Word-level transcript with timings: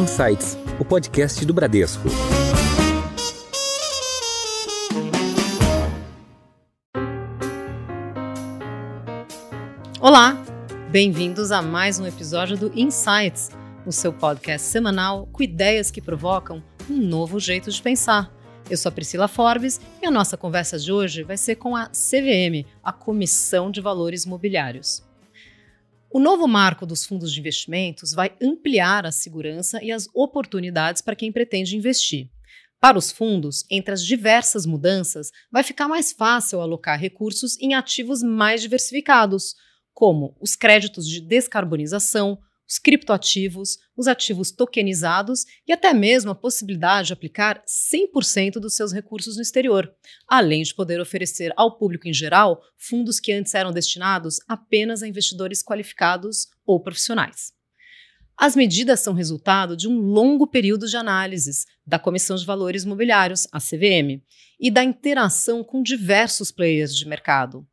Insights, 0.00 0.56
o 0.78 0.84
podcast 0.84 1.44
do 1.44 1.52
Bradesco. 1.52 2.08
Olá, 10.00 10.42
bem-vindos 10.90 11.52
a 11.52 11.60
mais 11.60 12.00
um 12.00 12.06
episódio 12.06 12.56
do 12.56 12.72
Insights, 12.74 13.50
o 13.84 13.92
seu 13.92 14.10
podcast 14.10 14.66
semanal 14.66 15.28
com 15.30 15.42
ideias 15.42 15.90
que 15.90 16.00
provocam 16.00 16.62
um 16.88 16.96
novo 16.96 17.38
jeito 17.38 17.70
de 17.70 17.82
pensar. 17.82 18.34
Eu 18.70 18.78
sou 18.78 18.88
a 18.88 18.92
Priscila 18.92 19.28
Forbes 19.28 19.78
e 20.00 20.06
a 20.06 20.10
nossa 20.10 20.34
conversa 20.34 20.78
de 20.78 20.90
hoje 20.90 21.22
vai 21.22 21.36
ser 21.36 21.56
com 21.56 21.76
a 21.76 21.88
CVM, 21.88 22.64
a 22.82 22.90
Comissão 22.90 23.70
de 23.70 23.82
Valores 23.82 24.24
Mobiliários. 24.24 25.09
O 26.12 26.18
novo 26.18 26.48
marco 26.48 26.84
dos 26.84 27.04
fundos 27.04 27.32
de 27.32 27.38
investimentos 27.38 28.12
vai 28.12 28.34
ampliar 28.42 29.06
a 29.06 29.12
segurança 29.12 29.80
e 29.80 29.92
as 29.92 30.08
oportunidades 30.12 31.00
para 31.00 31.14
quem 31.14 31.30
pretende 31.30 31.76
investir. 31.76 32.28
Para 32.80 32.98
os 32.98 33.12
fundos, 33.12 33.64
entre 33.70 33.94
as 33.94 34.04
diversas 34.04 34.66
mudanças, 34.66 35.30
vai 35.52 35.62
ficar 35.62 35.86
mais 35.86 36.10
fácil 36.10 36.60
alocar 36.60 36.98
recursos 36.98 37.56
em 37.60 37.74
ativos 37.74 38.24
mais 38.24 38.60
diversificados, 38.60 39.54
como 39.94 40.36
os 40.40 40.56
créditos 40.56 41.06
de 41.06 41.20
descarbonização, 41.20 42.36
os 42.70 42.78
criptoativos, 42.78 43.78
os 43.96 44.06
ativos 44.06 44.52
tokenizados 44.52 45.44
e 45.66 45.72
até 45.72 45.92
mesmo 45.92 46.30
a 46.30 46.36
possibilidade 46.36 47.08
de 47.08 47.12
aplicar 47.12 47.60
100% 47.66 48.60
dos 48.60 48.76
seus 48.76 48.92
recursos 48.92 49.34
no 49.34 49.42
exterior, 49.42 49.92
além 50.28 50.62
de 50.62 50.72
poder 50.72 51.00
oferecer 51.00 51.52
ao 51.56 51.76
público 51.76 52.06
em 52.06 52.14
geral 52.14 52.62
fundos 52.78 53.18
que 53.18 53.32
antes 53.32 53.54
eram 53.54 53.72
destinados 53.72 54.36
apenas 54.46 55.02
a 55.02 55.08
investidores 55.08 55.64
qualificados 55.64 56.46
ou 56.64 56.78
profissionais. 56.80 57.52
As 58.38 58.54
medidas 58.54 59.00
são 59.00 59.12
resultado 59.12 59.76
de 59.76 59.88
um 59.88 59.98
longo 60.00 60.46
período 60.46 60.86
de 60.86 60.96
análises 60.96 61.66
da 61.84 61.98
Comissão 61.98 62.36
de 62.36 62.46
Valores 62.46 62.84
Mobiliários, 62.84 63.48
a 63.52 63.58
CVM, 63.58 64.22
e 64.58 64.70
da 64.70 64.84
interação 64.84 65.64
com 65.64 65.82
diversos 65.82 66.50
players 66.52 66.94
de 66.94 67.06
mercado. 67.06 67.66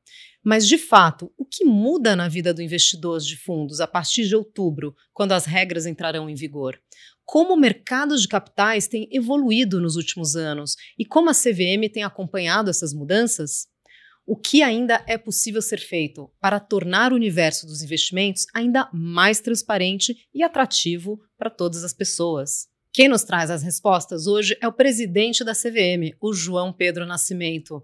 Mas, 0.44 0.68
de 0.68 0.78
fato, 0.78 1.32
o 1.38 1.46
que 1.46 1.66
muda 1.66 2.16
na 2.16 2.28
vida 2.28 2.54
do 2.54 2.62
investidor 2.62 3.20
de 3.20 3.36
fundos 3.36 3.82
a 3.82 3.88
partir 3.88 4.28
de 4.28 4.36
outubro, 4.36 4.96
quando 5.14 5.34
as 5.34 5.46
regras 5.46 5.86
entrarão 5.86 6.30
em 6.30 6.36
vigor? 6.36 6.80
Como 7.26 7.54
o 7.54 7.60
mercado 7.60 8.18
de 8.18 8.28
capitais 8.28 8.88
tem 8.88 9.10
evoluído 9.12 9.82
nos 9.82 9.98
últimos 9.98 10.36
anos 10.36 10.76
e 10.98 11.06
como 11.06 11.30
a 11.30 11.34
CVM 11.34 11.92
tem 11.92 12.04
acompanhado 12.04 12.70
essas 12.70 12.94
mudanças? 12.94 13.68
O 14.26 14.36
que 14.36 14.62
ainda 14.62 15.04
é 15.08 15.18
possível 15.18 15.62
ser 15.62 15.80
feito 15.80 16.30
para 16.40 16.60
tornar 16.60 17.12
o 17.12 17.16
universo 17.16 17.66
dos 17.66 17.82
investimentos 17.82 18.46
ainda 18.54 18.90
mais 18.94 19.40
transparente 19.40 20.28
e 20.34 20.44
atrativo 20.44 21.20
para 21.38 21.50
todas 21.50 21.84
as 21.84 21.94
pessoas? 21.94 22.68
Quem 22.92 23.08
nos 23.08 23.24
traz 23.24 23.52
as 23.52 23.62
respostas 23.62 24.28
hoje 24.28 24.58
é 24.62 24.68
o 24.68 24.74
presidente 24.74 25.44
da 25.44 25.54
CVM, 25.54 26.16
o 26.20 26.34
João 26.34 26.74
Pedro 26.74 27.06
Nascimento. 27.06 27.84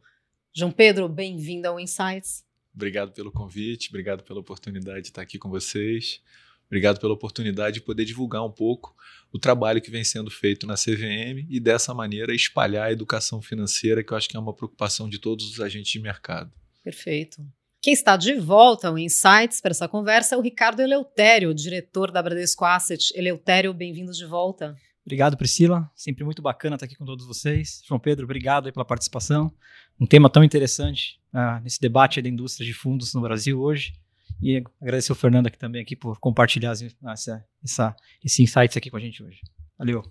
João 0.56 0.70
Pedro, 0.70 1.10
bem-vindo 1.10 1.68
ao 1.68 1.80
Insights. 1.80 2.46
Obrigado 2.76 3.12
pelo 3.12 3.32
convite, 3.32 3.90
obrigado 3.90 4.24
pela 4.24 4.40
oportunidade 4.40 5.02
de 5.02 5.08
estar 5.08 5.24
aqui 5.24 5.40
com 5.40 5.50
vocês. 5.50 6.22
Obrigado 6.68 7.00
pela 7.00 7.14
oportunidade 7.14 7.76
de 7.76 7.82
poder 7.82 8.06
divulgar 8.06 8.46
um 8.46 8.52
pouco 8.52 8.96
o 9.32 9.40
trabalho 9.40 9.82
que 9.82 9.90
vem 9.90 10.04
sendo 10.04 10.30
feito 10.30 10.68
na 10.68 10.76
CVM 10.76 11.48
e 11.50 11.60
dessa 11.60 11.92
maneira 11.92 12.36
espalhar 12.36 12.88
a 12.88 12.92
educação 12.92 13.42
financeira, 13.42 14.04
que 14.04 14.14
eu 14.14 14.18
acho 14.18 14.30
que 14.30 14.38
é 14.38 14.40
uma 14.40 14.54
preocupação 14.54 15.10
de 15.10 15.18
todos 15.18 15.50
os 15.50 15.60
agentes 15.60 15.92
de 15.92 16.00
mercado. 16.00 16.52
Perfeito. 16.84 17.44
Quem 17.82 17.94
está 17.94 18.16
de 18.16 18.36
volta 18.36 18.90
ao 18.90 18.98
Insights 18.98 19.60
para 19.60 19.72
essa 19.72 19.88
conversa 19.88 20.36
é 20.36 20.38
o 20.38 20.42
Ricardo 20.42 20.82
Eleutério, 20.82 21.54
diretor 21.54 22.12
da 22.12 22.22
Bradesco 22.22 22.64
Asset. 22.64 23.12
Eleutério, 23.16 23.74
bem-vindo 23.74 24.12
de 24.12 24.26
volta. 24.26 24.76
Obrigado, 25.06 25.36
Priscila. 25.36 25.92
Sempre 25.94 26.24
muito 26.24 26.42
bacana 26.42 26.76
estar 26.76 26.86
aqui 26.86 26.96
com 26.96 27.06
todos 27.06 27.28
vocês. 27.28 27.82
João 27.86 28.00
Pedro, 28.00 28.24
obrigado 28.24 28.72
pela 28.72 28.86
participação. 28.86 29.54
Um 30.00 30.06
tema 30.06 30.30
tão 30.30 30.44
interessante 30.44 31.20
uh, 31.34 31.62
nesse 31.62 31.80
debate 31.80 32.22
da 32.22 32.30
indústria 32.30 32.66
de 32.66 32.74
fundos 32.74 33.14
no 33.14 33.22
Brasil 33.22 33.60
hoje. 33.60 33.94
E 34.42 34.64
agradecer 34.82 35.12
o 35.12 35.16
Fernando 35.16 35.48
aqui 35.48 35.58
também 35.58 35.82
aqui 35.82 35.96
por 35.96 36.18
compartilhar 36.20 36.72
essa, 36.72 37.46
essa, 37.64 37.96
esse 38.24 38.42
insights 38.42 38.78
aqui 38.78 38.90
com 38.90 38.98
a 38.98 39.00
gente 39.00 39.22
hoje. 39.22 39.42
Valeu. 39.78 40.04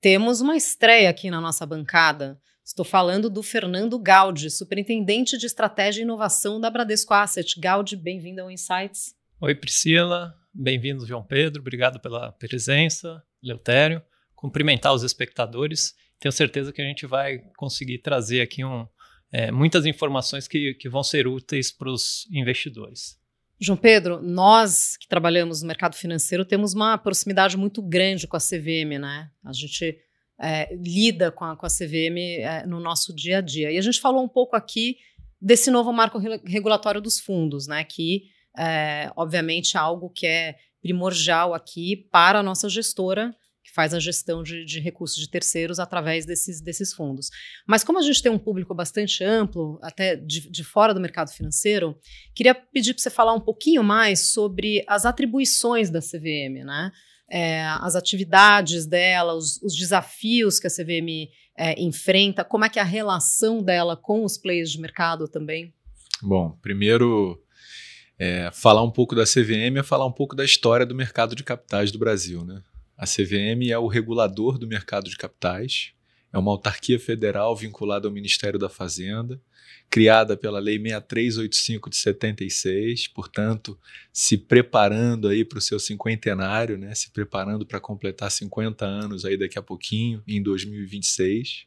Temos 0.00 0.40
uma 0.40 0.56
estreia 0.56 1.10
aqui 1.10 1.30
na 1.30 1.40
nossa 1.40 1.66
bancada. 1.66 2.40
Estou 2.64 2.84
falando 2.84 3.28
do 3.28 3.42
Fernando 3.42 3.98
Gaudi, 3.98 4.50
superintendente 4.50 5.36
de 5.36 5.44
estratégia 5.44 6.00
e 6.00 6.04
inovação 6.04 6.58
da 6.58 6.70
Bradesco 6.70 7.12
Asset. 7.12 7.60
Gaudi, 7.60 7.94
bem-vindo 7.94 8.40
ao 8.40 8.50
Insights. 8.50 9.14
Oi, 9.38 9.54
Priscila. 9.54 10.34
Bem-vindo, 10.52 11.06
João 11.06 11.22
Pedro. 11.22 11.60
Obrigado 11.60 12.00
pela 12.00 12.32
presença, 12.32 13.22
Leutério 13.42 14.02
cumprimentar 14.40 14.94
os 14.94 15.02
espectadores. 15.02 15.94
Tenho 16.18 16.32
certeza 16.32 16.72
que 16.72 16.80
a 16.80 16.84
gente 16.84 17.06
vai 17.06 17.38
conseguir 17.56 17.98
trazer 17.98 18.40
aqui 18.40 18.64
um, 18.64 18.86
é, 19.30 19.50
muitas 19.50 19.84
informações 19.84 20.48
que, 20.48 20.74
que 20.74 20.88
vão 20.88 21.02
ser 21.02 21.26
úteis 21.26 21.70
para 21.70 21.90
os 21.90 22.26
investidores. 22.32 23.20
João 23.60 23.76
Pedro, 23.76 24.22
nós 24.22 24.96
que 24.96 25.06
trabalhamos 25.06 25.60
no 25.60 25.68
mercado 25.68 25.94
financeiro 25.94 26.46
temos 26.46 26.72
uma 26.72 26.96
proximidade 26.96 27.58
muito 27.58 27.82
grande 27.82 28.26
com 28.26 28.36
a 28.36 28.40
CVM, 28.40 28.98
né? 28.98 29.30
A 29.44 29.52
gente 29.52 29.98
é, 30.40 30.74
lida 30.74 31.30
com 31.30 31.44
a, 31.44 31.54
com 31.54 31.66
a 31.66 31.68
CVM 31.68 32.16
é, 32.40 32.64
no 32.66 32.80
nosso 32.80 33.14
dia 33.14 33.38
a 33.38 33.40
dia. 33.42 33.70
E 33.70 33.76
a 33.76 33.82
gente 33.82 34.00
falou 34.00 34.24
um 34.24 34.28
pouco 34.28 34.56
aqui 34.56 34.96
desse 35.38 35.70
novo 35.70 35.92
marco 35.92 36.18
regulatório 36.46 37.02
dos 37.02 37.20
fundos, 37.20 37.66
né? 37.66 37.84
Que, 37.84 38.22
é, 38.56 39.12
obviamente, 39.14 39.76
é 39.76 39.80
algo 39.80 40.08
que 40.08 40.26
é 40.26 40.56
primordial 40.80 41.52
aqui 41.52 42.08
para 42.10 42.38
a 42.38 42.42
nossa 42.42 42.70
gestora 42.70 43.36
que 43.70 43.74
faz 43.74 43.94
a 43.94 44.00
gestão 44.00 44.42
de, 44.42 44.64
de, 44.64 44.80
recursos 44.80 45.16
de 45.16 45.28
terceiros 45.28 45.78
através 45.78 46.26
desses, 46.26 46.60
desses 46.60 46.92
fundos. 46.92 47.30
Mas 47.66 47.84
como 47.84 47.98
a 47.98 48.02
gente 48.02 48.22
tem 48.22 48.30
um 48.30 48.38
público 48.38 48.74
bastante 48.74 49.22
amplo, 49.22 49.78
até 49.80 50.16
de, 50.16 50.50
de 50.50 50.64
fora 50.64 50.92
do 50.92 51.00
mercado 51.00 51.30
financeiro, 51.30 51.96
queria 52.34 52.54
pedir 52.54 52.94
para 52.94 53.02
você 53.02 53.10
falar 53.10 53.32
um 53.32 53.40
pouquinho 53.40 53.82
mais 53.82 54.32
sobre 54.32 54.84
as 54.88 55.06
atribuições 55.06 55.88
da 55.88 56.00
CVM, 56.00 56.64
né? 56.64 56.90
É, 57.32 57.62
as 57.80 57.94
atividades 57.94 58.86
dela, 58.86 59.34
os, 59.34 59.62
os, 59.62 59.76
desafios 59.76 60.58
que 60.58 60.66
a 60.66 60.70
CVM 60.70 61.28
é, 61.56 61.80
enfrenta, 61.80 62.44
como 62.44 62.64
é 62.64 62.68
que 62.68 62.80
é 62.80 62.82
a 62.82 62.84
relação 62.84 63.62
dela 63.62 63.96
com 63.96 64.24
os 64.24 64.36
players 64.36 64.72
de 64.72 64.80
mercado 64.80 65.28
também? 65.28 65.72
Bom, 66.20 66.58
primeiro 66.60 67.40
é, 68.18 68.50
falar 68.52 68.82
um 68.82 68.90
pouco 68.90 69.14
da 69.14 69.22
CVM 69.22 69.78
é 69.78 69.82
falar 69.84 70.06
um 70.06 70.12
pouco 70.12 70.34
da 70.34 70.44
história 70.44 70.84
do 70.84 70.92
mercado 70.92 71.36
de 71.36 71.44
capitais 71.44 71.92
do 71.92 72.00
Brasil, 72.00 72.44
né? 72.44 72.60
A 73.00 73.06
CVM 73.06 73.70
é 73.70 73.78
o 73.78 73.86
regulador 73.86 74.58
do 74.58 74.66
mercado 74.66 75.08
de 75.08 75.16
capitais, 75.16 75.92
é 76.30 76.36
uma 76.36 76.50
autarquia 76.50 77.00
federal 77.00 77.56
vinculada 77.56 78.06
ao 78.06 78.12
Ministério 78.12 78.58
da 78.58 78.68
Fazenda, 78.68 79.40
criada 79.88 80.36
pela 80.36 80.58
Lei 80.58 80.76
6385 80.76 81.88
de 81.88 81.96
76, 81.96 83.08
portanto, 83.08 83.80
se 84.12 84.36
preparando 84.36 85.28
aí 85.28 85.46
para 85.46 85.56
o 85.56 85.62
seu 85.62 85.78
cinquentenário, 85.78 86.76
né, 86.76 86.94
se 86.94 87.10
preparando 87.10 87.64
para 87.64 87.80
completar 87.80 88.30
50 88.30 88.84
anos 88.84 89.24
aí 89.24 89.38
daqui 89.38 89.58
a 89.58 89.62
pouquinho, 89.62 90.22
em 90.28 90.42
2026. 90.42 91.64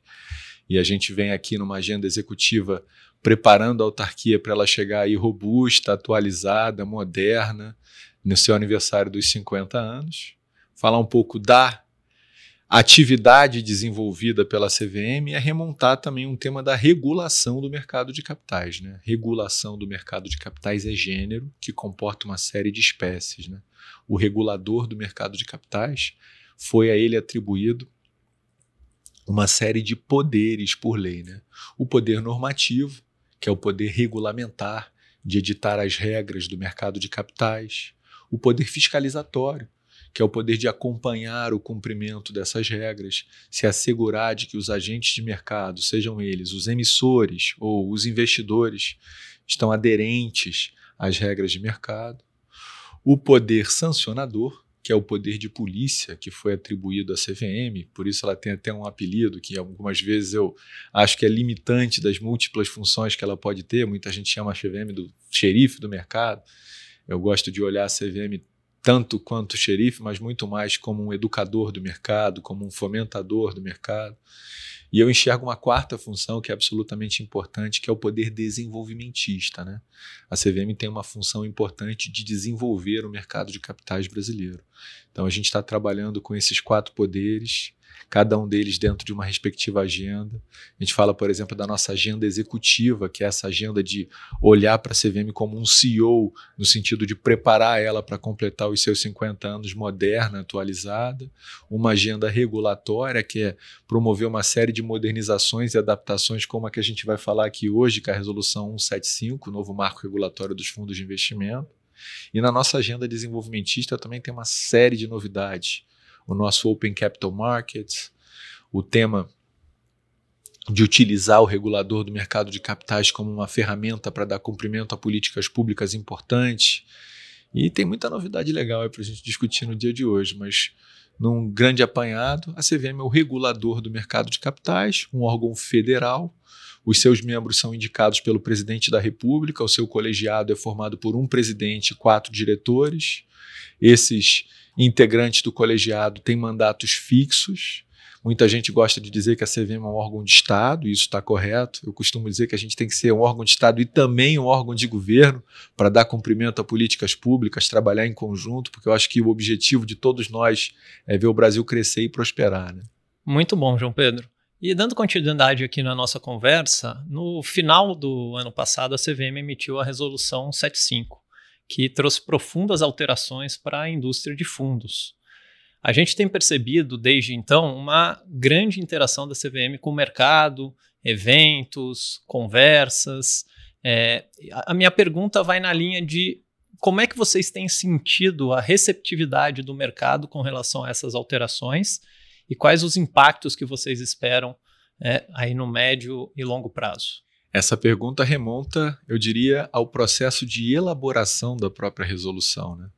E 0.69 0.77
a 0.77 0.83
gente 0.83 1.11
vem 1.13 1.31
aqui 1.31 1.57
numa 1.57 1.77
agenda 1.77 2.05
executiva 2.05 2.85
preparando 3.23 3.81
a 3.81 3.87
autarquia 3.87 4.37
para 4.37 4.51
ela 4.51 4.67
chegar 4.67 5.01
aí 5.01 5.15
robusta, 5.15 5.93
atualizada, 5.93 6.85
moderna, 6.85 7.75
no 8.23 8.37
seu 8.37 8.53
aniversário 8.53 9.11
dos 9.11 9.31
50 9.31 9.79
anos 9.79 10.35
falar 10.75 10.99
um 10.99 11.05
pouco 11.05 11.39
da 11.39 11.83
atividade 12.69 13.61
desenvolvida 13.61 14.43
pela 14.43 14.67
CVM 14.67 15.29
é 15.33 15.37
remontar 15.37 16.01
também 16.01 16.25
um 16.25 16.35
tema 16.35 16.63
da 16.63 16.75
regulação 16.75 17.61
do 17.61 17.69
mercado 17.69 18.11
de 18.11 18.23
capitais. 18.23 18.81
Né? 18.81 18.99
Regulação 19.03 19.77
do 19.77 19.87
mercado 19.87 20.27
de 20.27 20.37
capitais 20.37 20.85
é 20.85 20.91
gênero 20.91 21.53
que 21.61 21.71
comporta 21.71 22.25
uma 22.25 22.37
série 22.37 22.71
de 22.71 22.79
espécies. 22.79 23.47
Né? 23.47 23.61
O 24.07 24.17
regulador 24.17 24.87
do 24.87 24.97
mercado 24.97 25.37
de 25.37 25.45
capitais 25.45 26.13
foi 26.57 26.89
a 26.89 26.95
ele 26.95 27.15
atribuído 27.15 27.87
uma 29.27 29.45
série 29.45 29.83
de 29.83 29.95
poderes 29.95 30.73
por 30.73 30.95
lei. 30.95 31.21
Né? 31.21 31.41
O 31.77 31.85
poder 31.85 32.21
normativo, 32.21 33.03
que 33.39 33.47
é 33.47 33.51
o 33.51 33.57
poder 33.57 33.91
regulamentar, 33.91 34.91
de 35.23 35.37
editar 35.37 35.79
as 35.79 35.95
regras 35.95 36.47
do 36.47 36.57
mercado 36.57 36.99
de 36.99 37.07
capitais, 37.07 37.93
o 38.29 38.37
poder 38.37 38.65
fiscalizatório, 38.65 39.69
que 40.13 40.21
é 40.21 40.25
o 40.25 40.29
poder 40.29 40.57
de 40.57 40.67
acompanhar 40.67 41.53
o 41.53 41.59
cumprimento 41.59 42.31
dessas 42.31 42.69
regras, 42.69 43.25
se 43.49 43.65
assegurar 43.65 44.35
de 44.35 44.45
que 44.45 44.55
os 44.55 44.69
agentes 44.69 45.15
de 45.15 45.23
mercado, 45.23 45.81
sejam 45.81 46.21
eles 46.21 46.53
os 46.53 46.67
emissores 46.67 47.55
ou 47.59 47.91
os 47.91 48.05
investidores, 48.05 48.97
estão 49.47 49.71
aderentes 49.71 50.71
às 50.99 51.17
regras 51.17 51.51
de 51.51 51.59
mercado. 51.59 52.23
O 53.03 53.17
poder 53.17 53.71
sancionador, 53.71 54.63
que 54.83 54.91
é 54.91 54.95
o 54.95 55.01
poder 55.01 55.37
de 55.37 55.49
polícia 55.49 56.15
que 56.15 56.29
foi 56.29 56.53
atribuído 56.53 57.11
à 57.13 57.15
CVM, 57.15 57.87
por 57.93 58.07
isso 58.07 58.25
ela 58.25 58.35
tem 58.35 58.51
até 58.51 58.71
um 58.71 58.85
apelido 58.85 59.41
que 59.41 59.57
algumas 59.57 59.99
vezes 59.99 60.33
eu 60.33 60.53
acho 60.93 61.17
que 61.17 61.25
é 61.25 61.29
limitante 61.29 61.99
das 61.99 62.19
múltiplas 62.19 62.67
funções 62.67 63.15
que 63.15 63.23
ela 63.23 63.35
pode 63.35 63.63
ter. 63.63 63.85
Muita 63.87 64.11
gente 64.11 64.29
chama 64.29 64.51
a 64.51 64.55
CVM 64.55 64.93
do 64.93 65.11
xerife 65.31 65.79
do 65.79 65.89
mercado. 65.89 66.43
Eu 67.07 67.19
gosto 67.19 67.51
de 67.51 67.61
olhar 67.61 67.85
a 67.85 67.89
CVM 67.89 68.41
tanto 68.83 69.17
quanto 69.17 69.55
xerife, 69.55 70.03
mas 70.03 70.19
muito 70.19 70.45
mais 70.45 70.75
como 70.75 71.01
um 71.01 71.13
educador 71.13 71.71
do 71.71 71.81
mercado, 71.81 72.41
como 72.41 72.65
um 72.65 72.69
fomentador 72.69 73.53
do 73.53 73.61
mercado. 73.61 74.17
E 74.91 74.99
eu 74.99 75.09
enxergo 75.09 75.47
uma 75.47 75.55
quarta 75.55 75.97
função 75.97 76.39
que 76.39 76.51
é 76.51 76.53
absolutamente 76.53 77.23
importante, 77.23 77.81
que 77.81 77.89
é 77.89 77.93
o 77.93 77.95
poder 77.95 78.29
desenvolvimentista. 78.29 79.63
Né? 79.63 79.81
A 80.29 80.35
CVM 80.35 80.75
tem 80.77 80.89
uma 80.89 81.03
função 81.03 81.45
importante 81.45 82.11
de 82.11 82.23
desenvolver 82.23 83.05
o 83.05 83.09
mercado 83.09 83.51
de 83.51 83.59
capitais 83.59 84.05
brasileiro. 84.05 84.63
Então 85.11 85.25
a 85.25 85.29
gente 85.29 85.45
está 85.45 85.63
trabalhando 85.63 86.21
com 86.21 86.35
esses 86.35 86.59
quatro 86.59 86.93
poderes 86.93 87.73
cada 88.09 88.37
um 88.37 88.47
deles 88.47 88.77
dentro 88.77 89.05
de 89.05 89.11
uma 89.11 89.25
respectiva 89.25 89.81
agenda. 89.81 90.41
A 90.79 90.83
gente 90.83 90.93
fala, 90.93 91.13
por 91.13 91.29
exemplo, 91.29 91.55
da 91.55 91.65
nossa 91.65 91.93
agenda 91.93 92.25
executiva, 92.25 93.09
que 93.09 93.23
é 93.23 93.27
essa 93.27 93.47
agenda 93.47 93.83
de 93.83 94.07
olhar 94.41 94.77
para 94.77 94.93
a 94.93 94.95
CVM 94.95 95.31
como 95.33 95.59
um 95.59 95.65
CEO, 95.65 96.33
no 96.57 96.65
sentido 96.65 97.05
de 97.05 97.15
preparar 97.15 97.81
ela 97.81 98.03
para 98.03 98.17
completar 98.17 98.69
os 98.69 98.81
seus 98.81 99.01
50 99.01 99.47
anos 99.47 99.73
moderna, 99.73 100.41
atualizada. 100.41 101.29
Uma 101.69 101.91
agenda 101.91 102.29
regulatória, 102.29 103.23
que 103.23 103.41
é 103.41 103.57
promover 103.87 104.27
uma 104.27 104.43
série 104.43 104.71
de 104.71 104.81
modernizações 104.81 105.73
e 105.73 105.77
adaptações, 105.77 106.45
como 106.45 106.67
a 106.67 106.71
que 106.71 106.79
a 106.79 106.83
gente 106.83 107.05
vai 107.05 107.17
falar 107.17 107.45
aqui 107.45 107.69
hoje, 107.69 108.01
que 108.01 108.09
é 108.09 108.13
a 108.13 108.17
Resolução 108.17 108.77
175, 108.77 109.49
o 109.49 109.53
novo 109.53 109.73
marco 109.73 110.01
regulatório 110.01 110.55
dos 110.55 110.67
fundos 110.67 110.95
de 110.95 111.03
investimento. 111.03 111.67
E 112.33 112.41
na 112.41 112.51
nossa 112.51 112.77
agenda 112.77 113.07
desenvolvimentista 113.07 113.97
também 113.97 114.19
tem 114.19 114.33
uma 114.33 114.45
série 114.45 114.97
de 114.97 115.07
novidades 115.07 115.83
o 116.27 116.33
nosso 116.33 116.69
Open 116.69 116.93
Capital 116.93 117.31
Markets, 117.31 118.11
o 118.71 118.81
tema 118.81 119.29
de 120.69 120.81
utilizar 120.81 121.41
o 121.41 121.45
regulador 121.45 122.03
do 122.03 122.11
mercado 122.11 122.49
de 122.49 122.59
capitais 122.59 123.11
como 123.11 123.29
uma 123.29 123.47
ferramenta 123.47 124.11
para 124.11 124.25
dar 124.25 124.39
cumprimento 124.39 124.95
a 124.95 124.97
políticas 124.97 125.47
públicas 125.47 125.93
importantes. 125.93 126.85
E 127.53 127.69
tem 127.69 127.85
muita 127.85 128.09
novidade 128.09 128.51
legal 128.51 128.89
para 128.89 129.01
a 129.01 129.05
gente 129.05 129.23
discutir 129.23 129.65
no 129.65 129.75
dia 129.75 129.93
de 129.93 130.05
hoje, 130.05 130.35
mas 130.37 130.71
num 131.19 131.49
grande 131.49 131.83
apanhado, 131.83 132.53
a 132.55 132.61
CVM 132.61 132.99
é 132.99 133.03
o 133.03 133.07
regulador 133.07 133.81
do 133.81 133.91
mercado 133.91 134.29
de 134.29 134.39
capitais, 134.39 135.07
um 135.13 135.21
órgão 135.21 135.53
federal. 135.55 136.33
Os 136.85 136.99
seus 136.99 137.21
membros 137.21 137.57
são 137.57 137.73
indicados 137.73 138.19
pelo 138.19 138.39
presidente 138.39 138.89
da 138.89 138.99
República, 138.99 139.63
o 139.63 139.67
seu 139.67 139.87
colegiado 139.87 140.51
é 140.51 140.55
formado 140.55 140.97
por 140.97 141.15
um 141.15 141.27
presidente 141.27 141.91
e 141.91 141.95
quatro 141.95 142.31
diretores. 142.31 143.23
Esses 143.79 144.45
integrantes 144.77 145.41
do 145.41 145.51
colegiado 145.51 146.21
têm 146.21 146.35
mandatos 146.35 146.91
fixos. 146.91 147.83
Muita 148.23 148.47
gente 148.47 148.71
gosta 148.71 149.01
de 149.01 149.09
dizer 149.09 149.35
que 149.35 149.43
a 149.43 149.47
CVM 149.47 149.75
é 149.75 149.79
um 149.79 149.95
órgão 149.95 150.23
de 150.23 150.31
Estado, 150.31 150.87
e 150.87 150.91
isso 150.91 151.01
está 151.01 151.21
correto. 151.21 151.81
Eu 151.83 151.91
costumo 151.91 152.29
dizer 152.29 152.47
que 152.47 152.55
a 152.55 152.57
gente 152.57 152.75
tem 152.75 152.87
que 152.87 152.95
ser 152.95 153.11
um 153.11 153.19
órgão 153.19 153.43
de 153.43 153.51
Estado 153.51 153.81
e 153.81 153.85
também 153.85 154.39
um 154.39 154.45
órgão 154.45 154.73
de 154.73 154.87
governo 154.87 155.43
para 155.75 155.89
dar 155.89 156.05
cumprimento 156.05 156.61
a 156.61 156.63
políticas 156.63 157.13
públicas, 157.13 157.67
trabalhar 157.67 158.07
em 158.07 158.13
conjunto, 158.13 158.71
porque 158.71 158.87
eu 158.87 158.93
acho 158.93 159.09
que 159.09 159.21
o 159.21 159.27
objetivo 159.27 159.85
de 159.85 159.95
todos 159.95 160.29
nós 160.29 160.73
é 161.05 161.17
ver 161.17 161.27
o 161.27 161.33
Brasil 161.33 161.65
crescer 161.65 162.03
e 162.03 162.09
prosperar. 162.09 162.73
Né? 162.73 162.83
Muito 163.25 163.57
bom, 163.57 163.77
João 163.77 163.91
Pedro. 163.91 164.29
E 164.61 164.73
dando 164.73 164.95
continuidade 164.95 165.61
aqui 165.61 165.83
na 165.83 165.93
nossa 165.93 166.17
conversa, 166.17 167.05
no 167.09 167.43
final 167.43 167.93
do 167.93 168.37
ano 168.37 168.49
passado 168.49 168.95
a 168.95 168.97
CVM 168.97 169.37
emitiu 169.37 169.77
a 169.77 169.83
resolução 169.83 170.53
75, 170.53 171.21
que 171.67 171.89
trouxe 171.89 172.25
profundas 172.25 172.81
alterações 172.81 173.57
para 173.57 173.81
a 173.81 173.89
indústria 173.89 174.35
de 174.35 174.43
fundos. 174.43 175.15
A 175.81 175.91
gente 175.91 176.15
tem 176.15 176.27
percebido 176.27 176.97
desde 176.97 177.33
então 177.33 177.75
uma 177.75 178.21
grande 178.27 178.79
interação 178.79 179.27
da 179.27 179.35
CVM 179.35 179.77
com 179.81 179.89
o 179.89 179.95
mercado, 179.95 180.73
eventos, 181.03 182.21
conversas. 182.25 183.43
É, 183.83 184.25
a 184.65 184.73
minha 184.73 184.89
pergunta 184.89 185.43
vai 185.43 185.59
na 185.59 185.73
linha 185.73 186.01
de 186.01 186.41
como 186.79 187.01
é 187.01 187.07
que 187.07 187.17
vocês 187.17 187.51
têm 187.51 187.67
sentido 187.67 188.53
a 188.53 188.61
receptividade 188.61 189.61
do 189.61 189.73
mercado 189.73 190.27
com 190.27 190.41
relação 190.41 190.83
a 190.83 190.89
essas 190.89 191.15
alterações 191.15 191.99
e 192.49 192.55
quais 192.55 192.83
os 192.83 192.97
impactos 192.97 193.55
que 193.55 193.65
vocês 193.65 193.99
esperam 193.99 194.55
é, 195.01 195.25
aí 195.35 195.53
no 195.53 195.67
médio 195.67 196.31
e 196.35 196.43
longo 196.43 196.69
prazo? 196.69 197.23
Essa 197.53 197.77
pergunta 197.77 198.23
remonta, 198.23 198.99
eu 199.07 199.19
diria, 199.19 199.69
ao 199.71 199.85
processo 199.85 200.43
de 200.43 200.73
elaboração 200.73 201.55
da 201.55 201.69
própria 201.69 202.03
resolução. 202.03 202.75
Né? 202.75 202.89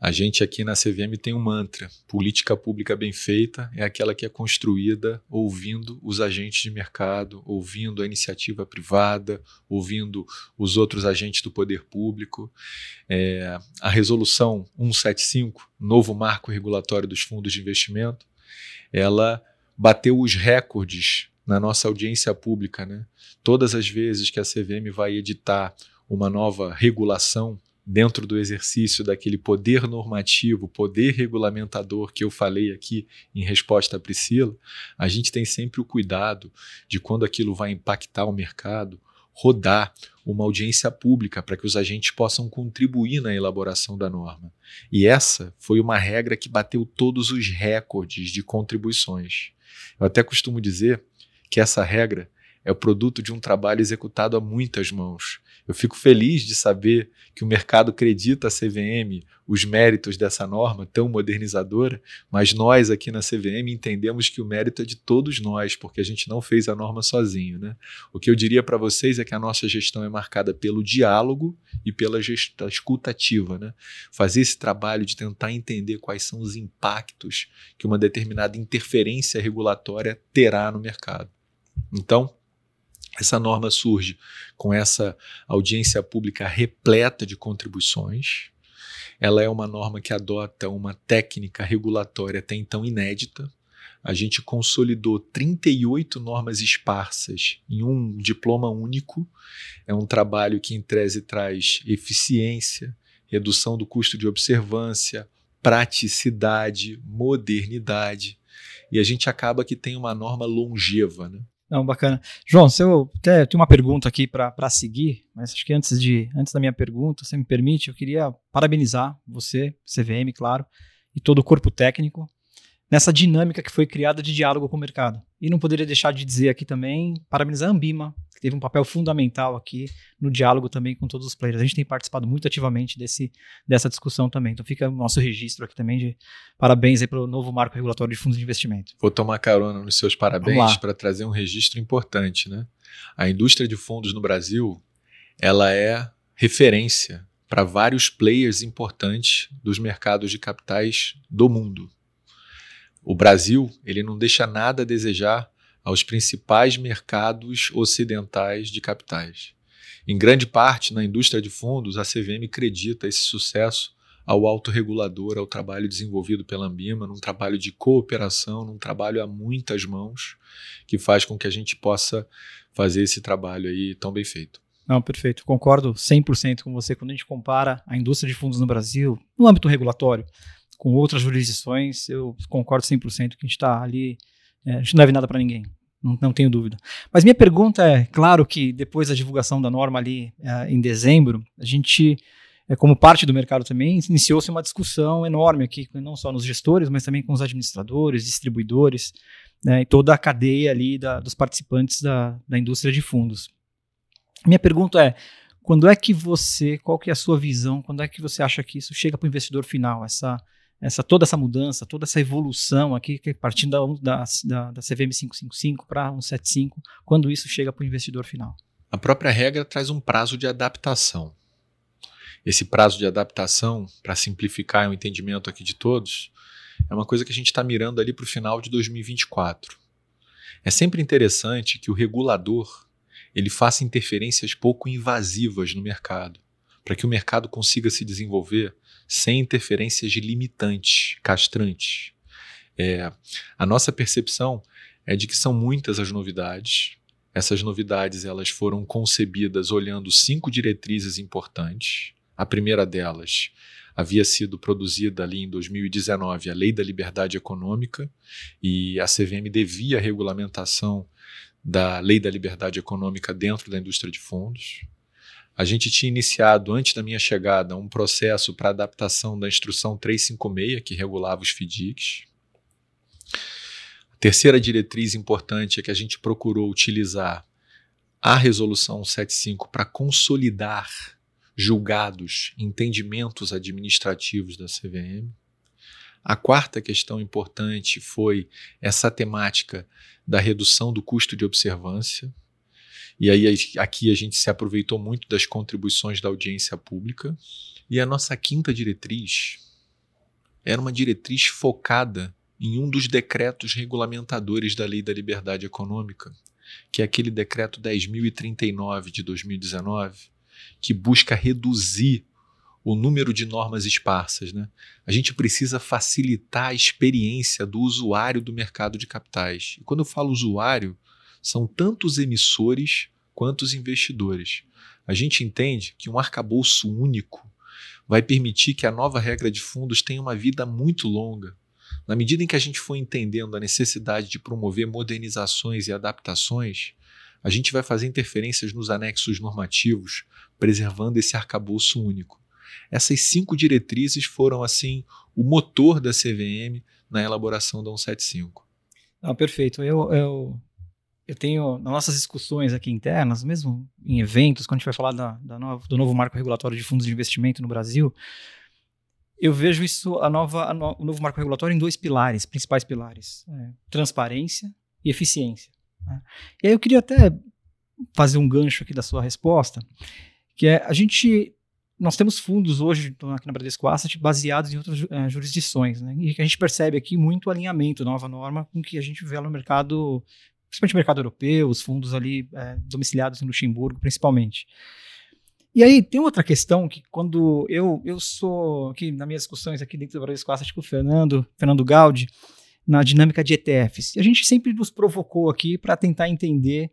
A 0.00 0.10
gente 0.10 0.42
aqui 0.42 0.64
na 0.64 0.72
CVM 0.72 1.14
tem 1.20 1.34
um 1.34 1.38
mantra: 1.38 1.90
política 2.08 2.56
pública 2.56 2.96
bem 2.96 3.12
feita 3.12 3.70
é 3.76 3.84
aquela 3.84 4.14
que 4.14 4.24
é 4.24 4.30
construída 4.30 5.22
ouvindo 5.28 6.00
os 6.02 6.22
agentes 6.22 6.62
de 6.62 6.70
mercado, 6.70 7.42
ouvindo 7.44 8.02
a 8.02 8.06
iniciativa 8.06 8.64
privada, 8.64 9.42
ouvindo 9.68 10.24
os 10.56 10.78
outros 10.78 11.04
agentes 11.04 11.42
do 11.42 11.50
poder 11.50 11.84
público. 11.84 12.50
É, 13.06 13.58
a 13.82 13.90
resolução 13.90 14.66
175, 14.78 15.70
novo 15.78 16.14
marco 16.14 16.50
regulatório 16.50 17.06
dos 17.06 17.20
fundos 17.20 17.52
de 17.52 17.60
investimento, 17.60 18.26
ela 18.90 19.42
bateu 19.76 20.18
os 20.18 20.34
recordes 20.34 21.30
na 21.52 21.60
nossa 21.60 21.86
audiência 21.86 22.34
pública. 22.34 22.86
Né? 22.86 23.04
Todas 23.44 23.74
as 23.74 23.86
vezes 23.86 24.30
que 24.30 24.40
a 24.40 24.42
CVM 24.42 24.90
vai 24.90 25.12
editar 25.12 25.74
uma 26.08 26.30
nova 26.30 26.72
regulação 26.72 27.60
dentro 27.84 28.26
do 28.26 28.38
exercício 28.38 29.04
daquele 29.04 29.36
poder 29.36 29.86
normativo, 29.86 30.66
poder 30.66 31.12
regulamentador 31.12 32.10
que 32.12 32.24
eu 32.24 32.30
falei 32.30 32.72
aqui 32.72 33.06
em 33.34 33.44
resposta 33.44 33.98
à 33.98 34.00
Priscila, 34.00 34.56
a 34.96 35.08
gente 35.08 35.30
tem 35.30 35.44
sempre 35.44 35.80
o 35.80 35.84
cuidado 35.84 36.50
de 36.88 36.98
quando 36.98 37.24
aquilo 37.24 37.54
vai 37.54 37.70
impactar 37.70 38.24
o 38.24 38.32
mercado, 38.32 38.98
rodar 39.34 39.92
uma 40.24 40.44
audiência 40.44 40.90
pública 40.90 41.42
para 41.42 41.56
que 41.56 41.66
os 41.66 41.76
agentes 41.76 42.12
possam 42.12 42.48
contribuir 42.48 43.20
na 43.20 43.34
elaboração 43.34 43.98
da 43.98 44.08
norma. 44.08 44.50
E 44.90 45.06
essa 45.06 45.54
foi 45.58 45.80
uma 45.80 45.98
regra 45.98 46.36
que 46.36 46.48
bateu 46.48 46.86
todos 46.86 47.30
os 47.30 47.48
recordes 47.48 48.30
de 48.30 48.42
contribuições. 48.42 49.52
Eu 49.98 50.06
até 50.06 50.22
costumo 50.22 50.60
dizer 50.60 51.02
que 51.52 51.60
essa 51.60 51.84
regra 51.84 52.30
é 52.64 52.72
o 52.72 52.74
produto 52.74 53.22
de 53.22 53.30
um 53.30 53.38
trabalho 53.38 53.82
executado 53.82 54.36
a 54.36 54.40
muitas 54.40 54.90
mãos. 54.90 55.40
Eu 55.66 55.74
fico 55.74 55.96
feliz 55.96 56.42
de 56.42 56.54
saber 56.54 57.10
que 57.34 57.44
o 57.44 57.46
mercado 57.46 57.90
acredita 57.90 58.48
a 58.48 58.50
CVM 58.50 59.22
os 59.46 59.64
méritos 59.64 60.16
dessa 60.16 60.46
norma 60.46 60.86
tão 60.86 61.08
modernizadora, 61.08 62.00
mas 62.30 62.54
nós 62.54 62.90
aqui 62.90 63.10
na 63.10 63.20
CVM 63.20 63.68
entendemos 63.68 64.28
que 64.28 64.40
o 64.40 64.44
mérito 64.44 64.82
é 64.82 64.84
de 64.84 64.96
todos 64.96 65.40
nós, 65.40 65.76
porque 65.76 66.00
a 66.00 66.04
gente 66.04 66.28
não 66.28 66.40
fez 66.40 66.68
a 66.68 66.74
norma 66.74 67.02
sozinho. 67.02 67.58
Né? 67.58 67.76
O 68.12 68.18
que 68.18 68.30
eu 68.30 68.34
diria 68.34 68.62
para 68.62 68.76
vocês 68.76 69.18
é 69.18 69.24
que 69.24 69.34
a 69.34 69.38
nossa 69.38 69.68
gestão 69.68 70.04
é 70.04 70.08
marcada 70.08 70.54
pelo 70.54 70.82
diálogo 70.82 71.58
e 71.84 71.92
pela 71.92 72.22
gestão 72.22 72.68
escutativa. 72.68 73.58
Né? 73.58 73.74
Fazer 74.10 74.40
esse 74.40 74.58
trabalho 74.58 75.04
de 75.04 75.16
tentar 75.16 75.52
entender 75.52 75.98
quais 75.98 76.22
são 76.22 76.40
os 76.40 76.56
impactos 76.56 77.48
que 77.76 77.86
uma 77.86 77.98
determinada 77.98 78.56
interferência 78.56 79.40
regulatória 79.40 80.20
terá 80.32 80.70
no 80.70 80.80
mercado. 80.80 81.30
Então, 81.92 82.32
essa 83.18 83.38
norma 83.38 83.70
surge 83.70 84.18
com 84.56 84.72
essa 84.72 85.16
audiência 85.46 86.02
pública 86.02 86.48
repleta 86.48 87.26
de 87.26 87.36
contribuições. 87.36 88.50
Ela 89.20 89.42
é 89.42 89.48
uma 89.48 89.66
norma 89.66 90.00
que 90.00 90.12
adota 90.12 90.68
uma 90.68 90.94
técnica 90.94 91.62
regulatória 91.62 92.40
até 92.40 92.54
então 92.54 92.84
inédita. 92.84 93.52
A 94.02 94.14
gente 94.14 94.42
consolidou 94.42 95.20
38 95.20 96.18
normas 96.18 96.60
esparsas 96.60 97.58
em 97.68 97.84
um 97.84 98.16
diploma 98.16 98.68
único. 98.68 99.28
É 99.86 99.94
um 99.94 100.06
trabalho 100.06 100.60
que, 100.60 100.74
em 100.74 100.82
tese, 100.82 101.22
traz 101.22 101.82
eficiência, 101.86 102.96
redução 103.26 103.76
do 103.76 103.86
custo 103.86 104.18
de 104.18 104.26
observância, 104.26 105.28
praticidade, 105.62 107.00
modernidade. 107.04 108.40
E 108.90 108.98
a 108.98 109.04
gente 109.04 109.30
acaba 109.30 109.64
que 109.64 109.76
tem 109.76 109.96
uma 109.96 110.14
norma 110.14 110.46
longeva. 110.46 111.28
Né? 111.28 111.40
Não, 111.72 111.86
bacana. 111.86 112.20
João, 112.46 112.68
se 112.68 112.82
eu 112.82 113.10
até 113.16 113.46
tenho 113.46 113.58
uma 113.58 113.66
pergunta 113.66 114.06
aqui 114.06 114.26
para 114.26 114.68
seguir, 114.68 115.24
mas 115.34 115.54
acho 115.54 115.64
que 115.64 115.72
antes, 115.72 115.98
de, 115.98 116.28
antes 116.36 116.52
da 116.52 116.60
minha 116.60 116.70
pergunta, 116.70 117.24
se 117.24 117.34
me 117.34 117.46
permite, 117.46 117.88
eu 117.88 117.94
queria 117.94 118.30
parabenizar 118.52 119.18
você, 119.26 119.74
CVM, 119.86 120.30
claro, 120.34 120.66
e 121.16 121.20
todo 121.20 121.38
o 121.38 121.42
corpo 121.42 121.70
técnico 121.70 122.28
nessa 122.90 123.10
dinâmica 123.10 123.62
que 123.62 123.70
foi 123.70 123.86
criada 123.86 124.22
de 124.22 124.34
diálogo 124.34 124.68
com 124.68 124.76
o 124.76 124.80
mercado. 124.80 125.18
E 125.40 125.48
não 125.48 125.58
poderia 125.58 125.86
deixar 125.86 126.12
de 126.12 126.26
dizer 126.26 126.50
aqui 126.50 126.66
também, 126.66 127.14
parabenizar 127.30 127.70
a 127.70 127.72
Ambima, 127.72 128.14
teve 128.42 128.56
um 128.56 128.60
papel 128.60 128.84
fundamental 128.84 129.54
aqui 129.54 129.86
no 130.20 130.28
diálogo 130.28 130.68
também 130.68 130.96
com 130.96 131.06
todos 131.06 131.24
os 131.28 131.34
players. 131.34 131.60
A 131.60 131.62
gente 131.62 131.76
tem 131.76 131.84
participado 131.84 132.26
muito 132.26 132.48
ativamente 132.48 132.98
desse, 132.98 133.30
dessa 133.66 133.88
discussão 133.88 134.28
também. 134.28 134.52
Então 134.52 134.66
fica 134.66 134.88
o 134.88 134.92
nosso 134.92 135.20
registro 135.20 135.64
aqui 135.64 135.76
também 135.76 135.96
de 135.96 136.16
parabéns 136.58 137.00
aí 137.00 137.06
pelo 137.06 137.28
novo 137.28 137.52
marco 137.52 137.76
regulatório 137.76 138.12
de 138.12 138.18
fundos 138.18 138.36
de 138.36 138.42
investimento. 138.42 138.94
Vou 139.00 139.12
tomar 139.12 139.38
carona 139.38 139.80
nos 139.80 139.96
seus 139.96 140.16
parabéns 140.16 140.76
para 140.76 140.92
trazer 140.92 141.24
um 141.24 141.30
registro 141.30 141.78
importante. 141.78 142.50
Né? 142.50 142.66
A 143.16 143.30
indústria 143.30 143.68
de 143.68 143.76
fundos 143.76 144.12
no 144.12 144.20
Brasil 144.20 144.82
ela 145.40 145.72
é 145.72 146.10
referência 146.34 147.24
para 147.48 147.62
vários 147.62 148.10
players 148.10 148.60
importantes 148.60 149.48
dos 149.62 149.78
mercados 149.78 150.32
de 150.32 150.38
capitais 150.38 151.14
do 151.30 151.48
mundo. 151.48 151.88
O 153.04 153.14
Brasil 153.14 153.70
ele 153.84 154.02
não 154.02 154.18
deixa 154.18 154.48
nada 154.48 154.82
a 154.82 154.86
desejar 154.86 155.48
aos 155.84 156.02
principais 156.02 156.76
mercados 156.76 157.70
ocidentais 157.74 158.68
de 158.68 158.80
capitais. 158.80 159.54
Em 160.06 160.18
grande 160.18 160.46
parte, 160.46 160.92
na 160.92 161.04
indústria 161.04 161.40
de 161.40 161.48
fundos, 161.48 161.96
a 161.96 162.02
CVM 162.02 162.44
acredita 162.44 163.06
esse 163.06 163.20
sucesso 163.20 163.94
ao 164.26 164.46
autorregulador, 164.46 165.38
ao 165.38 165.46
trabalho 165.46 165.88
desenvolvido 165.88 166.44
pela 166.44 166.66
Ambima, 166.66 167.06
num 167.06 167.18
trabalho 167.18 167.58
de 167.58 167.72
cooperação, 167.72 168.64
num 168.64 168.78
trabalho 168.78 169.22
a 169.22 169.26
muitas 169.26 169.84
mãos, 169.84 170.36
que 170.86 170.98
faz 170.98 171.24
com 171.24 171.36
que 171.36 171.46
a 171.46 171.50
gente 171.50 171.76
possa 171.76 172.26
fazer 172.72 173.02
esse 173.02 173.20
trabalho 173.20 173.68
aí 173.68 173.94
tão 173.94 174.12
bem 174.12 174.24
feito. 174.24 174.60
Não, 174.86 175.00
perfeito. 175.00 175.44
Concordo 175.44 175.94
100% 175.94 176.62
com 176.62 176.72
você. 176.72 176.94
Quando 176.94 177.10
a 177.10 177.14
gente 177.14 177.26
compara 177.26 177.82
a 177.86 177.96
indústria 177.96 178.32
de 178.32 178.38
fundos 178.38 178.60
no 178.60 178.66
Brasil, 178.66 179.18
no 179.38 179.46
âmbito 179.46 179.68
regulatório, 179.68 180.24
com 180.76 180.94
outras 180.94 181.22
jurisdições, 181.22 182.08
eu 182.08 182.36
concordo 182.48 182.84
100% 182.84 183.30
que 183.30 183.36
a 183.40 183.46
gente 183.46 183.52
está 183.52 183.80
ali, 183.80 184.18
é, 184.64 184.74
a 184.74 184.78
gente 184.78 184.94
não 184.94 185.02
deve 185.02 185.12
nada 185.12 185.26
para 185.26 185.38
ninguém. 185.38 185.64
Não, 186.02 186.18
não, 186.20 186.32
tenho 186.32 186.50
dúvida. 186.50 186.76
Mas 187.12 187.22
minha 187.22 187.34
pergunta 187.34 187.86
é, 187.86 188.04
claro 188.06 188.44
que 188.44 188.72
depois 188.72 189.08
da 189.08 189.14
divulgação 189.14 189.62
da 189.62 189.70
norma 189.70 189.98
ali 189.98 190.32
é, 190.40 190.70
em 190.70 190.80
dezembro, 190.80 191.44
a 191.58 191.64
gente, 191.64 192.16
é, 192.68 192.74
como 192.74 192.96
parte 192.96 193.24
do 193.24 193.32
mercado 193.32 193.64
também, 193.64 194.00
iniciou-se 194.08 194.50
uma 194.50 194.62
discussão 194.62 195.24
enorme 195.24 195.64
aqui, 195.64 195.88
não 195.94 196.16
só 196.16 196.32
nos 196.32 196.44
gestores, 196.44 196.88
mas 196.88 197.04
também 197.04 197.22
com 197.22 197.32
os 197.32 197.40
administradores, 197.40 198.24
distribuidores, 198.24 199.12
né, 199.64 199.82
e 199.82 199.86
toda 199.86 200.12
a 200.12 200.18
cadeia 200.18 200.72
ali 200.72 200.98
da, 200.98 201.20
dos 201.20 201.34
participantes 201.34 202.02
da, 202.02 202.36
da 202.48 202.58
indústria 202.58 202.92
de 202.92 203.00
fundos. 203.00 203.48
Minha 204.44 204.58
pergunta 204.58 205.00
é, 205.04 205.14
quando 205.62 205.88
é 205.88 205.94
que 205.94 206.12
você, 206.12 206.78
qual 206.78 206.98
que 206.98 207.10
é 207.10 207.12
a 207.12 207.16
sua 207.16 207.38
visão, 207.38 207.80
quando 207.80 208.02
é 208.02 208.08
que 208.08 208.20
você 208.20 208.42
acha 208.42 208.64
que 208.64 208.78
isso 208.78 208.92
chega 208.92 209.16
para 209.16 209.26
o 209.26 209.28
investidor 209.28 209.64
final, 209.64 210.04
essa, 210.04 210.36
essa, 210.82 211.02
toda 211.04 211.24
essa 211.24 211.36
mudança, 211.36 211.86
toda 211.86 212.04
essa 212.04 212.20
evolução 212.20 212.92
aqui, 212.92 213.20
partindo 213.40 213.70
da, 214.02 214.24
da, 214.44 214.72
da 214.72 214.80
CVM 214.82 215.10
555 215.10 215.86
para 215.86 216.10
175, 216.10 216.82
quando 217.04 217.30
isso 217.30 217.48
chega 217.48 217.72
para 217.72 217.84
o 217.84 217.86
investidor 217.86 218.24
final? 218.24 218.56
A 218.90 218.98
própria 218.98 219.30
regra 219.30 219.64
traz 219.64 219.90
um 219.90 220.00
prazo 220.00 220.36
de 220.36 220.44
adaptação. 220.44 221.32
Esse 222.44 222.64
prazo 222.64 222.98
de 222.98 223.06
adaptação, 223.06 223.86
para 224.02 224.16
simplificar 224.16 224.90
o 224.90 224.92
entendimento 224.92 225.48
aqui 225.48 225.62
de 225.62 225.74
todos, 225.74 226.32
é 226.90 226.94
uma 226.94 227.06
coisa 227.06 227.24
que 227.24 227.30
a 227.30 227.34
gente 227.34 227.46
está 227.46 227.62
mirando 227.62 228.00
ali 228.00 228.12
para 228.12 228.24
o 228.24 228.28
final 228.28 228.60
de 228.60 228.68
2024. 228.68 229.78
É 230.64 230.70
sempre 230.70 231.00
interessante 231.00 231.78
que 231.78 231.92
o 231.92 231.94
regulador 231.94 232.86
ele 233.32 233.48
faça 233.48 233.84
interferências 233.84 234.52
pouco 234.52 234.88
invasivas 234.88 235.74
no 235.74 235.80
mercado, 235.80 236.40
para 236.84 236.96
que 236.96 237.06
o 237.06 237.08
mercado 237.08 237.48
consiga 237.48 237.88
se 237.88 238.04
desenvolver 238.04 238.74
sem 239.06 239.40
interferências 239.40 240.12
limitantes, 240.12 241.16
castrantes. 241.22 242.12
É, 242.76 243.12
a 243.58 243.66
nossa 243.66 243.92
percepção 243.92 244.62
é 245.06 245.16
de 245.16 245.26
que 245.26 245.36
são 245.36 245.52
muitas 245.52 245.98
as 245.98 246.10
novidades. 246.10 246.96
Essas 247.34 247.62
novidades 247.62 248.24
elas 248.24 248.48
foram 248.48 248.84
concebidas 248.84 249.70
olhando 249.70 250.10
cinco 250.10 250.50
diretrizes 250.50 251.18
importantes. 251.18 252.12
A 252.36 252.46
primeira 252.46 252.84
delas 252.84 253.50
havia 253.94 254.24
sido 254.24 254.58
produzida 254.58 255.22
ali 255.22 255.44
em 255.44 255.48
2019 255.48 256.50
a 256.50 256.54
Lei 256.54 256.72
da 256.72 256.82
Liberdade 256.82 257.36
Econômica 257.36 258.10
e 258.62 258.98
a 258.98 259.04
CVM 259.04 259.50
devia 259.50 259.98
a 259.98 260.00
regulamentação 260.00 261.06
da 261.62 262.00
Lei 262.00 262.18
da 262.18 262.30
Liberdade 262.30 262.78
Econômica 262.78 263.32
dentro 263.32 263.70
da 263.70 263.78
indústria 263.78 264.10
de 264.10 264.18
fundos. 264.18 264.84
A 265.56 265.64
gente 265.64 265.90
tinha 265.90 266.08
iniciado, 266.08 266.72
antes 266.72 266.94
da 266.94 267.02
minha 267.02 267.18
chegada, 267.18 267.76
um 267.76 267.88
processo 267.88 268.54
para 268.54 268.70
adaptação 268.70 269.38
da 269.38 269.46
Instrução 269.46 269.96
356, 269.98 270.82
que 270.82 270.94
regulava 270.94 271.42
os 271.42 271.50
FDICs. 271.50 272.24
A 274.12 274.16
terceira 274.18 274.60
diretriz 274.60 275.14
importante 275.14 275.78
é 275.78 275.82
que 275.82 275.90
a 275.90 275.94
gente 275.94 276.18
procurou 276.18 276.70
utilizar 276.70 277.46
a 278.20 278.36
Resolução 278.36 279.04
75 279.04 279.68
para 279.70 279.84
consolidar 279.84 280.88
julgados, 281.56 282.54
entendimentos 282.56 283.52
administrativos 283.52 284.56
da 284.56 284.66
CVM. 284.66 285.28
A 286.24 286.36
quarta 286.36 286.80
questão 286.80 287.20
importante 287.20 288.00
foi 288.00 288.48
essa 288.80 289.10
temática 289.10 289.86
da 290.26 290.40
redução 290.40 290.92
do 290.92 291.02
custo 291.02 291.36
de 291.36 291.44
observância. 291.44 292.32
E 293.22 293.30
aí 293.30 293.46
aqui 293.78 294.10
a 294.10 294.16
gente 294.16 294.34
se 294.34 294.50
aproveitou 294.50 294.98
muito 294.98 295.28
das 295.28 295.46
contribuições 295.46 296.20
da 296.20 296.28
audiência 296.28 296.76
pública. 296.76 297.38
E 297.88 298.00
a 298.00 298.04
nossa 298.04 298.36
quinta 298.36 298.74
diretriz 298.74 299.60
era 300.64 300.80
uma 300.80 300.92
diretriz 300.92 301.44
focada 301.44 302.34
em 302.58 302.80
um 302.80 302.90
dos 302.90 303.06
decretos 303.06 303.74
regulamentadores 303.74 304.74
da 304.74 304.84
Lei 304.84 305.02
da 305.02 305.12
Liberdade 305.12 305.64
Econômica, 305.64 306.34
que 306.90 307.00
é 307.00 307.04
aquele 307.04 307.30
decreto 307.30 307.80
10.039 307.80 309.12
de 309.12 309.22
2019, 309.22 310.18
que 310.80 310.92
busca 310.92 311.36
reduzir 311.36 312.26
o 312.82 312.96
número 312.96 313.32
de 313.32 313.46
normas 313.46 313.86
esparsas. 313.86 314.52
Né? 314.52 314.68
A 315.06 315.12
gente 315.12 315.32
precisa 315.32 315.78
facilitar 315.78 316.70
a 316.70 316.74
experiência 316.74 317.64
do 317.64 317.78
usuário 317.78 318.40
do 318.40 318.52
mercado 318.52 318.98
de 318.98 319.06
capitais. 319.06 319.76
E 319.80 319.84
quando 319.84 320.00
eu 320.00 320.04
falo 320.04 320.32
usuário, 320.32 320.98
são 321.40 321.68
tanto 321.68 322.04
os 322.04 322.18
emissores 322.18 323.11
quanto 323.34 323.62
os 323.62 323.74
investidores. 323.74 324.62
A 325.06 325.14
gente 325.14 325.44
entende 325.44 325.94
que 325.98 326.08
um 326.08 326.18
arcabouço 326.18 326.92
único 326.92 327.50
vai 328.06 328.22
permitir 328.22 328.74
que 328.74 328.86
a 328.86 328.90
nova 328.90 329.18
regra 329.18 329.50
de 329.50 329.60
fundos 329.60 330.02
tenha 330.02 330.20
uma 330.20 330.34
vida 330.34 330.66
muito 330.66 331.08
longa. 331.08 331.56
Na 332.06 332.16
medida 332.16 332.42
em 332.42 332.46
que 332.46 332.56
a 332.56 332.58
gente 332.58 332.80
for 332.80 332.96
entendendo 332.96 333.56
a 333.56 333.60
necessidade 333.60 334.28
de 334.28 334.38
promover 334.38 334.86
modernizações 334.86 335.88
e 335.88 335.92
adaptações, 335.92 336.94
a 337.42 337.50
gente 337.50 337.72
vai 337.72 337.82
fazer 337.82 338.06
interferências 338.06 338.72
nos 338.72 338.90
anexos 338.90 339.40
normativos, 339.40 340.24
preservando 340.58 341.18
esse 341.18 341.36
arcabouço 341.36 342.02
único. 342.02 342.40
Essas 342.90 343.22
cinco 343.22 343.56
diretrizes 343.56 344.24
foram, 344.24 344.62
assim, 344.62 345.04
o 345.34 345.42
motor 345.42 346.00
da 346.00 346.10
CVM 346.10 346.82
na 347.10 347.22
elaboração 347.22 347.82
da 347.82 347.90
175. 347.90 348.66
Não, 349.22 349.34
perfeito. 349.34 349.82
Eu, 349.82 350.12
eu, 350.12 350.60
eu 351.26 351.34
tenho, 351.34 351.78
nas 351.78 351.92
nossas 351.92 352.14
discussões 352.14 352.72
aqui 352.72 352.90
internas, 352.90 353.44
mesmo 353.44 353.88
em 354.04 354.20
eventos, 354.20 354.66
quando 354.66 354.76
a 354.76 354.78
gente 354.78 354.84
vai 354.86 354.94
falar 354.94 355.12
da, 355.12 355.38
da 355.42 355.58
do 355.88 355.96
novo 355.96 356.14
marco 356.14 356.36
regulatório 356.36 356.76
de 356.76 356.82
fundos 356.82 357.06
de 357.06 357.12
investimento 357.12 357.62
no 357.62 357.68
Brasil, 357.68 358.12
eu 359.40 359.52
vejo 359.52 359.82
isso, 359.82 360.18
a 360.18 360.30
nova, 360.30 360.70
a 360.70 360.74
no, 360.74 360.96
o 360.98 361.04
novo 361.04 361.20
marco 361.22 361.38
regulatório, 361.38 361.74
em 361.74 361.78
dois 361.78 361.96
pilares, 361.96 362.46
principais 362.46 362.84
pilares: 362.84 363.44
é, 363.48 363.70
transparência 363.90 364.72
e 365.04 365.10
eficiência. 365.10 365.72
Né? 366.06 366.22
E 366.62 366.66
aí 366.68 366.72
eu 366.72 366.78
queria 366.78 366.98
até 366.98 367.32
fazer 368.14 368.38
um 368.38 368.48
gancho 368.48 368.82
aqui 368.82 368.94
da 368.94 369.02
sua 369.02 369.22
resposta, 369.22 369.80
que 370.56 370.66
é 370.66 370.84
a 370.84 370.92
gente 370.92 371.54
nós 371.98 372.16
temos 372.16 372.36
fundos 372.36 372.80
hoje 372.80 373.16
aqui 373.36 373.46
na 373.46 373.52
Bradesco 373.52 373.86
Asset 373.86 374.18
baseados 374.18 374.72
em 374.72 374.76
outras 374.76 375.02
uh, 375.04 375.28
jurisdições, 375.28 376.02
né? 376.02 376.16
E 376.18 376.34
que 376.34 376.42
a 376.42 376.44
gente 376.44 376.58
percebe 376.58 376.96
aqui 376.96 377.16
muito 377.16 377.48
alinhamento, 377.48 378.04
nova 378.04 378.28
norma, 378.28 378.64
com 378.72 378.82
que 378.82 378.98
a 378.98 379.00
gente 379.00 379.24
vê 379.24 379.40
no 379.40 379.48
mercado, 379.48 380.20
principalmente 380.72 380.94
no 380.94 380.98
mercado 380.98 381.18
europeu, 381.18 381.68
os 381.68 381.82
fundos 381.82 382.14
ali 382.14 382.42
uh, 382.52 382.80
domiciliados 382.86 383.42
em 383.42 383.46
Luxemburgo, 383.46 384.00
principalmente. 384.00 384.66
E 385.74 385.84
aí 385.84 386.02
tem 386.02 386.20
outra 386.20 386.42
questão 386.42 386.88
que 386.88 387.02
quando 387.10 387.66
eu 387.68 388.02
eu 388.04 388.18
sou 388.18 388.90
aqui 388.90 389.12
nas 389.12 389.26
minhas 389.26 389.42
discussões 389.42 389.82
aqui 389.82 389.96
dentro 389.96 390.18
do 390.18 390.22
Bradesco 390.22 390.50
Asset 390.50 390.72
com 390.72 390.80
o 390.80 390.84
Fernando, 390.84 391.46
Fernando 391.58 391.84
Gaudi, 391.84 392.26
na 392.86 393.02
dinâmica 393.02 393.44
de 393.44 393.54
ETFs. 393.54 394.16
E 394.16 394.20
a 394.20 394.22
gente 394.22 394.44
sempre 394.44 394.72
nos 394.72 394.90
provocou 394.90 395.50
aqui 395.50 395.76
para 395.76 395.96
tentar 395.96 396.28
entender 396.28 396.90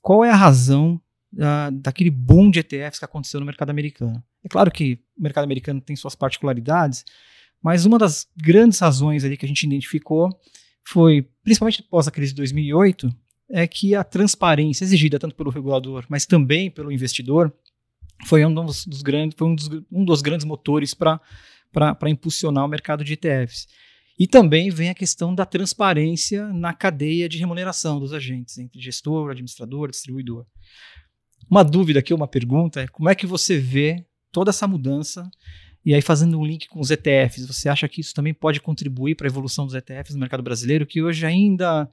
qual 0.00 0.24
é 0.24 0.30
a 0.30 0.36
razão 0.36 1.00
da, 1.32 1.70
daquele 1.70 2.10
boom 2.10 2.50
de 2.50 2.60
ETFs 2.60 2.98
que 2.98 3.04
aconteceu 3.04 3.40
no 3.40 3.46
mercado 3.46 3.70
americano. 3.70 4.22
É 4.44 4.48
claro 4.48 4.70
que 4.70 4.98
o 5.16 5.22
mercado 5.22 5.44
americano 5.44 5.80
tem 5.80 5.96
suas 5.96 6.14
particularidades, 6.14 7.04
mas 7.62 7.86
uma 7.86 7.98
das 7.98 8.26
grandes 8.36 8.78
razões 8.78 9.24
ali 9.24 9.36
que 9.36 9.46
a 9.46 9.48
gente 9.48 9.64
identificou 9.64 10.28
foi, 10.86 11.28
principalmente 11.42 11.84
após 11.86 12.08
a 12.08 12.10
crise 12.10 12.32
de 12.32 12.36
2008, 12.36 13.08
é 13.52 13.66
que 13.66 13.94
a 13.94 14.02
transparência 14.02 14.82
exigida 14.82 15.18
tanto 15.18 15.34
pelo 15.34 15.50
regulador, 15.50 16.06
mas 16.08 16.24
também 16.24 16.70
pelo 16.70 16.90
investidor, 16.90 17.52
foi 18.26 18.44
um 18.44 18.54
dos, 18.54 18.86
dos 18.86 19.02
grandes, 19.02 19.36
foi 19.36 19.48
um 19.48 19.54
dos, 19.54 19.68
um 19.90 20.04
dos 20.04 20.22
grandes 20.22 20.46
motores 20.46 20.94
para 20.94 21.20
impulsionar 22.08 22.64
o 22.64 22.68
mercado 22.68 23.04
de 23.04 23.12
ETFs. 23.12 23.66
E 24.18 24.26
também 24.26 24.70
vem 24.70 24.88
a 24.88 24.94
questão 24.94 25.34
da 25.34 25.44
transparência 25.44 26.46
na 26.48 26.72
cadeia 26.72 27.28
de 27.28 27.38
remuneração 27.38 27.98
dos 27.98 28.12
agentes, 28.12 28.56
entre 28.58 28.80
gestor, 28.80 29.30
administrador, 29.30 29.90
distribuidor. 29.90 30.46
Uma 31.50 31.62
dúvida 31.62 31.98
aqui, 31.98 32.14
uma 32.14 32.28
pergunta 32.28 32.80
é 32.80 32.86
como 32.86 33.08
é 33.08 33.14
que 33.14 33.26
você 33.26 33.58
vê 33.58 34.04
toda 34.30 34.50
essa 34.50 34.66
mudança 34.66 35.30
e 35.84 35.92
aí 35.92 36.00
fazendo 36.00 36.38
um 36.38 36.44
link 36.44 36.68
com 36.68 36.80
os 36.80 36.90
ETFs, 36.90 37.46
você 37.46 37.68
acha 37.68 37.88
que 37.88 38.00
isso 38.00 38.14
também 38.14 38.32
pode 38.32 38.60
contribuir 38.60 39.16
para 39.16 39.26
a 39.26 39.30
evolução 39.30 39.66
dos 39.66 39.74
ETFs 39.74 40.14
no 40.14 40.20
mercado 40.20 40.42
brasileiro, 40.42 40.86
que 40.86 41.02
hoje 41.02 41.26
ainda 41.26 41.90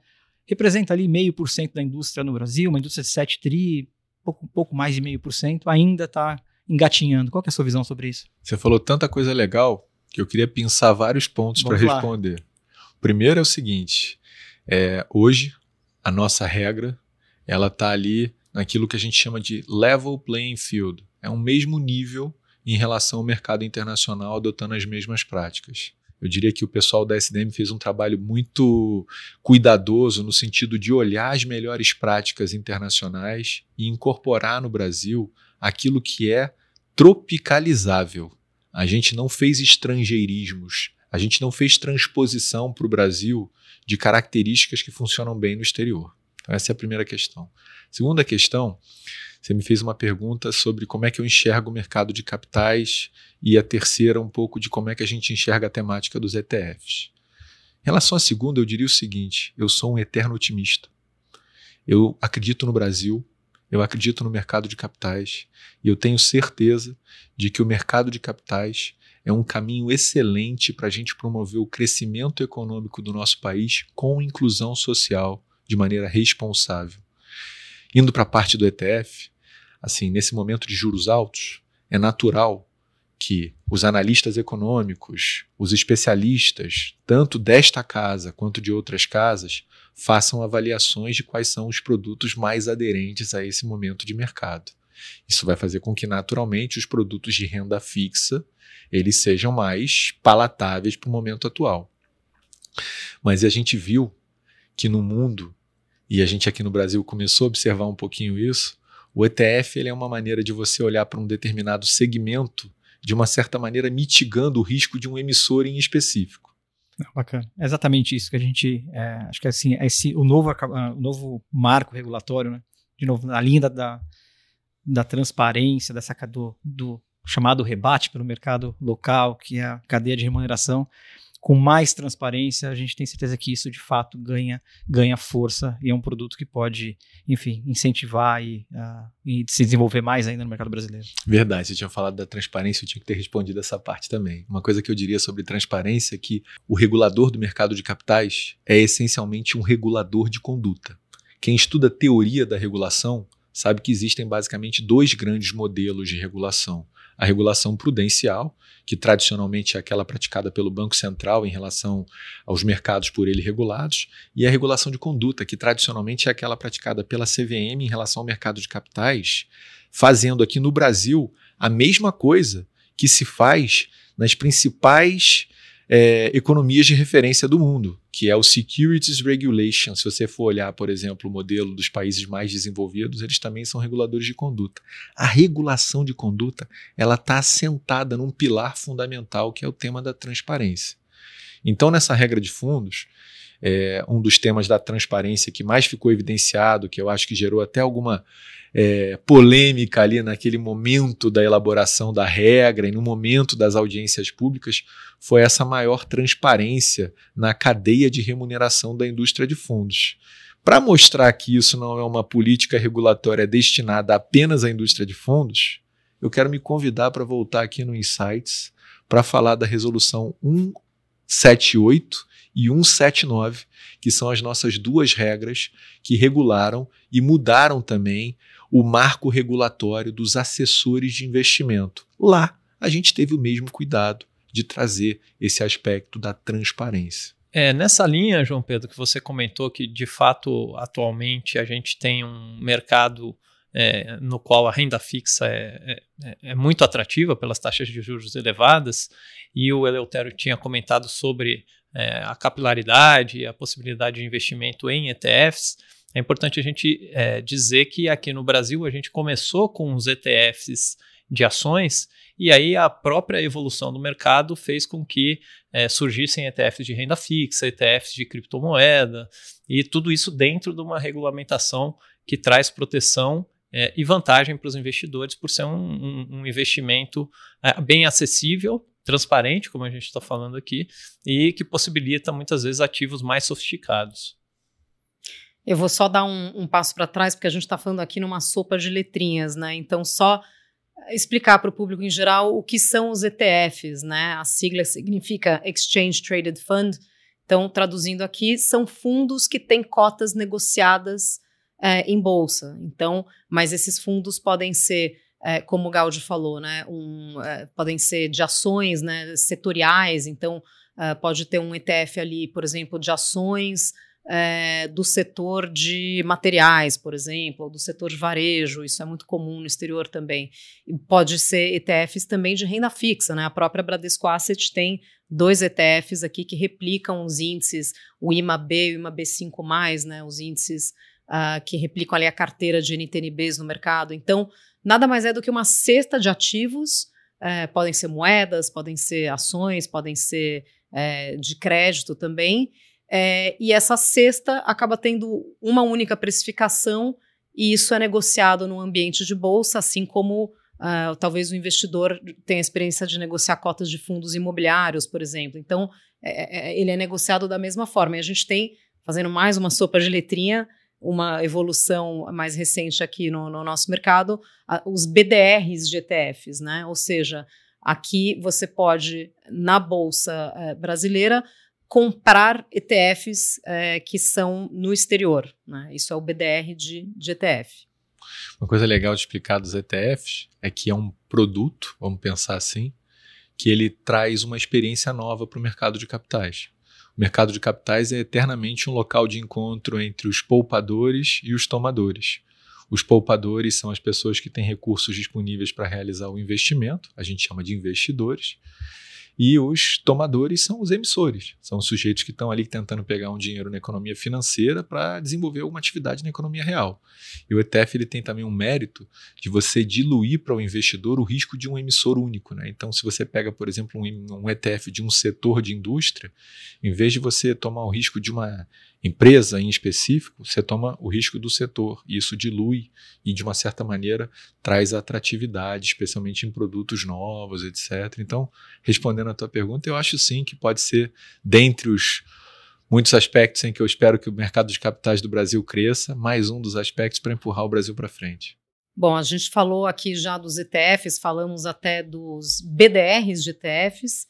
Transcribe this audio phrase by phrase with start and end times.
[0.50, 3.88] representa ali meio por cento da indústria no Brasil, uma indústria de 7 tri,
[4.22, 6.36] pouco, pouco mais de meio por cento, ainda está
[6.68, 7.30] engatinhando.
[7.30, 8.26] Qual é a sua visão sobre isso?
[8.42, 12.42] Você falou tanta coisa legal que eu queria pensar vários pontos para responder.
[12.96, 14.18] O primeiro é o seguinte:
[14.66, 15.54] é, hoje
[16.02, 16.98] a nossa regra
[17.46, 21.04] ela está ali naquilo que a gente chama de level playing field.
[21.22, 22.34] É um mesmo nível
[22.66, 25.92] em relação ao mercado internacional adotando as mesmas práticas.
[26.20, 29.06] Eu diria que o pessoal da SDM fez um trabalho muito
[29.42, 36.30] cuidadoso no sentido de olhar as melhores práticas internacionais e incorporar no Brasil aquilo que
[36.30, 36.52] é
[36.94, 38.30] tropicalizável.
[38.72, 43.50] A gente não fez estrangeirismos, a gente não fez transposição para o Brasil
[43.86, 46.14] de características que funcionam bem no exterior.
[46.42, 47.50] Então, essa é a primeira questão.
[47.90, 48.78] Segunda questão,
[49.40, 53.10] você me fez uma pergunta sobre como é que eu enxergo o mercado de capitais
[53.42, 56.34] e a terceira, um pouco de como é que a gente enxerga a temática dos
[56.34, 57.10] ETFs.
[57.82, 60.88] Em relação à segunda, eu diria o seguinte: eu sou um eterno otimista.
[61.86, 63.24] Eu acredito no Brasil,
[63.70, 65.46] eu acredito no mercado de capitais
[65.82, 66.96] e eu tenho certeza
[67.34, 68.94] de que o mercado de capitais
[69.24, 74.20] é um caminho excelente para a gente promover o crescimento econômico do nosso país com
[74.20, 77.00] inclusão social de maneira responsável.
[77.94, 79.30] Indo para a parte do ETF,
[79.82, 82.68] assim, nesse momento de juros altos, é natural
[83.18, 91.16] que os analistas econômicos, os especialistas, tanto desta casa quanto de outras casas, façam avaliações
[91.16, 94.72] de quais são os produtos mais aderentes a esse momento de mercado.
[95.28, 98.44] Isso vai fazer com que naturalmente os produtos de renda fixa
[98.90, 101.92] eles sejam mais palatáveis para o momento atual.
[103.22, 104.14] Mas a gente viu
[104.76, 105.54] que no mundo
[106.10, 108.76] e a gente aqui no Brasil começou a observar um pouquinho isso,
[109.14, 113.26] o ETF ele é uma maneira de você olhar para um determinado segmento, de uma
[113.26, 116.50] certa maneira mitigando o risco de um emissor em específico.
[117.14, 117.50] Bacana.
[117.58, 118.84] É exatamente isso que a gente.
[118.92, 122.62] É, acho que assim, esse, o, novo, o novo marco regulatório, né?
[122.98, 124.00] de novo, na linha da, da,
[124.84, 130.24] da transparência, dessa, do, do chamado rebate pelo mercado local, que é a cadeia de
[130.24, 130.86] remuneração,
[131.40, 135.90] com mais transparência, a gente tem certeza que isso de fato ganha, ganha força e
[135.90, 140.50] é um produto que pode, enfim, incentivar e, uh, e se desenvolver mais ainda no
[140.50, 141.06] mercado brasileiro.
[141.26, 144.44] Verdade, você tinha falado da transparência, eu tinha que ter respondido essa parte também.
[144.50, 148.56] Uma coisa que eu diria sobre transparência é que o regulador do mercado de capitais
[148.66, 150.98] é essencialmente um regulador de conduta.
[151.40, 156.86] Quem estuda teoria da regulação sabe que existem basicamente dois grandes modelos de regulação
[157.20, 158.56] a regulação prudencial,
[158.86, 162.06] que tradicionalmente é aquela praticada pelo Banco Central em relação
[162.46, 167.04] aos mercados por ele regulados, e a regulação de conduta, que tradicionalmente é aquela praticada
[167.04, 169.44] pela CVM em relação ao mercado de capitais,
[169.92, 175.46] fazendo aqui no Brasil a mesma coisa que se faz nas principais
[175.92, 179.96] é, economias de referência do mundo, que é o Securities Regulation.
[179.96, 183.80] Se você for olhar, por exemplo, o modelo dos países mais desenvolvidos, eles também são
[183.80, 184.80] reguladores de conduta.
[185.16, 190.14] A regulação de conduta ela está assentada num pilar fundamental que é o tema da
[190.14, 190.96] transparência.
[191.64, 193.08] Então, nessa regra de fundos,
[193.62, 197.60] é, um dos temas da transparência que mais ficou evidenciado, que eu acho que gerou
[197.60, 198.24] até alguma
[198.72, 204.84] é, polêmica ali naquele momento da elaboração da regra e no momento das audiências públicas,
[205.18, 210.16] foi essa maior transparência na cadeia de remuneração da indústria de fundos.
[210.64, 215.80] Para mostrar que isso não é uma política regulatória destinada apenas à indústria de fundos,
[216.20, 218.72] eu quero me convidar para voltar aqui no Insights
[219.08, 220.34] para falar da resolução
[221.26, 223.64] 178 e 179,
[224.00, 225.70] que são as nossas duas regras
[226.02, 228.36] que regularam e mudaram também
[228.70, 232.06] o marco regulatório dos assessores de investimento.
[232.18, 237.34] Lá, a gente teve o mesmo cuidado de trazer esse aspecto da transparência.
[237.52, 242.24] É, nessa linha, João Pedro, que você comentou que de fato atualmente a gente tem
[242.24, 243.36] um mercado
[243.74, 248.34] é, no qual a renda fixa é, é, é, muito atrativa pelas taxas de juros
[248.34, 249.08] elevadas,
[249.54, 255.10] e o Eleutério tinha comentado sobre é, a capilaridade e a possibilidade de investimento em
[255.10, 255.76] ETFs.
[256.14, 260.06] É importante a gente é, dizer que aqui no Brasil a gente começou com os
[260.06, 260.96] ETFs
[261.30, 265.40] de ações e aí a própria evolução do mercado fez com que
[265.72, 269.28] é, surgissem ETFs de renda fixa, ETFs de criptomoeda
[269.68, 274.74] e tudo isso dentro de uma regulamentação que traz proteção é, e vantagem para os
[274.74, 277.30] investidores por ser um, um, um investimento
[277.62, 280.86] é, bem acessível, transparente, como a gente está falando aqui,
[281.26, 284.38] e que possibilita muitas vezes ativos mais sofisticados.
[285.66, 288.18] Eu vou só dar um, um passo para trás, porque a gente está falando aqui
[288.18, 289.74] numa sopa de letrinhas, né?
[289.74, 290.42] Então, só
[291.08, 294.34] explicar para o público em geral o que são os ETFs, né?
[294.34, 296.98] A sigla significa Exchange Traded Fund.
[297.44, 301.40] Então, traduzindo aqui, são fundos que têm cotas negociadas
[301.82, 302.78] é, em bolsa.
[302.82, 306.84] Então, mas esses fundos podem ser, é, como o Gaudi falou, né?
[306.88, 309.34] Um, é, podem ser de ações, né?
[309.36, 310.26] Setoriais.
[310.26, 310.62] Então,
[311.22, 313.94] pode ter um ETF ali, por exemplo, de ações
[314.28, 319.26] é, do setor de materiais, por exemplo, ou do setor de varejo, isso é muito
[319.26, 320.50] comum no exterior também.
[320.86, 323.44] E pode ser ETFs também de renda fixa, né?
[323.44, 328.96] A própria Bradesco Asset tem dois ETFs aqui que replicam os índices, o IMA-B e
[328.96, 330.22] o IMA-B5+, né?
[330.22, 330.92] Os índices
[331.28, 334.12] uh, que replicam ali a carteira de NTNBs no mercado.
[334.12, 334.48] Então,
[334.84, 337.08] nada mais é do que uma cesta de ativos,
[337.40, 342.70] é, podem ser moedas, podem ser ações, podem ser é, de crédito também,
[343.10, 347.16] é, e essa cesta acaba tendo uma única precificação
[347.54, 352.60] e isso é negociado no ambiente de bolsa, assim como uh, talvez o investidor tenha
[352.60, 355.58] experiência de negociar cotas de fundos imobiliários, por exemplo.
[355.58, 355.90] Então,
[356.22, 358.16] é, é, ele é negociado da mesma forma.
[358.16, 358.72] E a gente tem,
[359.04, 360.68] fazendo mais uma sopa de letrinha,
[361.00, 364.40] uma evolução mais recente aqui no, no nosso mercado,
[364.84, 366.84] os BDRs de ETFs, né?
[366.86, 367.46] Ou seja,
[367.80, 371.42] aqui você pode, na Bolsa eh, brasileira,
[371.88, 375.52] comprar ETFs é, que são no exterior.
[375.66, 375.90] Né?
[375.92, 377.88] Isso é o BDR de, de ETF.
[378.60, 382.92] Uma coisa legal de explicar dos ETFs é que é um produto, vamos pensar assim,
[383.58, 386.70] que ele traz uma experiência nova para o mercado de capitais.
[387.16, 391.66] O mercado de capitais é eternamente um local de encontro entre os poupadores e os
[391.66, 392.40] tomadores.
[392.90, 397.46] Os poupadores são as pessoas que têm recursos disponíveis para realizar o investimento, a gente
[397.46, 398.56] chama de investidores,
[399.42, 403.38] e os tomadores são os emissores, são os sujeitos que estão ali tentando pegar um
[403.38, 407.02] dinheiro na economia financeira para desenvolver alguma atividade na economia real.
[407.48, 409.08] E o ETF ele tem também um mérito
[409.40, 412.54] de você diluir para o investidor o risco de um emissor único.
[412.54, 412.68] Né?
[412.68, 416.30] Então, se você pega, por exemplo, um, um ETF de um setor de indústria,
[416.82, 418.68] em vez de você tomar o risco de uma
[419.02, 422.02] empresa em específico, você toma o risco do setor.
[422.06, 422.90] E isso dilui
[423.24, 424.30] e, de uma certa maneira,
[424.62, 428.18] traz atratividade, especialmente em produtos novos, etc.
[428.18, 428.50] Então,
[428.82, 432.22] respondendo à tua pergunta, eu acho sim que pode ser, dentre os
[432.90, 436.50] muitos aspectos em que eu espero que o mercado de capitais do Brasil cresça, mais
[436.50, 438.58] um dos aspectos para empurrar o Brasil para frente.
[438.94, 444.26] Bom, a gente falou aqui já dos ETFs, falamos até dos BDRs de ETFs,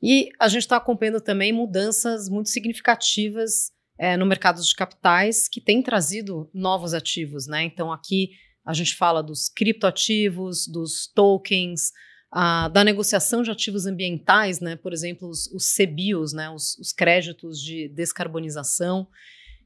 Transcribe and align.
e 0.00 0.28
a 0.38 0.48
gente 0.48 0.62
está 0.62 0.76
acompanhando 0.76 1.20
também 1.20 1.52
mudanças 1.52 2.28
muito 2.28 2.50
significativas 2.50 3.72
é, 3.98 4.16
no 4.16 4.26
mercado 4.26 4.60
de 4.60 4.74
capitais 4.74 5.48
que 5.48 5.60
tem 5.60 5.82
trazido 5.82 6.50
novos 6.52 6.94
ativos, 6.94 7.46
né? 7.46 7.64
Então 7.64 7.92
aqui 7.92 8.30
a 8.64 8.72
gente 8.72 8.94
fala 8.94 9.22
dos 9.22 9.48
criptoativos, 9.48 10.66
dos 10.66 11.06
tokens, 11.14 11.92
a, 12.30 12.68
da 12.68 12.82
negociação 12.82 13.42
de 13.42 13.50
ativos 13.50 13.86
ambientais, 13.86 14.60
né? 14.60 14.76
Por 14.76 14.92
exemplo, 14.92 15.28
os, 15.28 15.46
os 15.48 15.74
CBIOS, 15.74 16.32
né? 16.32 16.48
Os, 16.50 16.78
os 16.78 16.92
créditos 16.92 17.60
de 17.60 17.88
descarbonização. 17.88 19.06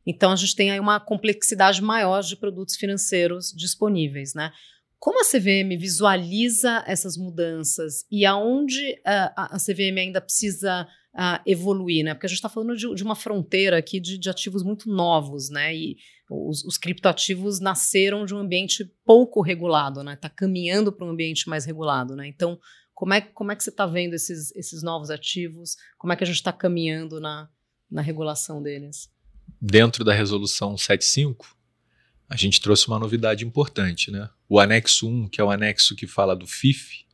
Então 0.07 0.33
a 0.33 0.37
gente 0.37 0.55
tem 0.57 0.71
aí 0.71 0.81
uma 0.81 1.01
complexidade 1.01 1.83
maior 1.83 2.23
de 2.23 2.37
produtos 2.37 2.77
financeiros 2.77 3.53
disponíveis, 3.57 4.35
né? 4.35 4.53
Como 4.99 5.21
a 5.21 5.25
CVM 5.25 5.79
visualiza 5.79 6.83
essas 6.87 7.17
mudanças 7.17 8.05
e 8.11 8.25
aonde 8.25 8.93
uh, 8.93 9.33
a 9.37 9.59
CVM 9.59 9.99
ainda 9.99 10.21
precisa 10.21 10.89
uh, 11.17 11.41
evoluir, 11.47 12.05
né? 12.05 12.15
Porque 12.15 12.27
a 12.27 12.29
gente 12.29 12.37
está 12.37 12.49
falando 12.49 12.77
de, 12.77 12.95
de, 12.95 13.03
uma 13.03 13.17
fronteira 13.17 13.79
aqui 13.79 13.99
de, 13.99 14.19
de, 14.19 14.29
ativos 14.29 14.63
muito 14.63 14.89
novos, 14.89 15.49
né? 15.49 15.75
E 15.75 15.97
os, 16.31 16.65
os, 16.65 16.77
criptoativos 16.77 17.59
nasceram 17.59 18.27
de 18.27 18.35
um 18.35 18.39
ambiente 18.39 18.85
pouco 19.05 19.41
regulado, 19.41 20.05
né? 20.05 20.13
Está 20.13 20.29
caminhando 20.29 20.93
para 20.93 21.07
um 21.07 21.11
ambiente 21.11 21.49
mais 21.49 21.65
regulado, 21.65 22.15
né? 22.15 22.27
Então, 22.29 22.59
como 22.95 23.15
é, 23.15 23.21
como 23.21 23.51
é 23.51 23.57
que 23.57 23.65
você 23.65 23.71
está 23.71 23.87
vendo 23.87 24.15
esses, 24.15 24.55
esses 24.55 24.83
novos 24.83 25.11
ativos? 25.11 25.77
Como 25.99 26.13
é 26.13 26.17
que 26.17 26.25
a 26.25 26.27
gente 26.27 26.37
está 26.37 26.53
caminhando 26.53 27.19
na, 27.21 27.49
na 27.91 28.03
regulação 28.03 28.63
deles? 28.63 29.11
Dentro 29.61 30.05
da 30.05 30.13
resolução 30.13 30.77
75, 30.77 31.57
a 32.29 32.37
gente 32.37 32.61
trouxe 32.61 32.89
uma 32.89 32.99
novidade 32.99 33.45
importante, 33.45 34.11
né? 34.11 34.29
O 34.49 34.61
anexo 34.61 35.09
1, 35.09 35.29
que 35.29 35.41
é 35.41 35.45
o 35.45 35.51
anexo 35.51 35.97
que 35.97 36.07
fala 36.07 36.37
do 36.37 36.47
FIF, 36.47 37.06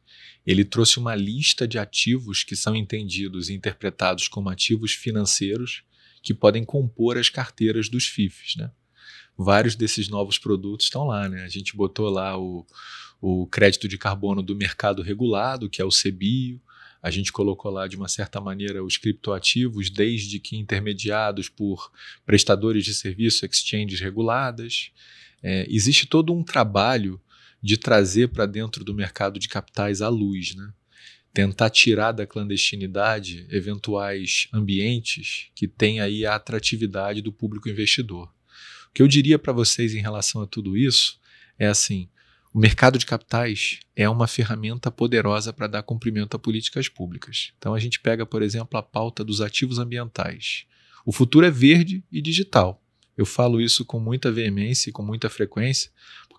ele 0.47 0.65
trouxe 0.65 0.99
uma 0.99 1.15
lista 1.15 1.67
de 1.67 1.79
ativos 1.79 2.43
que 2.43 2.57
são 2.57 2.75
entendidos 2.75 3.49
e 3.49 3.55
interpretados 3.55 4.27
como 4.29 4.49
ativos 4.49 4.93
financeiros 4.93 5.85
que 6.23 6.35
podem 6.35 6.65
compor 6.65 7.19
as 7.19 7.29
carteiras 7.29 7.89
dos 7.89 8.07
FIFs. 8.07 8.57
Né? 8.57 8.71
Vários 9.37 9.75
desses 9.75 10.09
novos 10.09 10.39
produtos 10.39 10.87
estão 10.87 11.05
lá. 11.05 11.29
Né? 11.29 11.43
A 11.43 11.49
gente 11.49 11.77
botou 11.77 12.09
lá 12.09 12.39
o, 12.39 12.67
o 13.21 13.47
crédito 13.47 13.89
de 13.89 13.99
carbono 13.99 14.43
do 14.43 14.55
mercado 14.55 15.03
regulado, 15.03 15.69
que 15.69 15.83
é 15.83 15.85
o 15.85 15.91
CBIO. 15.91 16.61
A 17.03 17.11
gente 17.11 17.33
colocou 17.33 17.71
lá, 17.71 17.89
de 17.89 17.97
uma 17.97 18.07
certa 18.07 18.41
maneira, 18.41 18.85
os 18.85 18.97
criptoativos, 18.97 19.91
desde 19.91 20.39
que 20.39 20.57
intermediados 20.57 21.49
por 21.49 21.91
prestadores 22.25 22.85
de 22.85 22.95
serviço, 22.95 23.45
exchanges 23.45 24.01
reguladas. 24.01 24.93
É, 25.43 25.67
existe 25.69 26.07
todo 26.07 26.33
um 26.33 26.45
trabalho 26.45 27.21
de 27.63 27.77
trazer 27.77 28.29
para 28.29 28.47
dentro 28.47 28.85
do 28.85 28.95
mercado 28.95 29.39
de 29.39 29.49
capitais 29.49 30.03
a 30.03 30.09
luz, 30.09 30.55
né? 30.55 30.73
tentar 31.33 31.71
tirar 31.71 32.13
da 32.13 32.27
clandestinidade 32.27 33.47
eventuais 33.51 34.49
ambientes 34.53 35.47
que 35.55 35.67
têm 35.67 36.01
aí 36.01 36.27
a 36.27 36.35
atratividade 36.35 37.23
do 37.23 37.33
público 37.33 37.69
investidor. 37.69 38.27
O 38.91 38.93
que 38.93 39.01
eu 39.01 39.09
diria 39.09 39.39
para 39.39 39.53
vocês 39.53 39.95
em 39.95 40.01
relação 40.01 40.43
a 40.43 40.47
tudo 40.47 40.77
isso 40.77 41.19
é 41.59 41.67
assim: 41.67 42.09
o 42.53 42.59
mercado 42.59 42.99
de 42.99 43.07
capitais 43.07 43.81
é 43.97 44.07
uma 44.09 44.27
ferramenta 44.27 44.91
poderosa 44.91 45.53
para 45.53 45.67
dar 45.67 45.83
cumprimento 45.83 46.37
a 46.37 46.39
políticas 46.39 46.89
públicas. 46.89 47.53
Então 47.57 47.73
a 47.73 47.79
gente 47.79 47.99
pega, 47.99 48.27
por 48.27 48.43
exemplo, 48.43 48.79
a 48.79 48.83
pauta 48.83 49.25
dos 49.25 49.41
ativos 49.41 49.79
ambientais. 49.79 50.67
O 51.07 51.13
futuro 51.13 51.47
é 51.47 51.51
verde 51.51 52.05
e 52.13 52.21
digital. 52.21 52.83
Eu 53.17 53.27
falo 53.27 53.61
isso 53.61 53.85
com 53.85 53.99
muita 53.99 54.31
veemência 54.31 54.91
e 54.91 54.93
com 54.93 55.03
muita 55.03 55.29
frequência, 55.29 55.91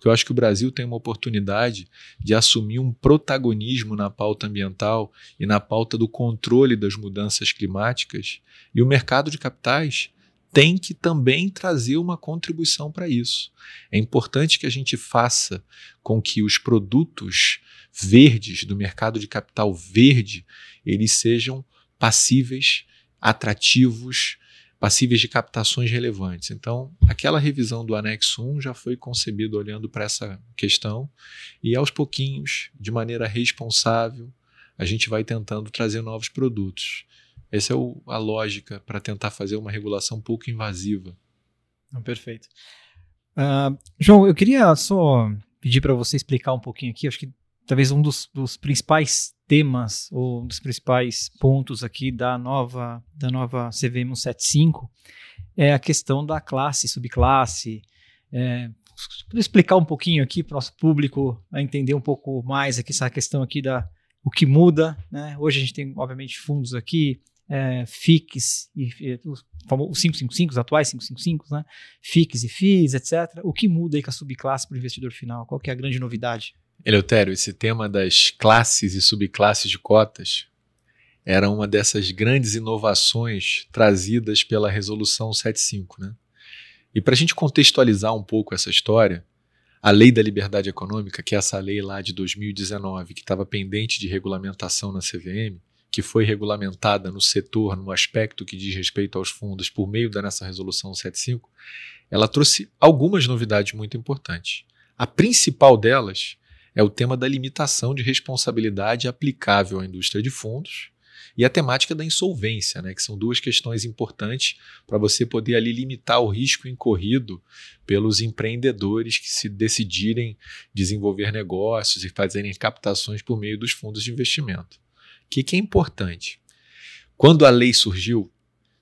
eu 0.08 0.12
acho 0.12 0.26
que 0.26 0.32
o 0.32 0.36
Brasil 0.36 0.72
tem 0.72 0.86
uma 0.86 0.96
oportunidade 0.96 1.88
de 2.20 2.34
assumir 2.34 2.80
um 2.80 2.92
protagonismo 2.92 3.96
na 3.96 4.10
pauta 4.10 4.48
ambiental 4.48 5.12
e 5.40 5.46
na 5.46 5.60
pauta 5.60 5.98
do 5.98 6.08
controle 6.08 6.76
das 6.76 6.96
mudanças 6.96 7.52
climáticas, 7.52 8.42
e 8.74 8.82
o 8.82 8.86
mercado 8.86 9.32
de 9.32 9.38
capitais 9.38 10.10
tem 10.52 10.78
que 10.78 10.94
também 10.94 11.50
trazer 11.50 11.98
uma 11.98 12.16
contribuição 12.16 12.92
para 12.92 13.10
isso. 13.10 13.52
É 13.92 13.98
importante 13.98 14.60
que 14.60 14.68
a 14.68 14.70
gente 14.70 14.96
faça 14.96 15.64
com 16.04 16.22
que 16.22 16.44
os 16.44 16.60
produtos 16.60 17.60
verdes 17.92 18.64
do 18.64 18.76
mercado 18.76 19.20
de 19.20 19.28
capital 19.28 19.74
verde 19.74 20.46
eles 20.86 21.14
sejam 21.14 21.66
passíveis, 21.98 22.86
atrativos, 23.20 24.38
passíveis 24.84 25.22
de 25.22 25.30
captações 25.30 25.90
relevantes. 25.90 26.52
Então, 26.52 26.94
aquela 27.08 27.40
revisão 27.40 27.86
do 27.86 27.96
anexo 27.96 28.46
1 28.46 28.60
já 28.60 28.74
foi 28.74 28.98
concebida 28.98 29.56
olhando 29.56 29.88
para 29.88 30.04
essa 30.04 30.38
questão 30.58 31.10
e 31.64 31.74
aos 31.74 31.90
pouquinhos, 31.90 32.70
de 32.78 32.92
maneira 32.92 33.26
responsável, 33.26 34.30
a 34.78 34.84
gente 34.84 35.10
vai 35.10 35.24
tentando 35.24 35.72
trazer 35.72 36.02
novos 36.02 36.28
produtos. 36.28 37.06
Essa 37.50 37.72
é 37.72 37.76
o, 37.78 38.04
a 38.06 38.18
lógica 38.18 38.82
para 38.86 39.00
tentar 39.00 39.32
fazer 39.32 39.56
uma 39.56 39.72
regulação 39.72 40.20
pouco 40.20 40.50
invasiva. 40.50 41.16
Perfeito. 42.04 42.50
Uh, 43.38 43.80
João, 43.98 44.28
eu 44.28 44.36
queria 44.36 44.76
só 44.76 45.32
pedir 45.62 45.80
para 45.80 45.94
você 45.94 46.18
explicar 46.18 46.52
um 46.52 46.60
pouquinho 46.60 46.92
aqui, 46.92 47.08
acho 47.08 47.20
que 47.20 47.32
talvez 47.66 47.92
um 47.92 48.02
dos, 48.02 48.30
dos, 48.34 48.58
principais 48.58 49.34
temas 49.48 50.10
ou 50.12 50.44
um 50.44 50.48
dos 50.48 50.60
principais 50.60 51.30
pontos 51.40 51.84
aqui 51.84 52.12
da 52.12 52.38
nova 52.38 53.04
da 53.16 53.30
nova 53.30 53.70
CVM 53.70 54.16
175 54.16 54.90
é 55.56 55.74
a 55.74 55.80
questão 55.80 56.26
da 56.26 56.42
classe, 56.42 56.88
subclasse. 56.88 57.82
É, 58.32 58.70
explicar 59.34 59.76
um 59.76 59.86
pouquinho 59.86 60.24
aqui 60.24 60.44
para 60.44 60.56
o 60.56 60.58
nosso 60.58 60.76
público 60.78 61.44
a 61.52 61.62
entender 61.62 61.94
um 61.94 62.02
pouco 62.02 62.42
mais 62.44 62.80
aqui 62.80 62.92
essa 62.92 63.10
questão 63.10 63.44
aqui 63.44 63.62
da 63.62 63.88
o 64.24 64.32
que 64.32 64.46
muda, 64.46 64.98
né? 65.12 65.36
Hoje 65.38 65.58
a 65.58 65.62
gente 65.62 65.74
tem 65.74 65.94
obviamente 65.98 66.40
fundos 66.40 66.74
aqui, 66.74 67.22
é, 67.50 67.86
FICs 67.86 68.70
e 68.76 69.20
os, 69.26 69.46
os 69.70 70.02
555, 70.02 70.52
os 70.52 70.58
atuais 70.58 70.90
555, 70.92 71.46
né? 71.54 71.66
FICs 72.02 72.44
e 72.44 72.50
FIIs, 72.50 72.94
etc. 72.94 73.42
O 73.44 73.52
que 73.52 73.68
muda 73.68 73.98
aí 73.98 74.04
com 74.04 74.10
a 74.10 74.14
subclasse 74.14 74.68
para 74.68 74.76
o 74.76 74.78
investidor 74.78 75.12
final? 75.12 75.46
Qual 75.46 75.60
que 75.60 75.70
é 75.70 75.74
a 75.74 75.76
grande 75.76 76.00
novidade? 76.00 76.56
Eleutério, 76.86 77.32
esse 77.32 77.54
tema 77.54 77.88
das 77.88 78.30
classes 78.30 78.94
e 78.94 79.02
subclasses 79.02 79.72
de 79.72 79.80
cotas 79.80 80.48
era 81.26 81.50
uma 81.50 81.66
dessas 81.66 82.12
grandes 82.12 82.56
inovações 82.56 83.68
trazidas 83.72 84.44
pela 84.44 84.70
Resolução 84.70 85.32
75. 85.32 86.02
Né? 86.02 86.14
E 86.94 87.00
para 87.00 87.14
a 87.14 87.18
gente 87.18 87.34
contextualizar 87.34 88.14
um 88.14 88.24
pouco 88.24 88.54
essa 88.54 88.70
história, 88.70 89.26
a 89.82 89.92
Lei 89.92 90.12
da 90.12 90.22
Liberdade 90.22 90.70
Econômica, 90.70 91.24
que 91.24 91.36
é 91.36 91.38
essa 91.38 91.58
lei 91.60 91.82
lá 91.82 92.02
de 92.02 92.14
2019, 92.14 93.14
que 93.14 93.22
estava 93.22 93.46
pendente 93.46 94.00
de 94.00 94.08
regulamentação 94.08 94.92
na 94.92 95.00
CVM, 95.00 95.62
que 95.90 96.02
foi 96.02 96.26
regulamentada 96.26 97.12
no 97.12 97.22
setor, 97.22 97.78
no 97.78 97.92
aspecto 97.92 98.44
que 98.44 98.58
diz 98.58 98.76
respeito 98.76 99.18
aos 99.18 99.30
fundos, 99.30 99.70
por 99.70 99.88
meio 99.88 100.10
da 100.10 100.22
nossa 100.22 100.46
Resolução 100.46 100.94
75, 100.94 101.50
ela 102.12 102.28
trouxe 102.28 102.70
algumas 102.80 103.26
novidades 103.28 103.74
muito 103.74 103.96
importantes. 103.96 104.66
A 104.98 105.08
principal 105.08 105.78
delas 105.78 106.38
é 106.76 106.82
o 106.82 106.90
tema 106.90 107.16
da 107.16 107.28
limitação 107.28 107.94
de 107.94 108.02
responsabilidade 108.02 109.08
aplicável 109.08 109.80
à 109.80 109.86
indústria 109.86 110.22
de 110.22 110.30
fundos 110.30 110.92
e 111.36 111.44
a 111.44 111.50
temática 111.50 111.96
da 111.96 112.06
insolvência, 112.06 112.82
né, 112.82 112.94
que 112.94 113.02
são 113.02 113.18
duas 113.18 113.40
questões 113.40 113.86
importantes 113.86 114.58
para 114.86 114.98
você 114.98 115.26
poder 115.26 115.56
ali 115.56 115.72
limitar 115.72 116.20
o 116.22 116.30
risco 116.30 116.68
incorrido 116.68 117.42
pelos 117.86 118.22
empreendedores 118.22 119.18
que 119.18 119.32
se 119.32 119.50
decidirem 119.50 120.38
desenvolver 120.74 121.32
negócios 121.32 122.04
e 122.04 122.10
fazerem 122.10 122.54
captações 122.54 123.22
por 123.22 123.40
meio 123.40 123.58
dos 123.58 123.72
fundos 123.72 124.04
de 124.04 124.12
investimento. 124.12 124.78
O 125.26 125.30
que, 125.30 125.44
que 125.44 125.56
é 125.56 125.60
importante? 125.60 126.40
Quando 127.18 127.46
a 127.46 127.50
lei 127.50 127.74
surgiu, 127.74 128.32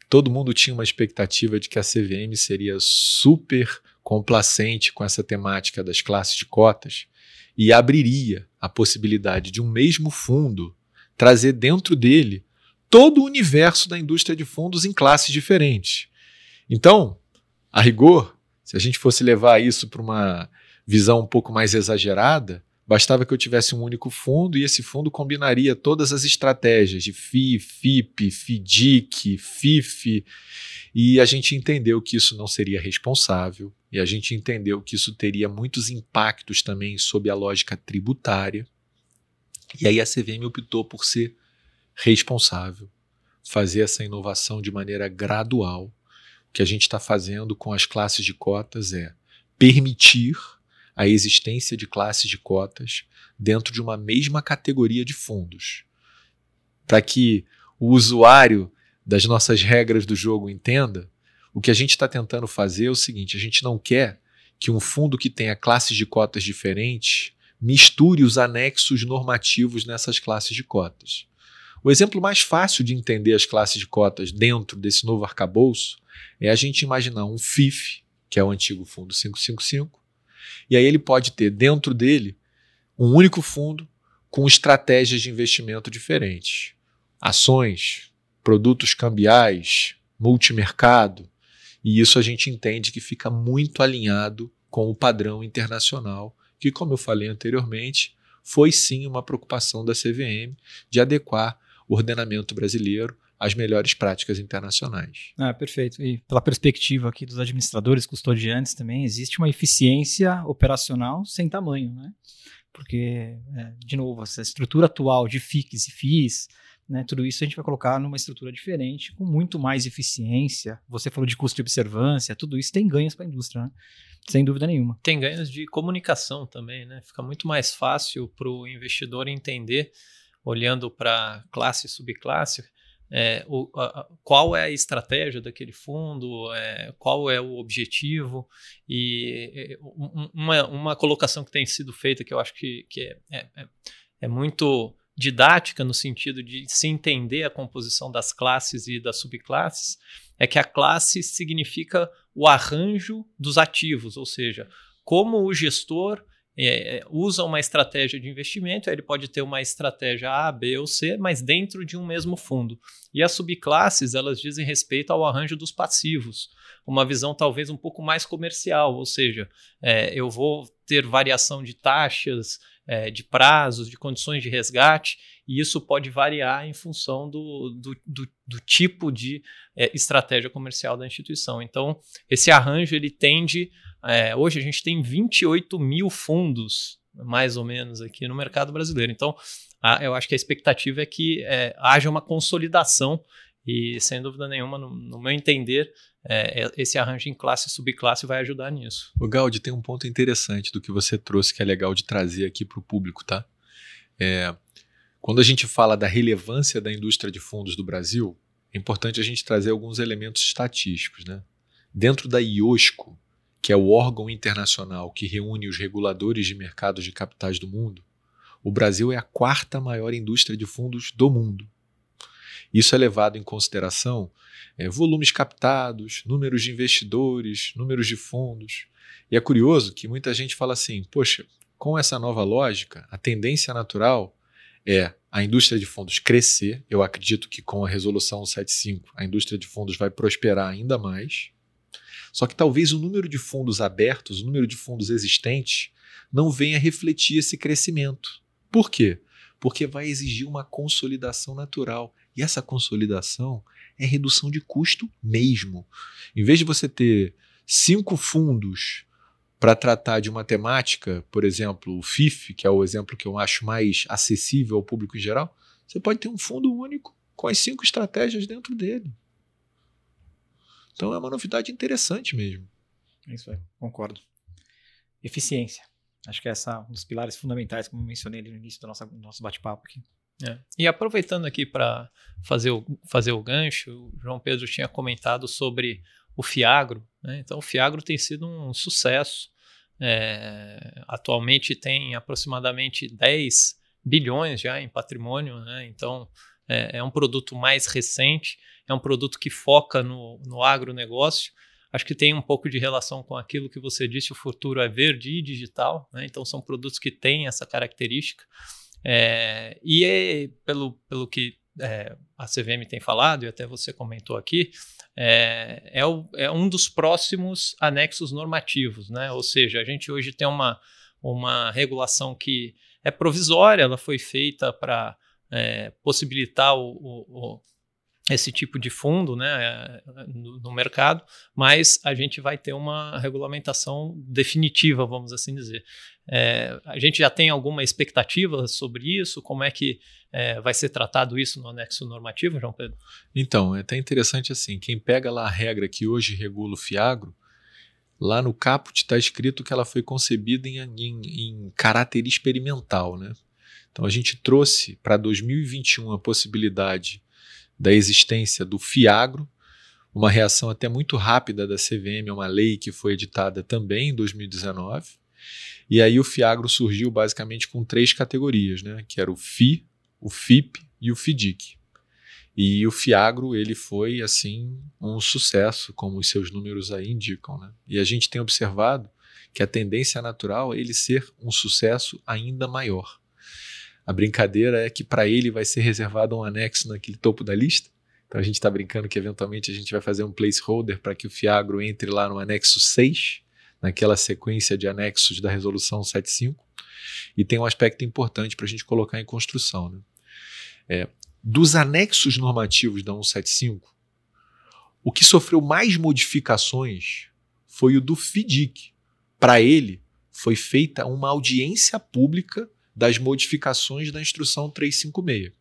todo 0.10 0.32
mundo 0.32 0.54
tinha 0.54 0.74
uma 0.74 0.84
expectativa 0.84 1.60
de 1.60 1.70
que 1.70 1.80
a 1.80 1.84
CVM 1.84 2.36
seria 2.36 2.76
super 2.80 3.82
complacente 4.04 4.92
com 4.92 5.06
essa 5.06 5.24
temática 5.24 5.84
das 5.84 6.02
classes 6.02 6.36
de 6.36 6.46
cotas 6.46 7.06
e 7.58 7.72
abriria 7.72 8.48
a 8.60 8.70
possibilidade 8.70 9.52
de 9.52 9.62
um 9.62 9.70
mesmo 9.70 10.10
fundo 10.10 10.76
trazer 11.18 11.54
dentro 11.54 11.96
dele 11.96 12.46
todo 12.90 13.22
o 13.22 13.26
universo 13.26 13.88
da 13.88 13.98
indústria 13.98 14.36
de 14.36 14.44
fundos 14.44 14.86
em 14.86 14.92
classes 14.92 15.32
diferentes. 15.32 16.08
Então, 16.70 17.18
a 17.72 17.82
rigor, 17.82 18.38
se 18.64 18.76
a 18.76 18.80
gente 18.80 18.98
fosse 18.98 19.24
levar 19.24 19.62
isso 19.62 19.88
para 19.88 20.02
uma 20.02 20.50
visão 20.86 21.22
um 21.22 21.28
pouco 21.28 21.52
mais 21.52 21.74
exagerada, 21.74 22.64
bastava 22.92 23.26
que 23.26 23.34
eu 23.34 23.38
tivesse 23.38 23.74
um 23.74 23.82
único 23.82 24.10
fundo 24.10 24.58
e 24.58 24.66
esse 24.66 24.84
fundo 24.84 25.10
combinaria 25.10 25.74
todas 25.78 26.12
as 26.12 26.26
estratégias 26.26 27.02
de 27.02 27.14
FI, 27.14 27.58
FIP, 27.58 28.30
FIDIC, 28.30 29.38
FIF, 29.38 30.26
e 30.94 31.18
a 31.18 31.24
gente 31.24 31.56
entendeu 31.56 32.02
que 32.02 32.18
isso 32.18 32.36
não 32.36 32.48
seria 32.48 32.82
responsável, 32.82 33.74
e 33.90 33.98
a 33.98 34.04
gente 34.04 34.36
entendeu 34.36 34.82
que 34.82 34.98
isso 34.98 35.16
teria 35.16 35.48
muitos 35.48 35.90
impactos 35.90 36.62
também 36.62 36.98
sob 36.98 37.30
a 37.30 37.34
lógica 37.34 37.78
tributária. 37.78 38.68
E 39.80 39.88
aí 39.88 40.02
a 40.02 40.06
CVM 40.06 40.44
optou 40.44 40.84
por 40.84 41.06
ser 41.06 41.34
responsável, 41.96 42.90
fazer 43.42 43.84
essa 43.84 44.04
inovação 44.04 44.62
de 44.62 44.70
maneira 44.70 45.08
gradual. 45.08 45.86
O 45.86 46.52
que 46.52 46.62
a 46.62 46.66
gente 46.66 46.82
está 46.82 47.00
fazendo 47.00 47.56
com 47.56 47.72
as 47.72 47.86
classes 47.86 48.26
de 48.26 48.34
cotas 48.34 48.92
é 48.92 49.14
permitir 49.58 50.36
a 50.96 51.08
existência 51.08 51.76
de 51.76 51.88
classes 51.88 52.30
de 52.30 52.38
cotas 52.38 53.04
dentro 53.38 53.74
de 53.74 53.82
uma 53.82 53.98
mesma 53.98 54.42
categoria 54.42 55.04
de 55.04 55.14
fundos. 55.14 55.84
Para 56.86 57.02
que 57.02 57.46
o 57.80 57.90
usuário 57.90 58.72
das 59.06 59.26
nossas 59.26 59.62
regras 59.62 60.06
do 60.06 60.16
jogo 60.16 60.50
entenda, 60.50 61.10
o 61.54 61.60
que 61.60 61.72
a 61.72 61.74
gente 61.74 61.92
está 61.92 62.08
tentando 62.08 62.48
fazer 62.48 62.86
é 62.86 62.90
o 62.90 62.96
seguinte: 62.96 63.36
a 63.36 63.40
gente 63.40 63.64
não 63.64 63.78
quer 63.78 64.22
que 64.60 64.72
um 64.72 64.80
fundo 64.80 65.18
que 65.18 65.30
tenha 65.30 65.56
classes 65.56 65.98
de 65.98 66.06
cotas 66.06 66.44
diferentes 66.44 67.34
misture 67.60 68.24
os 68.24 68.38
anexos 68.38 69.06
normativos 69.06 69.86
nessas 69.86 70.20
classes 70.20 70.56
de 70.56 70.64
cotas. 70.64 71.28
O 71.84 71.92
exemplo 71.92 72.22
mais 72.22 72.42
fácil 72.42 72.84
de 72.84 72.94
entender 72.94 73.34
as 73.34 73.46
classes 73.46 73.80
de 73.80 73.88
cotas 73.88 74.32
dentro 74.32 74.78
desse 74.78 75.06
novo 75.06 75.24
arcabouço 75.24 75.98
é 76.40 76.50
a 76.50 76.56
gente 76.56 76.82
imaginar 76.82 77.26
um 77.26 77.38
FIF, 77.38 78.02
que 78.30 78.40
é 78.40 78.44
o 78.44 78.52
antigo 78.52 78.86
fundo 78.86 79.14
555, 79.14 80.01
e 80.70 80.76
aí 80.76 80.84
ele 80.84 81.00
pode 81.00 81.32
ter 81.32 81.50
dentro 81.50 81.94
dele 81.94 82.38
um 82.98 83.14
único 83.14 83.42
fundo 83.42 83.88
com 84.30 84.48
estratégias 84.48 85.22
de 85.22 85.30
investimento 85.30 85.92
diferentes. 85.92 86.74
Ações, 87.20 88.12
produtos 88.44 88.94
cambiais, 88.94 89.96
multimercado, 90.20 91.30
e 91.84 92.00
isso 92.00 92.20
a 92.20 92.22
gente 92.22 92.50
entende 92.50 92.92
que 92.92 93.02
fica 93.02 93.30
muito 93.30 93.82
alinhado 93.82 94.52
com 94.70 94.90
o 94.90 94.96
padrão 94.96 95.44
internacional, 95.44 96.36
que, 96.60 96.72
como 96.72 96.94
eu 96.94 96.98
falei 96.98 97.28
anteriormente, 97.28 98.16
foi 98.44 98.72
sim 98.72 99.06
uma 99.06 99.24
preocupação 99.24 99.84
da 99.84 99.94
CVM 99.94 100.56
de 100.90 101.00
adequar 101.00 101.60
o 101.88 101.96
ordenamento 101.96 102.56
brasileiro 102.56 103.18
às 103.42 103.56
melhores 103.56 103.96
práticas 103.96 104.38
internacionais. 104.38 105.34
Ah, 105.36 105.52
perfeito. 105.52 106.00
E 106.00 106.20
pela 106.28 106.40
perspectiva 106.40 107.10
aqui 107.10 107.26
dos 107.26 107.40
administradores 107.40 108.06
custodiantes 108.06 108.76
também, 108.76 109.04
existe 109.04 109.40
uma 109.40 109.50
eficiência 109.50 110.44
operacional 110.46 111.26
sem 111.26 111.50
tamanho, 111.50 111.92
né? 111.92 112.14
Porque, 112.72 113.36
é, 113.58 113.74
de 113.80 113.98
novo, 113.98 114.22
essa 114.22 114.44
estrutura 114.44 114.86
atual 114.86 115.28
de 115.28 115.40
FICs 115.40 115.88
e 115.88 115.92
FIIs, 115.92 116.48
né, 116.88 117.04
tudo 117.08 117.26
isso 117.26 117.44
a 117.44 117.48
gente 117.48 117.56
vai 117.56 117.66
colocar 117.66 118.00
numa 118.00 118.16
estrutura 118.16 118.52
diferente, 118.52 119.12
com 119.16 119.26
muito 119.26 119.58
mais 119.58 119.88
eficiência. 119.88 120.80
Você 120.88 121.10
falou 121.10 121.26
de 121.26 121.36
custo 121.36 121.56
de 121.56 121.64
observância, 121.64 122.36
tudo 122.36 122.60
isso 122.60 122.72
tem 122.72 122.88
ganhos 122.88 123.16
para 123.16 123.26
a 123.26 123.28
indústria, 123.28 123.64
né? 123.64 123.72
sem 124.30 124.46
dúvida 124.46 124.68
nenhuma. 124.68 125.00
Tem 125.02 125.20
ganhos 125.20 125.50
de 125.50 125.66
comunicação 125.66 126.46
também, 126.46 126.86
né? 126.86 127.02
Fica 127.04 127.24
muito 127.24 127.48
mais 127.48 127.74
fácil 127.74 128.28
para 128.28 128.48
o 128.48 128.68
investidor 128.68 129.28
entender, 129.28 129.92
olhando 130.46 130.92
para 130.92 131.44
classe 131.52 131.88
e 131.88 131.90
subclasse, 131.90 132.64
é, 133.12 133.44
o, 133.48 133.70
a, 133.76 134.08
qual 134.24 134.56
é 134.56 134.64
a 134.64 134.72
estratégia 134.72 135.42
daquele 135.42 135.74
fundo, 135.74 136.54
é, 136.54 136.94
qual 136.98 137.30
é 137.30 137.42
o 137.42 137.58
objetivo. 137.58 138.48
E 138.88 139.78
uma, 140.34 140.68
uma 140.68 140.96
colocação 140.96 141.44
que 141.44 141.52
tem 141.52 141.66
sido 141.66 141.92
feita 141.92 142.24
que 142.24 142.34
eu 142.34 142.40
acho 142.40 142.54
que, 142.54 142.86
que 142.90 143.02
é, 143.02 143.18
é, 143.32 143.38
é, 143.58 143.68
é 144.22 144.28
muito 144.28 144.96
didática 145.18 145.84
no 145.84 145.94
sentido 145.94 146.42
de 146.42 146.66
se 146.68 146.88
entender 146.88 147.44
a 147.44 147.50
composição 147.50 148.10
das 148.10 148.32
classes 148.32 148.88
e 148.88 149.00
das 149.00 149.20
subclasses, 149.20 149.98
é 150.40 150.48
que 150.48 150.58
a 150.58 150.64
classe 150.64 151.22
significa 151.22 152.10
o 152.34 152.48
arranjo 152.48 153.26
dos 153.38 153.58
ativos, 153.58 154.16
ou 154.16 154.26
seja, 154.26 154.68
como 155.04 155.46
o 155.46 155.54
gestor 155.54 156.24
é, 156.58 156.98
é 156.98 157.04
usa 157.10 157.44
uma 157.44 157.60
estratégia 157.60 158.20
de 158.20 158.30
investimento, 158.30 158.90
ele 158.90 159.02
pode 159.02 159.28
ter 159.28 159.42
uma 159.42 159.62
estratégia 159.62 160.32
A, 160.32 160.52
B 160.52 160.78
ou 160.78 160.88
C, 160.88 161.18
mas 161.18 161.42
dentro 161.42 161.86
de 161.86 161.98
um 161.98 162.06
mesmo 162.06 162.36
fundo. 162.36 162.80
E 163.14 163.24
as 163.24 163.32
subclasses, 163.32 164.14
elas 164.14 164.40
dizem 164.40 164.66
respeito 164.66 165.12
ao 165.12 165.26
arranjo 165.26 165.56
dos 165.56 165.72
passivos, 165.72 166.50
uma 166.86 167.06
visão 167.06 167.34
talvez 167.34 167.70
um 167.70 167.78
pouco 167.78 168.02
mais 168.02 168.26
comercial, 168.26 168.96
ou 168.96 169.06
seja, 169.06 169.50
é, 169.82 170.14
eu 170.14 170.30
vou 170.30 170.68
ter 170.86 171.06
variação 171.06 171.64
de 171.64 171.74
taxas, 171.74 172.60
é, 172.92 173.10
de 173.10 173.24
prazos, 173.24 173.90
de 173.90 173.98
condições 173.98 174.44
de 174.44 174.50
resgate, 174.50 175.18
e 175.48 175.62
isso 175.62 175.80
pode 175.80 176.10
variar 176.10 176.68
em 176.68 176.74
função 176.74 177.30
do, 177.30 177.70
do, 177.82 177.96
do, 178.06 178.28
do 178.46 178.60
tipo 178.60 179.10
de 179.10 179.42
é, 179.78 179.90
estratégia 179.96 180.50
comercial 180.50 180.98
da 180.98 181.08
instituição. 181.08 181.62
Então, 181.62 181.98
esse 182.30 182.52
arranjo 182.52 182.94
ele 182.94 183.10
tende. 183.10 183.72
É, 184.04 184.36
hoje 184.36 184.60
a 184.60 184.62
gente 184.62 184.84
tem 184.84 185.02
28 185.02 185.80
mil 185.80 186.10
fundos, 186.10 187.00
mais 187.14 187.56
ou 187.56 187.64
menos, 187.64 188.02
aqui 188.02 188.28
no 188.28 188.36
mercado 188.36 188.74
brasileiro. 188.74 189.10
Então, 189.10 189.34
a, 189.82 190.04
eu 190.04 190.14
acho 190.14 190.28
que 190.28 190.36
a 190.36 190.42
expectativa 190.42 191.02
é 191.02 191.06
que 191.06 191.42
é, 191.46 191.74
haja 191.78 192.10
uma 192.10 192.22
consolidação 192.22 193.24
e, 193.66 194.02
sem 194.02 194.22
dúvida 194.22 194.50
nenhuma, 194.50 194.78
no, 194.78 194.90
no 194.90 195.18
meu 195.18 195.32
entender, 195.32 195.90
é, 196.24 196.64
é, 196.64 196.72
esse 196.78 196.98
arranjo 196.98 197.30
em 197.30 197.34
classe 197.34 197.68
e 197.68 197.72
subclasse 197.72 198.26
vai 198.26 198.40
ajudar 198.42 198.72
nisso. 198.72 199.12
O 199.20 199.28
Gaudi 199.28 199.60
tem 199.60 199.74
um 199.74 199.82
ponto 199.82 200.06
interessante 200.06 200.72
do 200.72 200.80
que 200.80 200.92
você 200.92 201.18
trouxe 201.18 201.54
que 201.54 201.62
é 201.62 201.66
legal 201.66 201.94
de 201.94 202.04
trazer 202.04 202.46
aqui 202.46 202.64
para 202.64 202.80
o 202.80 202.82
público, 202.82 203.24
tá? 203.24 203.46
É, 204.20 204.56
quando 205.20 205.40
a 205.40 205.44
gente 205.44 205.68
fala 205.68 205.96
da 205.96 206.08
relevância 206.08 206.80
da 206.80 206.92
indústria 206.92 207.32
de 207.32 207.40
fundos 207.40 207.76
do 207.76 207.84
Brasil, 207.84 208.38
é 208.74 208.78
importante 208.78 209.20
a 209.20 209.24
gente 209.24 209.44
trazer 209.44 209.72
alguns 209.72 210.00
elementos 210.00 210.42
estatísticos, 210.44 211.26
né? 211.26 211.44
Dentro 211.94 212.30
da 212.30 212.40
IOSCO, 212.40 213.18
que 213.62 213.74
é 213.74 213.76
o 213.76 213.90
órgão 213.90 214.30
internacional 214.30 215.12
que 215.12 215.28
reúne 215.28 215.68
os 215.68 215.78
reguladores 215.78 216.48
de 216.48 216.56
mercados 216.56 217.04
de 217.04 217.12
capitais 217.12 217.60
do 217.60 217.68
mundo, 217.68 218.04
o 218.64 218.72
Brasil 218.72 219.12
é 219.12 219.18
a 219.18 219.22
quarta 219.22 219.82
maior 219.82 220.14
indústria 220.14 220.56
de 220.56 220.66
fundos 220.66 221.12
do 221.12 221.30
mundo. 221.30 221.68
Isso 222.74 222.96
é 222.96 222.98
levado 222.98 223.38
em 223.38 223.44
consideração 223.44 224.32
é, 224.78 224.90
volumes 224.90 225.32
captados, 225.32 226.24
números 226.26 226.64
de 226.64 226.72
investidores, 226.72 227.74
números 227.76 228.08
de 228.08 228.16
fundos. 228.16 228.88
E 229.30 229.36
é 229.36 229.42
curioso 229.42 229.94
que 229.94 230.08
muita 230.08 230.34
gente 230.34 230.56
fala 230.56 230.74
assim: 230.74 231.04
poxa, 231.12 231.46
com 231.78 231.98
essa 231.98 232.20
nova 232.20 232.44
lógica, 232.44 233.08
a 233.10 233.18
tendência 233.18 233.74
natural 233.74 234.38
é 234.86 235.14
a 235.32 235.44
indústria 235.44 235.80
de 235.80 235.86
fundos 235.86 236.20
crescer. 236.20 236.84
Eu 236.90 237.02
acredito 237.02 237.48
que 237.48 237.62
com 237.62 237.86
a 237.86 237.90
resolução 237.90 238.46
75 238.46 239.12
a 239.16 239.24
indústria 239.24 239.58
de 239.58 239.68
fundos 239.68 239.98
vai 239.98 240.10
prosperar 240.10 240.70
ainda 240.70 240.98
mais. 240.98 241.50
Só 242.32 242.48
que 242.48 242.56
talvez 242.56 242.94
o 242.94 243.00
número 243.00 243.28
de 243.28 243.38
fundos 243.38 243.82
abertos, 243.82 244.42
o 244.42 244.46
número 244.46 244.66
de 244.66 244.76
fundos 244.76 245.10
existentes, 245.10 245.92
não 246.32 246.50
venha 246.50 246.80
refletir 246.80 247.38
esse 247.38 247.58
crescimento. 247.58 248.42
Por 248.72 248.90
quê? 248.90 249.20
Porque 249.60 249.86
vai 249.86 250.08
exigir 250.08 250.48
uma 250.48 250.64
consolidação 250.64 251.54
natural. 251.54 252.16
E 252.36 252.42
essa 252.42 252.62
consolidação 252.62 253.64
é 253.98 254.06
redução 254.06 254.50
de 254.50 254.62
custo 254.62 255.10
mesmo. 255.22 255.86
Em 256.36 256.44
vez 256.44 256.60
de 256.60 256.66
você 256.66 256.88
ter 256.88 257.36
cinco 257.66 258.18
fundos 258.18 259.06
para 259.60 259.76
tratar 259.76 260.20
de 260.20 260.30
uma 260.30 260.44
temática, 260.44 261.24
por 261.30 261.44
exemplo, 261.44 261.98
o 261.98 262.02
FIF, 262.02 262.54
que 262.54 262.66
é 262.66 262.70
o 262.70 262.84
exemplo 262.84 263.16
que 263.16 263.28
eu 263.28 263.38
acho 263.38 263.66
mais 263.66 264.06
acessível 264.10 264.78
ao 264.78 264.84
público 264.84 265.18
em 265.18 265.20
geral, 265.20 265.56
você 265.88 266.00
pode 266.00 266.20
ter 266.20 266.30
um 266.30 266.38
fundo 266.38 266.74
único 266.74 267.16
com 267.36 267.48
as 267.48 267.60
cinco 267.60 267.84
estratégias 267.84 268.48
dentro 268.48 268.74
dele. 268.74 269.14
Então 270.94 271.14
é 271.14 271.18
uma 271.18 271.30
novidade 271.30 271.72
interessante 271.72 272.36
mesmo. 272.36 272.68
É 273.28 273.34
isso 273.34 273.52
aí, 273.52 273.60
concordo. 273.80 274.20
Eficiência. 275.24 275.84
Acho 276.28 276.42
que 276.42 276.50
essa 276.50 276.72
é 276.72 276.80
um 276.80 276.92
dos 276.92 277.04
pilares 277.04 277.36
fundamentais, 277.36 277.88
como 277.88 278.02
eu 278.02 278.08
mencionei 278.08 278.42
no 278.42 278.50
início 278.50 278.80
do 278.82 278.88
nosso, 278.88 279.06
nosso 279.18 279.44
bate-papo 279.44 279.84
aqui. 279.86 280.04
É. 280.44 280.58
E 280.78 280.88
aproveitando 280.88 281.46
aqui 281.46 281.66
para 281.66 282.10
fazer 282.44 282.72
o, 282.72 282.86
fazer 283.10 283.32
o 283.32 283.44
gancho, 283.44 283.92
o 283.92 284.20
João 284.22 284.40
Pedro 284.40 284.66
tinha 284.66 284.88
comentado 284.88 285.48
sobre 285.48 286.02
o 286.36 286.44
Fiagro. 286.44 287.06
Né? 287.24 287.40
Então, 287.40 287.60
o 287.60 287.62
Fiagro 287.62 288.02
tem 288.02 288.18
sido 288.18 288.48
um 288.48 288.74
sucesso. 288.74 289.50
É, 290.00 291.04
atualmente 291.08 291.76
tem 291.76 292.16
aproximadamente 292.16 293.08
10 293.08 293.76
bilhões 294.04 294.60
já 294.60 294.82
em 294.82 294.90
patrimônio, 294.90 295.60
né? 295.60 295.86
então 295.86 296.28
é, 296.68 296.98
é, 296.98 297.04
um 297.04 297.12
produto 297.12 297.56
mais 297.56 297.86
recente, 297.86 298.58
é 298.88 298.94
um 298.94 299.00
produto 299.00 299.38
que 299.38 299.52
foca 299.52 300.02
no, 300.02 300.42
no 300.44 300.64
agronegócio. 300.64 301.52
Acho 301.94 302.06
que 302.06 302.16
tem 302.16 302.34
um 302.34 302.42
pouco 302.42 302.68
de 302.68 302.80
relação 302.80 303.22
com 303.22 303.36
aquilo 303.36 303.70
que 303.70 303.80
você 303.80 304.08
disse: 304.08 304.32
o 304.32 304.36
futuro 304.36 304.82
é 304.82 304.88
verde 304.88 305.38
e 305.38 305.42
digital, 305.42 306.10
né? 306.12 306.26
então 306.26 306.44
são 306.44 306.62
produtos 306.62 306.98
que 306.98 307.12
têm 307.12 307.46
essa 307.46 307.66
característica. 307.66 308.44
É, 309.04 309.80
e 309.84 310.04
é, 310.04 310.50
pelo, 310.66 310.94
pelo 311.10 311.28
que 311.28 311.56
é, 311.80 312.16
a 312.38 312.46
CVM 312.46 312.86
tem 312.88 313.00
falado, 313.00 313.44
e 313.44 313.48
até 313.48 313.66
você 313.66 313.94
comentou 313.94 314.38
aqui, 314.38 314.72
é, 315.18 315.82
é, 315.94 316.06
o, 316.06 316.28
é, 316.36 316.50
um 316.50 316.70
dos 316.70 316.88
próximos 316.88 317.76
anexos 317.80 318.32
normativos, 318.32 319.10
né? 319.10 319.32
Ou 319.32 319.44
seja, 319.44 319.80
a 319.80 319.84
gente 319.84 320.12
hoje 320.12 320.32
tem 320.32 320.48
uma, 320.48 320.80
uma 321.22 321.72
regulação 321.72 322.36
que 322.36 322.76
é 323.04 323.12
provisória, 323.12 323.84
ela 323.84 323.98
foi 323.98 324.18
feita 324.20 324.72
para 324.72 325.18
é, 325.52 325.92
possibilitar 326.04 326.76
o, 326.76 327.26
o, 327.28 327.62
esse 328.30 328.52
tipo 328.52 328.78
de 328.78 328.90
fundo 328.90 329.36
né, 329.36 330.02
no, 330.28 330.60
no, 330.60 330.72
mercado, 330.72 331.24
mas 331.56 332.00
a 332.04 332.14
gente 332.14 332.40
vai 332.40 332.58
ter 332.58 332.74
uma 332.74 333.18
regulamentação 333.20 334.14
definitiva, 334.28 335.06
vamos 335.06 335.34
assim 335.34 335.56
dizer. 335.56 335.84
É, 336.30 336.80
a 336.86 337.00
gente 337.00 337.18
já 337.18 337.30
tem 337.30 337.50
alguma 337.50 337.84
expectativa 337.84 338.68
sobre 338.68 339.20
isso? 339.20 339.42
Como 339.42 339.64
é 339.64 339.72
que 339.72 340.00
é, 340.32 340.62
vai 340.62 340.74
ser 340.74 340.90
tratado 340.90 341.40
isso 341.40 341.62
no 341.62 341.70
anexo 341.70 342.06
normativo, 342.06 342.60
João 342.60 342.74
Pedro? 342.74 342.98
Então, 343.36 343.76
é 343.76 343.82
até 343.82 343.98
interessante 343.98 344.52
assim, 344.52 344.80
quem 344.80 345.00
pega 345.00 345.32
lá 345.32 345.46
a 345.46 345.50
regra 345.50 345.90
que 345.90 346.08
hoje 346.08 346.36
regula 346.36 346.74
o 346.74 346.78
FIAGRO, 346.78 347.36
lá 348.20 348.40
no 348.40 348.54
caput 348.54 349.02
está 349.02 349.18
escrito 349.18 349.64
que 349.64 349.74
ela 349.74 349.84
foi 349.84 350.04
concebida 350.04 350.70
em, 350.70 350.78
em, 350.78 351.22
em 351.24 351.74
caráter 351.76 352.28
experimental, 352.28 353.18
né? 353.18 353.34
Então 353.92 354.06
a 354.06 354.10
gente 354.10 354.38
trouxe 354.38 354.96
para 355.02 355.18
2021 355.18 356.12
a 356.14 356.20
possibilidade 356.20 357.22
da 357.82 357.92
existência 357.92 358.64
do 358.64 358.78
FIAGRO, 358.78 359.50
uma 360.14 360.30
reação 360.30 360.70
até 360.70 360.88
muito 360.88 361.18
rápida 361.18 361.68
da 361.68 361.78
CVM, 361.78 362.32
uma 362.32 362.46
lei 362.46 362.78
que 362.78 362.92
foi 362.92 363.14
editada 363.14 363.64
também 363.64 364.10
em 364.10 364.16
2019. 364.16 365.14
E 365.90 366.00
aí 366.00 366.20
o 366.20 366.24
FIAGRO 366.24 366.70
surgiu 366.70 367.10
basicamente 367.10 367.68
com 367.68 367.84
três 367.84 368.14
categorias, 368.14 368.84
né? 368.84 369.04
que 369.08 369.20
era 369.20 369.32
o 369.32 369.36
FI, 369.36 369.88
o 370.20 370.30
FIP 370.30 370.80
e 371.02 371.12
o 371.12 371.16
FIDIC. 371.16 371.82
E 372.56 372.86
o 372.86 372.92
Fiagro 372.92 373.56
ele 373.56 373.74
foi 373.74 374.22
assim 374.22 374.78
um 375.00 375.20
sucesso, 375.22 375.94
como 375.94 376.20
os 376.20 376.30
seus 376.30 376.52
números 376.52 376.92
aí 376.92 377.10
indicam, 377.10 377.58
né? 377.58 377.72
E 377.88 377.98
a 377.98 378.04
gente 378.04 378.30
tem 378.30 378.42
observado 378.42 379.10
que 379.54 379.64
a 379.64 379.68
tendência 379.68 380.22
natural 380.22 380.74
é 380.74 380.80
ele 380.80 380.94
ser 380.94 381.26
um 381.40 381.50
sucesso 381.50 382.22
ainda 382.28 382.68
maior. 382.68 383.21
A 384.12 384.14
brincadeira 384.14 384.86
é 384.86 384.90
que 384.90 385.06
para 385.06 385.26
ele 385.26 385.50
vai 385.50 385.64
ser 385.64 385.80
reservado 385.80 386.36
um 386.36 386.44
anexo 386.44 386.90
naquele 386.90 387.16
topo 387.16 387.46
da 387.46 387.56
lista. 387.56 387.90
Então 388.28 388.42
a 388.42 388.44
gente 388.44 388.56
está 388.56 388.70
brincando 388.70 389.08
que 389.08 389.18
eventualmente 389.18 389.72
a 389.72 389.74
gente 389.74 389.90
vai 389.90 390.02
fazer 390.02 390.26
um 390.26 390.34
placeholder 390.34 391.00
para 391.00 391.16
que 391.16 391.28
o 391.28 391.30
Fiagro 391.30 391.82
entre 391.82 392.12
lá 392.12 392.28
no 392.28 392.38
anexo 392.38 392.78
6, 392.78 393.40
naquela 393.82 394.18
sequência 394.18 394.78
de 394.78 394.86
anexos 394.86 395.40
da 395.40 395.50
resolução 395.50 396.04
75. 396.04 396.62
E 397.38 397.46
tem 397.46 397.58
um 397.58 397.64
aspecto 397.64 398.04
importante 398.04 398.58
para 398.58 398.66
a 398.66 398.68
gente 398.68 398.84
colocar 398.84 399.18
em 399.18 399.24
construção. 399.24 399.88
Né? 399.88 400.00
É, 400.90 401.08
dos 401.42 401.74
anexos 401.74 402.38
normativos 402.38 403.04
da 403.04 403.14
175, 403.14 403.96
o 405.06 405.10
que 405.14 405.24
sofreu 405.24 405.62
mais 405.62 405.96
modificações 405.96 407.30
foi 407.66 407.96
o 407.96 408.02
do 408.02 408.18
FIDIC. 408.18 408.92
Para 409.40 409.62
ele, 409.62 410.04
foi 410.30 410.58
feita 410.58 411.06
uma 411.06 411.30
audiência 411.30 411.98
pública 411.98 412.70
das 413.02 413.18
modificações 413.18 414.12
da 414.12 414.22
instrução 414.22 414.70
356. 414.70 415.54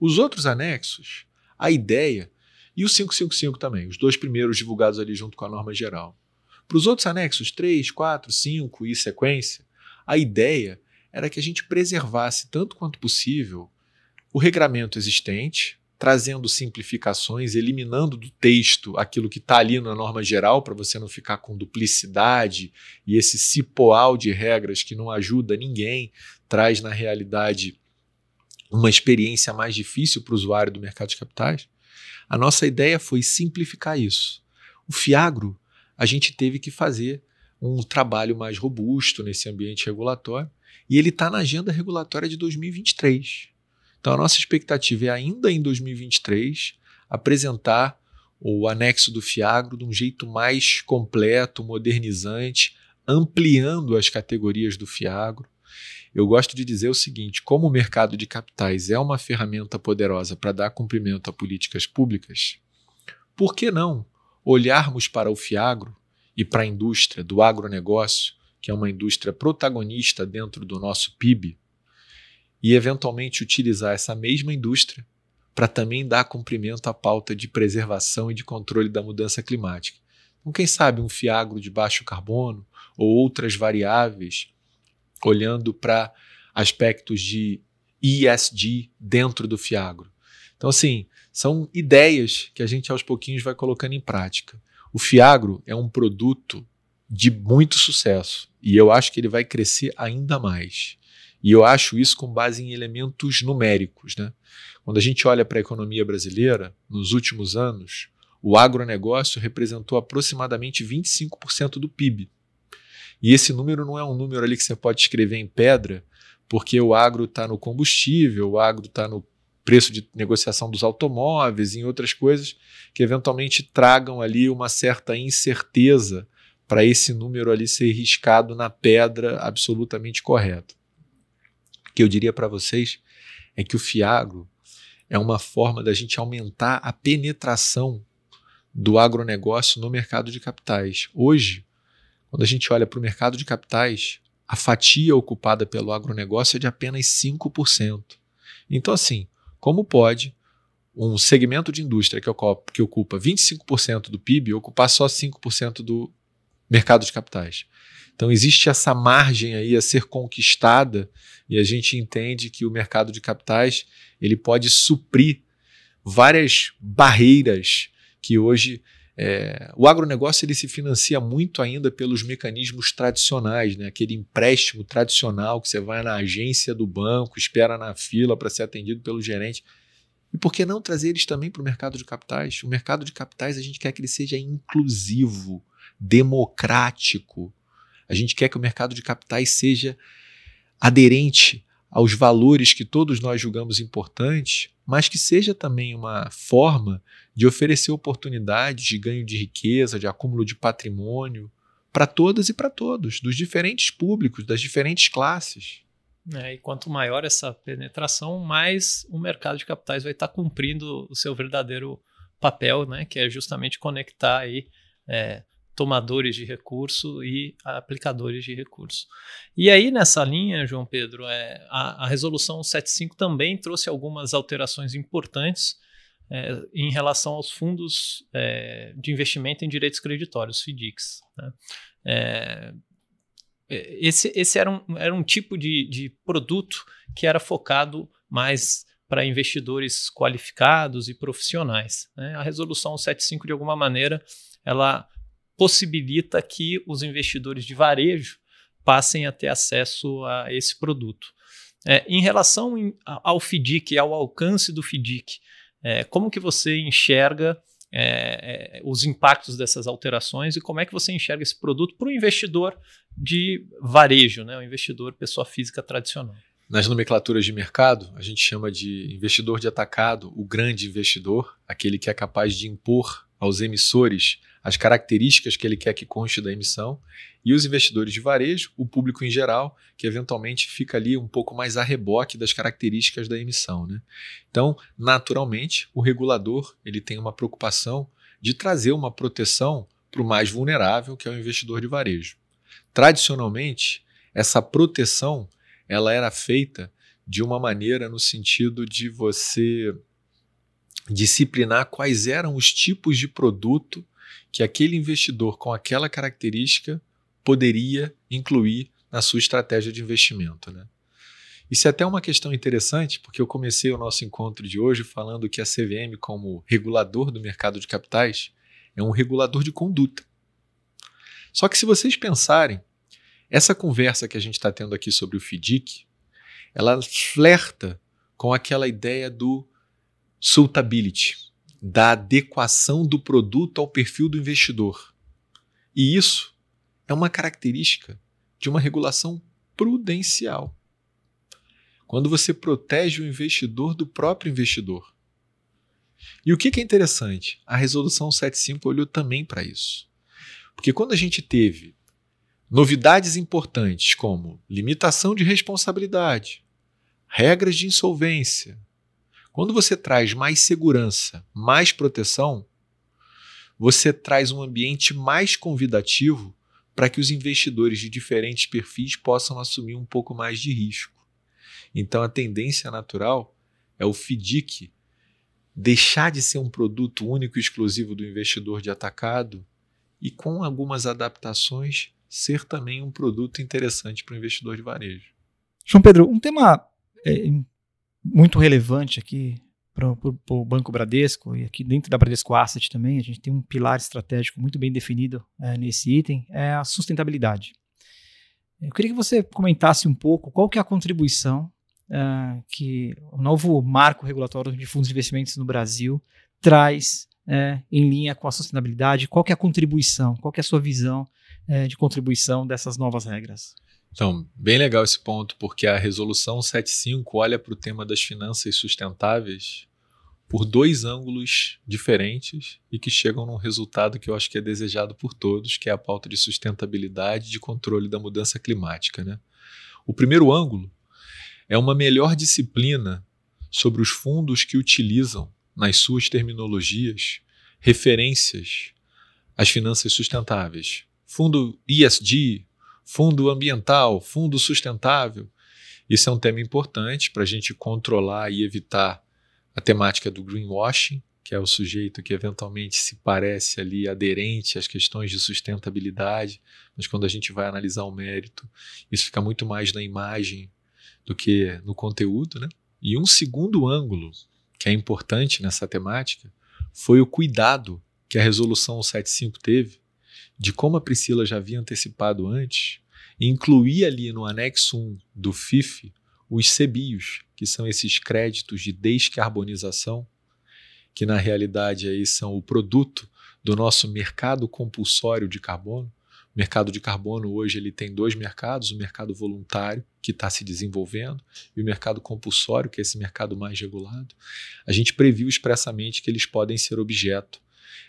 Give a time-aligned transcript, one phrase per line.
[0.00, 1.24] Os outros anexos,
[1.56, 2.28] a ideia,
[2.76, 6.18] e o 555 também, os dois primeiros divulgados ali junto com a norma geral.
[6.66, 9.64] Para os outros anexos 3, 4, 5 e sequência,
[10.04, 10.80] a ideia
[11.12, 13.70] era que a gente preservasse tanto quanto possível
[14.32, 20.62] o regramento existente, trazendo simplificações, eliminando do texto aquilo que está ali na norma geral,
[20.62, 22.72] para você não ficar com duplicidade
[23.06, 26.10] e esse cipoal de regras que não ajuda ninguém,
[26.50, 27.78] traz na realidade
[28.70, 31.68] uma experiência mais difícil para o usuário do mercado de capitais.
[32.28, 34.42] A nossa ideia foi simplificar isso.
[34.86, 35.58] O Fiagro,
[35.96, 37.22] a gente teve que fazer
[37.62, 40.50] um trabalho mais robusto nesse ambiente regulatório
[40.88, 43.48] e ele está na agenda regulatória de 2023.
[44.00, 46.74] Então, a nossa expectativa é ainda em 2023
[47.08, 48.00] apresentar
[48.40, 52.74] o anexo do Fiagro de um jeito mais completo, modernizante,
[53.06, 55.48] ampliando as categorias do Fiagro.
[56.14, 60.34] Eu gosto de dizer o seguinte: como o mercado de capitais é uma ferramenta poderosa
[60.34, 62.58] para dar cumprimento a políticas públicas,
[63.36, 64.04] por que não
[64.44, 65.96] olharmos para o Fiagro
[66.36, 71.58] e para a indústria do agronegócio, que é uma indústria protagonista dentro do nosso PIB,
[72.62, 75.06] e eventualmente utilizar essa mesma indústria
[75.54, 79.98] para também dar cumprimento à pauta de preservação e de controle da mudança climática.
[80.40, 82.66] Então, quem sabe um fiagro de baixo carbono
[82.96, 84.52] ou outras variáveis,
[85.28, 86.12] olhando para
[86.54, 87.60] aspectos de
[88.02, 90.10] ESG dentro do fiagro.
[90.56, 94.60] Então, assim, são ideias que a gente aos pouquinhos vai colocando em prática.
[94.92, 96.66] O fiagro é um produto
[97.08, 100.98] de muito sucesso e eu acho que ele vai crescer ainda mais.
[101.42, 104.14] E eu acho isso com base em elementos numéricos.
[104.16, 104.32] Né?
[104.84, 108.08] Quando a gente olha para a economia brasileira, nos últimos anos,
[108.42, 112.30] o agronegócio representou aproximadamente 25% do PIB.
[113.22, 116.04] E esse número não é um número ali que você pode escrever em pedra,
[116.48, 119.24] porque o agro está no combustível, o agro está no
[119.64, 122.56] preço de negociação dos automóveis, em outras coisas
[122.94, 126.26] que eventualmente tragam ali uma certa incerteza
[126.66, 130.74] para esse número ali ser riscado na pedra absolutamente correto.
[131.88, 133.00] O que eu diria para vocês
[133.56, 134.48] é que o Fiagro
[135.08, 138.04] é uma forma da gente aumentar a penetração
[138.72, 141.08] do agronegócio no mercado de capitais.
[141.12, 141.66] Hoje,
[142.30, 146.60] quando a gente olha para o mercado de capitais, a fatia ocupada pelo agronegócio é
[146.60, 148.02] de apenas 5%.
[148.68, 149.26] Então, assim,
[149.58, 150.34] como pode
[150.94, 156.12] um segmento de indústria que ocupa, que ocupa 25% do PIB ocupar só 5% do
[156.68, 157.66] mercado de capitais?
[158.14, 161.10] Então, existe essa margem aí a ser conquistada
[161.48, 163.86] e a gente entende que o mercado de capitais
[164.20, 165.42] ele pode suprir
[166.04, 167.88] várias barreiras
[168.22, 168.82] que hoje
[169.22, 173.88] é, o agronegócio ele se financia muito ainda pelos mecanismos tradicionais, né?
[173.88, 178.62] aquele empréstimo tradicional que você vai na agência do banco, espera na fila para ser
[178.62, 179.62] atendido pelo gerente.
[180.32, 182.62] E por que não trazer eles também para o mercado de capitais?
[182.62, 185.62] O mercado de capitais a gente quer que ele seja inclusivo,
[186.00, 187.52] democrático.
[188.08, 189.98] A gente quer que o mercado de capitais seja
[190.80, 197.02] aderente aos valores que todos nós julgamos importantes, mas que seja também uma forma
[197.34, 201.50] de oferecer oportunidades de ganho de riqueza, de acúmulo de patrimônio
[201.92, 205.82] para todas e para todos, dos diferentes públicos, das diferentes classes.
[206.34, 211.16] É, e quanto maior essa penetração, mais o mercado de capitais vai estar cumprindo o
[211.16, 212.00] seu verdadeiro
[212.38, 214.68] papel, né, que é justamente conectar aí,
[215.08, 215.42] é,
[215.74, 219.06] tomadores de recurso e aplicadores de recurso.
[219.56, 224.94] E aí, nessa linha, João Pedro, é, a, a resolução 75 também trouxe algumas alterações
[224.94, 225.76] importantes
[226.30, 231.20] é, em relação aos fundos é, de investimento em direitos creditórios, FDICs.
[231.36, 231.52] Né?
[232.06, 232.74] É,
[233.68, 236.84] é, esse, esse era, um, era um tipo de, de produto
[237.16, 242.08] que era focado mais para investidores qualificados e profissionais.
[242.16, 242.34] Né?
[242.36, 244.22] A resolução 75, de alguma maneira,
[244.64, 245.08] ela
[245.60, 248.38] possibilita que os investidores de varejo
[248.82, 251.26] passem a ter acesso a esse produto.
[251.86, 255.34] É, em relação ao FDIC, ao alcance do FDIC,
[255.84, 257.60] é, como que você enxerga
[257.92, 262.08] é, é, os impactos dessas alterações e como é que você enxerga esse produto para
[262.08, 262.74] o investidor
[263.14, 266.34] de varejo, né, o investidor pessoa física tradicional?
[266.70, 271.98] Nas nomenclaturas de mercado, a gente chama de investidor de atacado, o grande investidor, aquele
[271.98, 276.52] que é capaz de impor aos emissores as características que ele quer que conste da
[276.52, 277.00] emissão,
[277.44, 281.54] e os investidores de varejo, o público em geral, que eventualmente fica ali um pouco
[281.54, 283.86] mais a reboque das características da emissão.
[283.86, 284.02] Né?
[284.50, 290.50] Então, naturalmente, o regulador ele tem uma preocupação de trazer uma proteção para o mais
[290.50, 292.36] vulnerável, que é o investidor de varejo.
[292.92, 294.04] Tradicionalmente,
[294.34, 295.48] essa proteção
[295.88, 296.92] ela era feita
[297.26, 299.94] de uma maneira no sentido de você
[301.08, 304.04] disciplinar quais eram os tipos de produto
[304.52, 307.00] que aquele investidor com aquela característica
[307.44, 310.70] poderia incluir na sua estratégia de investimento.
[310.70, 310.86] Né?
[311.70, 315.48] Isso é até uma questão interessante, porque eu comecei o nosso encontro de hoje falando
[315.48, 318.52] que a CVM, como regulador do mercado de capitais,
[318.96, 320.24] é um regulador de conduta.
[321.52, 322.80] Só que se vocês pensarem,
[323.48, 326.06] essa conversa que a gente está tendo aqui sobre o FDIC,
[326.74, 328.00] ela flerta
[328.36, 329.68] com aquela ideia do
[330.40, 331.49] suitability,
[331.80, 335.14] da adequação do produto ao perfil do investidor.
[335.94, 336.54] E isso
[337.08, 338.20] é uma característica
[338.58, 339.40] de uma regulação
[339.76, 340.76] prudencial.
[342.06, 345.14] Quando você protege o investidor do próprio investidor.
[346.44, 347.60] E o que é interessante?
[347.66, 350.08] A resolução 75 olhou também para isso.
[350.76, 351.94] Porque quando a gente teve
[352.70, 356.64] novidades importantes como limitação de responsabilidade,
[357.26, 358.78] regras de insolvência,
[359.60, 362.66] quando você traz mais segurança, mais proteção,
[363.78, 366.56] você traz um ambiente mais convidativo
[366.96, 371.22] para que os investidores de diferentes perfis possam assumir um pouco mais de risco.
[371.94, 373.54] Então a tendência natural
[373.98, 374.90] é o FDIC
[375.76, 379.62] deixar de ser um produto único e exclusivo do investidor de atacado
[380.18, 385.34] e, com algumas adaptações, ser também um produto interessante para o investidor de varejo.
[385.84, 386.82] João Pedro, um tema
[387.26, 387.46] é,
[388.24, 389.56] muito relevante aqui
[389.94, 390.08] para
[390.50, 393.98] o Banco Bradesco e aqui dentro da Bradesco Asset também, a gente tem um pilar
[393.98, 397.72] estratégico muito bem definido é, nesse item, é a sustentabilidade.
[398.80, 401.70] Eu queria que você comentasse um pouco qual que é a contribuição
[402.08, 406.22] uh, que o novo marco regulatório de fundos de investimentos no Brasil
[406.62, 410.62] traz uh, em linha com a sustentabilidade, qual que é a contribuição, qual que é
[410.62, 411.26] a sua visão
[411.68, 413.74] uh, de contribuição dessas novas regras?
[414.12, 418.76] Então, bem legal esse ponto, porque a resolução 75 olha para o tema das finanças
[418.76, 419.86] sustentáveis
[420.48, 425.14] por dois ângulos diferentes e que chegam num resultado que eu acho que é desejado
[425.14, 429.22] por todos, que é a pauta de sustentabilidade e de controle da mudança climática.
[429.22, 429.38] Né?
[430.04, 430.90] O primeiro ângulo
[431.68, 433.24] é uma melhor disciplina
[433.70, 437.40] sobre os fundos que utilizam, nas suas terminologias,
[437.78, 438.92] referências
[439.56, 441.04] às finanças sustentáveis.
[441.24, 442.66] Fundo ESG,
[443.12, 445.50] fundo ambiental, fundo sustentável.
[446.08, 449.20] Isso é um tema importante para a gente controlar e evitar
[449.74, 454.86] a temática do greenwashing, que é o sujeito que eventualmente se parece ali aderente às
[454.86, 456.62] questões de sustentabilidade,
[456.96, 458.68] mas quando a gente vai analisar o mérito,
[459.10, 460.70] isso fica muito mais na imagem
[461.26, 462.68] do que no conteúdo, né?
[463.02, 464.30] E um segundo ângulo
[464.78, 466.52] que é importante nessa temática
[466.92, 469.99] foi o cuidado que a resolução 75 teve
[470.60, 473.00] de como a Priscila já havia antecipado antes,
[473.40, 476.12] incluir ali no anexo 1 do FIF
[476.50, 480.26] os CBIOS, que são esses créditos de descarbonização,
[481.14, 483.26] que na realidade aí são o produto
[483.64, 486.12] do nosso mercado compulsório de carbono.
[486.54, 490.62] O mercado de carbono hoje ele tem dois mercados, o mercado voluntário, que está se
[490.62, 491.42] desenvolvendo,
[491.74, 494.34] e o mercado compulsório, que é esse mercado mais regulado.
[494.86, 497.62] A gente previu expressamente que eles podem ser objeto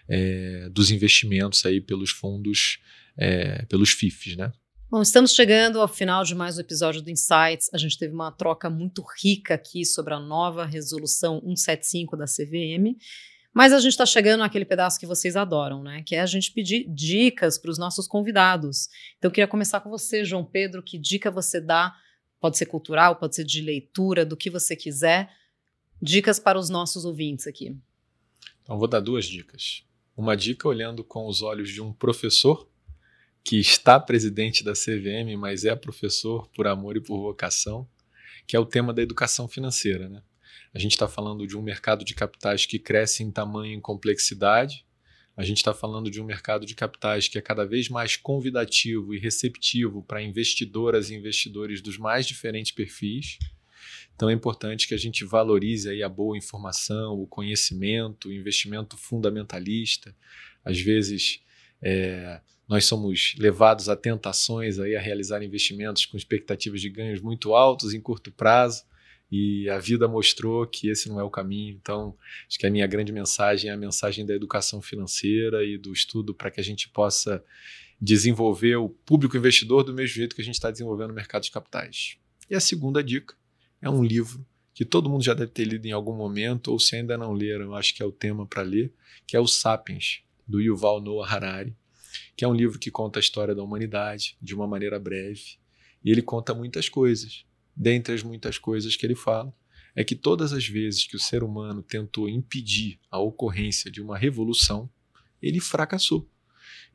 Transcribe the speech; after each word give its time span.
é, 0.08 0.70
dos 0.70 0.91
investimentos 0.91 1.66
aí 1.66 1.82
pelos 1.82 2.12
fundos, 2.12 2.80
é, 3.18 3.66
pelos 3.66 3.91
FIFs, 3.91 4.36
né? 4.36 4.52
Bom, 4.91 5.02
estamos 5.02 5.34
chegando 5.34 5.80
ao 5.80 5.88
final 5.88 6.22
de 6.26 6.36
mais 6.36 6.58
um 6.58 6.62
episódio 6.62 7.02
do 7.02 7.10
Insights. 7.10 7.70
A 7.74 7.78
gente 7.78 7.97
teve 7.97 8.14
uma 8.14 8.30
troca 8.30 8.70
muito 8.70 9.02
rica 9.24 9.54
aqui 9.54 9.86
sobre 9.86 10.14
a 10.14 10.20
nova 10.20 10.66
resolução 10.66 11.39
175 11.39 12.18
da 12.18 12.26
CVM. 12.26 12.97
Mas 13.54 13.72
a 13.72 13.80
gente 13.80 13.91
está 13.91 14.06
chegando 14.06 14.41
naquele 14.41 14.66
pedaço 14.66 14.99
que 14.99 15.06
vocês 15.06 15.38
adoram, 15.38 15.82
né? 15.82 16.04
Que 16.06 16.16
é 16.16 16.20
a 16.22 16.26
gente 16.26 16.52
pedir 16.52 16.86
dicas 16.89 17.58
para 17.58 17.72
os 17.72 17.78
nossos 17.78 18.06
convidados. 18.06 18.89
Então, 19.18 19.30
eu 19.30 19.32
queria 19.32 19.47
começar 19.47 19.80
com 19.82 19.89
você, 19.89 20.26
João 20.26 20.43
Pedro. 20.43 20.84
Que 20.84 20.97
dica 20.97 21.32
você 21.32 21.62
dá? 21.62 21.95
Pode 22.41 22.58
ser 22.58 22.66
cultural, 22.66 23.16
pode 23.18 23.36
ser 23.36 23.45
de 23.45 23.62
leitura, 23.62 24.26
do 24.26 24.36
que 24.36 24.49
você 24.49 24.76
quiser. 24.76 25.30
Dicas 26.02 26.39
para 26.39 26.60
os 26.60 26.70
nossos 26.70 27.06
ouvintes 27.06 27.47
aqui. 27.47 27.78
Então, 28.62 28.78
vou 28.78 28.88
dar 28.88 28.99
duas 28.99 29.26
dicas. 29.26 29.84
Uma 30.22 30.38
dica 30.38 30.67
olhando 30.67 31.03
com 31.03 31.26
os 31.26 31.41
olhos 31.41 31.72
de 31.72 31.82
um 31.82 31.91
professor 31.91 32.69
que 33.43 33.59
está 33.59 33.99
presidente 33.99 34.63
da 34.63 34.74
CVM, 34.74 35.36
mas 35.36 35.65
é 35.65 35.76
professor 35.76 36.47
por 36.49 36.67
amor 36.67 36.95
e 36.95 37.01
por 37.01 37.19
vocação, 37.19 37.89
que 38.45 38.55
é 38.55 38.59
o 38.59 38.65
tema 38.67 38.93
da 38.93 39.01
educação 39.01 39.47
financeira. 39.47 40.07
Né? 40.07 40.22
A 40.76 40.78
gente 40.78 40.91
está 40.91 41.07
falando 41.07 41.47
de 41.47 41.57
um 41.57 41.61
mercado 41.63 42.05
de 42.05 42.13
capitais 42.13 42.67
que 42.67 42.78
cresce 42.78 43.24
em 43.24 43.32
tamanho 43.32 43.80
e 43.80 43.82
complexidade. 43.82 44.86
A 45.36 45.43
gente 45.43 45.57
está 45.57 45.74
falando 45.74 46.11
de 46.11 46.22
um 46.22 46.24
mercado 46.24 46.67
de 46.67 46.76
capitais 46.76 47.28
que 47.28 47.39
é 47.39 47.41
cada 47.41 47.65
vez 47.65 47.89
mais 47.89 48.15
convidativo 48.15 49.15
e 49.15 49.17
receptivo 49.17 50.03
para 50.03 50.22
investidoras 50.22 51.09
e 51.09 51.15
investidores 51.15 51.82
dos 51.82 51.97
mais 51.97 52.28
diferentes 52.28 52.72
perfis. 52.72 53.39
Então 54.22 54.30
é 54.30 54.34
importante 54.34 54.88
que 54.88 54.93
a 54.93 54.97
gente 54.97 55.26
valorize 55.26 55.89
aí 55.89 56.03
a 56.03 56.07
boa 56.07 56.38
informação, 56.38 57.19
o 57.19 57.26
conhecimento, 57.26 58.30
o 58.30 58.32
investimento 58.32 58.95
fundamentalista. 58.95 60.15
Às 60.63 60.80
vezes 60.80 61.41
é, 61.82 62.39
nós 62.67 62.86
somos 62.86 63.34
levados 63.39 63.89
a 63.89 63.95
tentações 63.95 64.78
aí 64.78 64.95
a 64.95 65.01
realizar 65.01 65.41
investimentos 65.41 66.05
com 66.05 66.15
expectativas 66.15 66.82
de 66.82 66.89
ganhos 66.91 67.19
muito 67.19 67.55
altos 67.55 67.95
em 67.95 67.99
curto 67.99 68.32
prazo 68.32 68.84
e 69.32 69.67
a 69.72 69.80
vida 69.80 70.07
mostrou 70.07 70.67
que 70.67 70.89
esse 70.89 71.09
não 71.09 71.19
é 71.19 71.24
o 71.24 71.30
caminho. 71.32 71.76
Então, 71.82 72.15
acho 72.47 72.59
que 72.59 72.67
a 72.67 72.69
minha 72.69 72.86
grande 72.86 73.11
mensagem 73.11 73.72
é 73.72 73.74
a 73.74 73.78
mensagem 73.78 74.24
da 74.24 74.36
educação 74.36 74.84
financeira 74.84 75.65
e 75.65 75.80
do 75.80 75.91
estudo 75.91 76.32
para 76.32 76.51
que 76.51 76.59
a 76.59 76.63
gente 76.63 76.88
possa 76.89 77.43
desenvolver 77.99 78.76
o 78.76 78.88
público 78.88 79.36
investidor 79.36 79.84
do 79.84 79.95
mesmo 79.95 80.13
jeito 80.13 80.36
que 80.36 80.43
a 80.43 80.45
gente 80.45 80.53
está 80.57 80.69
desenvolvendo 80.69 81.09
o 81.09 81.15
mercado 81.15 81.41
de 81.41 81.49
capitais. 81.49 82.17
E 82.47 82.53
a 82.53 82.59
segunda 82.59 83.03
dica 83.03 83.40
é 83.82 83.89
um 83.89 84.03
livro 84.03 84.45
que 84.73 84.86
todo 84.86 85.09
mundo 85.09 85.23
já 85.23 85.34
deve 85.34 85.51
ter 85.51 85.65
lido 85.65 85.86
em 85.86 85.91
algum 85.91 86.15
momento, 86.15 86.71
ou 86.71 86.79
se 86.79 86.95
ainda 86.95 87.17
não 87.17 87.34
leram, 87.34 87.75
acho 87.75 87.93
que 87.93 88.01
é 88.01 88.05
o 88.05 88.11
tema 88.11 88.45
para 88.45 88.61
ler, 88.61 88.93
que 89.27 89.36
é 89.36 89.39
o 89.39 89.47
Sapiens, 89.47 90.21
do 90.47 90.61
Yuval 90.61 91.01
Noah 91.01 91.29
Harari 91.29 91.75
que 92.41 92.45
é 92.45 92.47
um 92.47 92.55
livro 92.55 92.79
que 92.79 92.89
conta 92.89 93.19
a 93.19 93.21
história 93.21 93.53
da 93.53 93.61
humanidade 93.61 94.36
de 94.41 94.55
uma 94.55 94.65
maneira 94.65 94.99
breve. 94.99 95.59
E 96.03 96.09
ele 96.09 96.23
conta 96.23 96.55
muitas 96.55 96.89
coisas. 96.89 97.45
Dentre 97.75 98.15
as 98.15 98.23
muitas 98.23 98.57
coisas 98.57 98.95
que 98.95 99.05
ele 99.05 99.13
fala, 99.13 99.53
é 99.95 100.03
que 100.03 100.15
todas 100.15 100.51
as 100.51 100.65
vezes 100.65 101.05
que 101.05 101.15
o 101.15 101.19
ser 101.19 101.43
humano 101.43 101.84
tentou 101.84 102.27
impedir 102.27 102.99
a 103.11 103.19
ocorrência 103.19 103.91
de 103.91 104.01
uma 104.01 104.17
revolução, 104.17 104.89
ele 105.39 105.59
fracassou. 105.59 106.27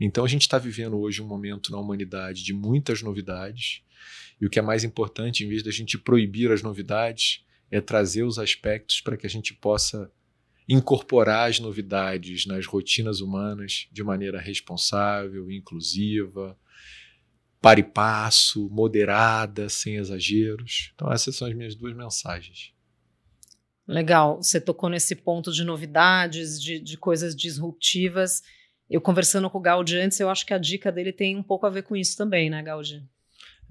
Então 0.01 0.25
a 0.25 0.29
gente 0.29 0.43
está 0.43 0.59
vivendo 0.59 0.99
hoje 0.99 1.23
um 1.23 1.27
momento 1.27 1.73
na 1.73 1.79
humanidade 1.79 2.45
de 2.45 2.53
muitas 2.53 3.03
novidades, 3.03 3.83
e 4.41 4.47
o 4.47 4.51
que 4.51 4.59
é 4.59 4.63
mais 4.63 4.85
importante, 4.85 5.45
em 5.45 5.49
vez 5.49 5.63
da 5.63 5.71
gente 5.71 5.97
proibir 5.97 6.53
as 6.53 6.63
novidades, 6.63 7.45
é 7.71 7.81
trazer 7.81 8.23
os 8.23 8.39
aspectos 8.39 9.01
para 9.01 9.17
que 9.17 9.27
a 9.27 9.31
gente 9.31 9.55
possa 9.55 10.11
incorporar 10.69 11.49
as 11.49 11.61
novidades 11.61 12.45
nas 12.45 12.67
rotinas 12.67 13.21
humanas 13.21 13.89
de 13.93 14.03
maneira 14.03 14.41
responsável, 14.41 15.51
inclusiva, 15.51 16.59
para 17.61 17.81
e 17.81 17.83
passo, 17.83 18.69
moderada, 18.69 19.69
sem 19.69 19.97
exageros. 19.97 20.93
Então, 20.95 21.13
essas 21.13 21.35
são 21.37 21.49
as 21.49 21.55
minhas 21.55 21.75
duas 21.75 21.95
mensagens. 21.95 22.73
Legal, 23.87 24.43
você 24.43 24.61
tocou 24.61 24.89
nesse 24.89 25.15
ponto 25.15 25.53
de 25.53 25.63
novidades, 25.63 26.61
de, 26.61 26.81
de 26.81 26.97
coisas 26.97 27.35
disruptivas. 27.35 28.43
Eu 28.89 29.01
conversando 29.01 29.51
com 29.51 29.59
o 29.59 29.61
Gaudi 29.61 29.99
antes, 29.99 30.21
eu 30.21 30.31
acho 30.31 30.47
que 30.47 30.55
a 30.55 30.59
dica 30.59 30.93
dele 30.93 31.13
tem 31.13 31.37
um 31.37 31.43
pouco 31.43 31.67
a 31.67 31.71
ver 31.71 31.83
com 31.83 31.97
isso 31.97 32.17
também, 32.17 32.49
né, 32.49 32.63
Gaudi? 32.63 33.05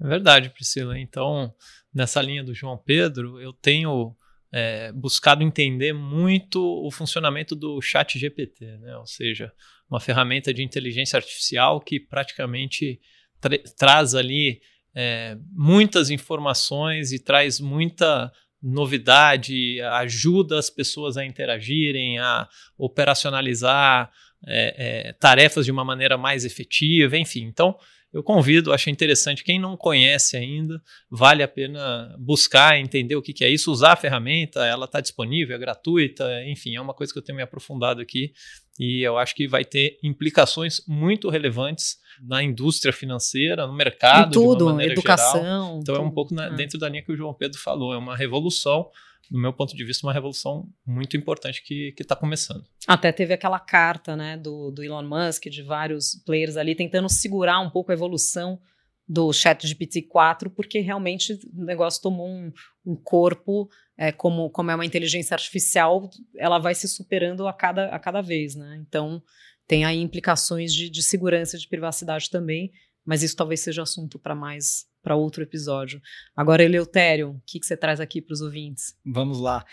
É 0.00 0.06
verdade, 0.06 0.50
Priscila. 0.50 0.98
Então, 0.98 1.54
nessa 1.92 2.20
linha 2.20 2.44
do 2.44 2.54
João 2.54 2.76
Pedro, 2.76 3.40
eu 3.40 3.52
tenho 3.52 4.14
é, 4.52 4.92
buscado 4.92 5.42
entender 5.42 5.92
muito 5.92 6.62
o 6.62 6.90
funcionamento 6.90 7.54
do 7.54 7.80
Chat 7.80 8.18
GPT, 8.18 8.78
né? 8.78 8.96
ou 8.96 9.06
seja, 9.06 9.52
uma 9.88 10.00
ferramenta 10.00 10.52
de 10.52 10.62
inteligência 10.62 11.16
artificial 11.16 11.80
que 11.80 11.98
praticamente 11.98 13.00
tra 13.40 13.58
traz 13.78 14.14
ali 14.14 14.60
é, 14.94 15.36
muitas 15.52 16.10
informações 16.10 17.12
e 17.12 17.18
traz 17.18 17.60
muita 17.60 18.32
novidade, 18.62 19.80
ajuda 19.82 20.58
as 20.58 20.70
pessoas 20.70 21.16
a 21.16 21.24
interagirem, 21.24 22.18
a 22.18 22.48
operacionalizar 22.78 24.10
é, 24.46 25.08
é 25.08 25.12
tarefas 25.12 25.64
de 25.64 25.70
uma 25.70 25.84
maneira 25.84 26.18
mais 26.18 26.44
efetiva, 26.44 27.16
enfim. 27.16 27.44
Então, 27.44 27.76
eu 28.12 28.22
convido, 28.22 28.72
achei 28.72 28.90
interessante. 28.92 29.44
Quem 29.44 29.60
não 29.60 29.76
conhece 29.76 30.36
ainda, 30.36 30.80
vale 31.10 31.42
a 31.42 31.48
pena 31.48 32.16
buscar, 32.18 32.78
entender 32.78 33.14
o 33.14 33.22
que, 33.22 33.32
que 33.32 33.44
é 33.44 33.50
isso, 33.50 33.70
usar 33.70 33.92
a 33.92 33.96
ferramenta, 33.96 34.64
ela 34.64 34.86
está 34.86 35.00
disponível, 35.00 35.54
é 35.54 35.58
gratuita, 35.58 36.42
enfim, 36.44 36.76
é 36.76 36.80
uma 36.80 36.94
coisa 36.94 37.12
que 37.12 37.18
eu 37.18 37.22
tenho 37.22 37.36
me 37.36 37.42
aprofundado 37.42 38.00
aqui 38.00 38.32
e 38.78 39.02
eu 39.02 39.18
acho 39.18 39.34
que 39.34 39.48
vai 39.48 39.64
ter 39.64 39.98
implicações 40.02 40.80
muito 40.86 41.28
relevantes 41.28 41.96
na 42.22 42.42
indústria 42.42 42.92
financeira, 42.92 43.66
no 43.66 43.74
mercado, 43.74 44.28
em 44.28 44.32
tudo, 44.32 44.56
de 44.56 44.62
uma 44.64 44.72
maneira 44.72 44.94
educação. 44.94 45.42
Geral. 45.42 45.78
Então 45.82 45.94
tudo. 45.94 45.96
é 45.96 46.00
um 46.00 46.10
pouco 46.10 46.34
na, 46.34 46.46
é. 46.46 46.54
dentro 46.54 46.78
da 46.78 46.88
linha 46.88 47.02
que 47.02 47.12
o 47.12 47.16
João 47.16 47.34
Pedro 47.34 47.58
falou, 47.58 47.92
é 47.92 47.98
uma 47.98 48.16
revolução 48.16 48.88
do 49.30 49.38
meu 49.38 49.52
ponto 49.52 49.74
de 49.74 49.84
vista, 49.84 50.06
uma 50.06 50.12
revolução 50.12 50.68
muito 50.86 51.16
importante 51.16 51.62
que 51.62 51.94
está 51.98 52.14
começando. 52.14 52.64
Até 52.86 53.10
teve 53.12 53.34
aquela 53.34 53.58
carta 53.58 54.16
né, 54.16 54.36
do, 54.36 54.70
do 54.70 54.82
Elon 54.82 55.02
Musk, 55.02 55.44
de 55.44 55.62
vários 55.62 56.22
players 56.24 56.56
ali, 56.56 56.74
tentando 56.74 57.08
segurar 57.08 57.60
um 57.60 57.70
pouco 57.70 57.90
a 57.90 57.94
evolução 57.94 58.60
do 59.08 59.32
chat 59.32 59.66
GPT 59.66 60.02
4, 60.02 60.50
porque 60.50 60.80
realmente 60.80 61.38
o 61.54 61.64
negócio 61.64 62.02
tomou 62.02 62.28
um, 62.28 62.52
um 62.84 62.96
corpo, 62.96 63.68
é, 63.96 64.10
como, 64.10 64.50
como 64.50 64.70
é 64.70 64.74
uma 64.74 64.84
inteligência 64.84 65.34
artificial, 65.34 66.10
ela 66.36 66.58
vai 66.58 66.74
se 66.74 66.88
superando 66.88 67.46
a 67.46 67.52
cada, 67.52 67.86
a 67.86 67.98
cada 67.98 68.20
vez, 68.20 68.56
né? 68.56 68.76
Então, 68.86 69.22
tem 69.66 69.84
aí 69.84 70.00
implicações 70.00 70.74
de, 70.74 70.90
de 70.90 71.02
segurança 71.02 71.56
de 71.56 71.68
privacidade 71.68 72.30
também, 72.30 72.72
mas 73.04 73.22
isso 73.22 73.36
talvez 73.36 73.60
seja 73.60 73.82
assunto 73.82 74.18
para 74.18 74.34
mais 74.34 74.86
para 75.06 75.14
outro 75.14 75.40
episódio. 75.40 76.02
Agora, 76.36 76.64
Eleutério, 76.64 77.30
o 77.30 77.42
que, 77.46 77.60
que 77.60 77.66
você 77.66 77.76
traz 77.76 78.00
aqui 78.00 78.20
para 78.20 78.34
os 78.34 78.40
ouvintes? 78.40 78.98
Vamos 79.06 79.38
lá. 79.38 79.64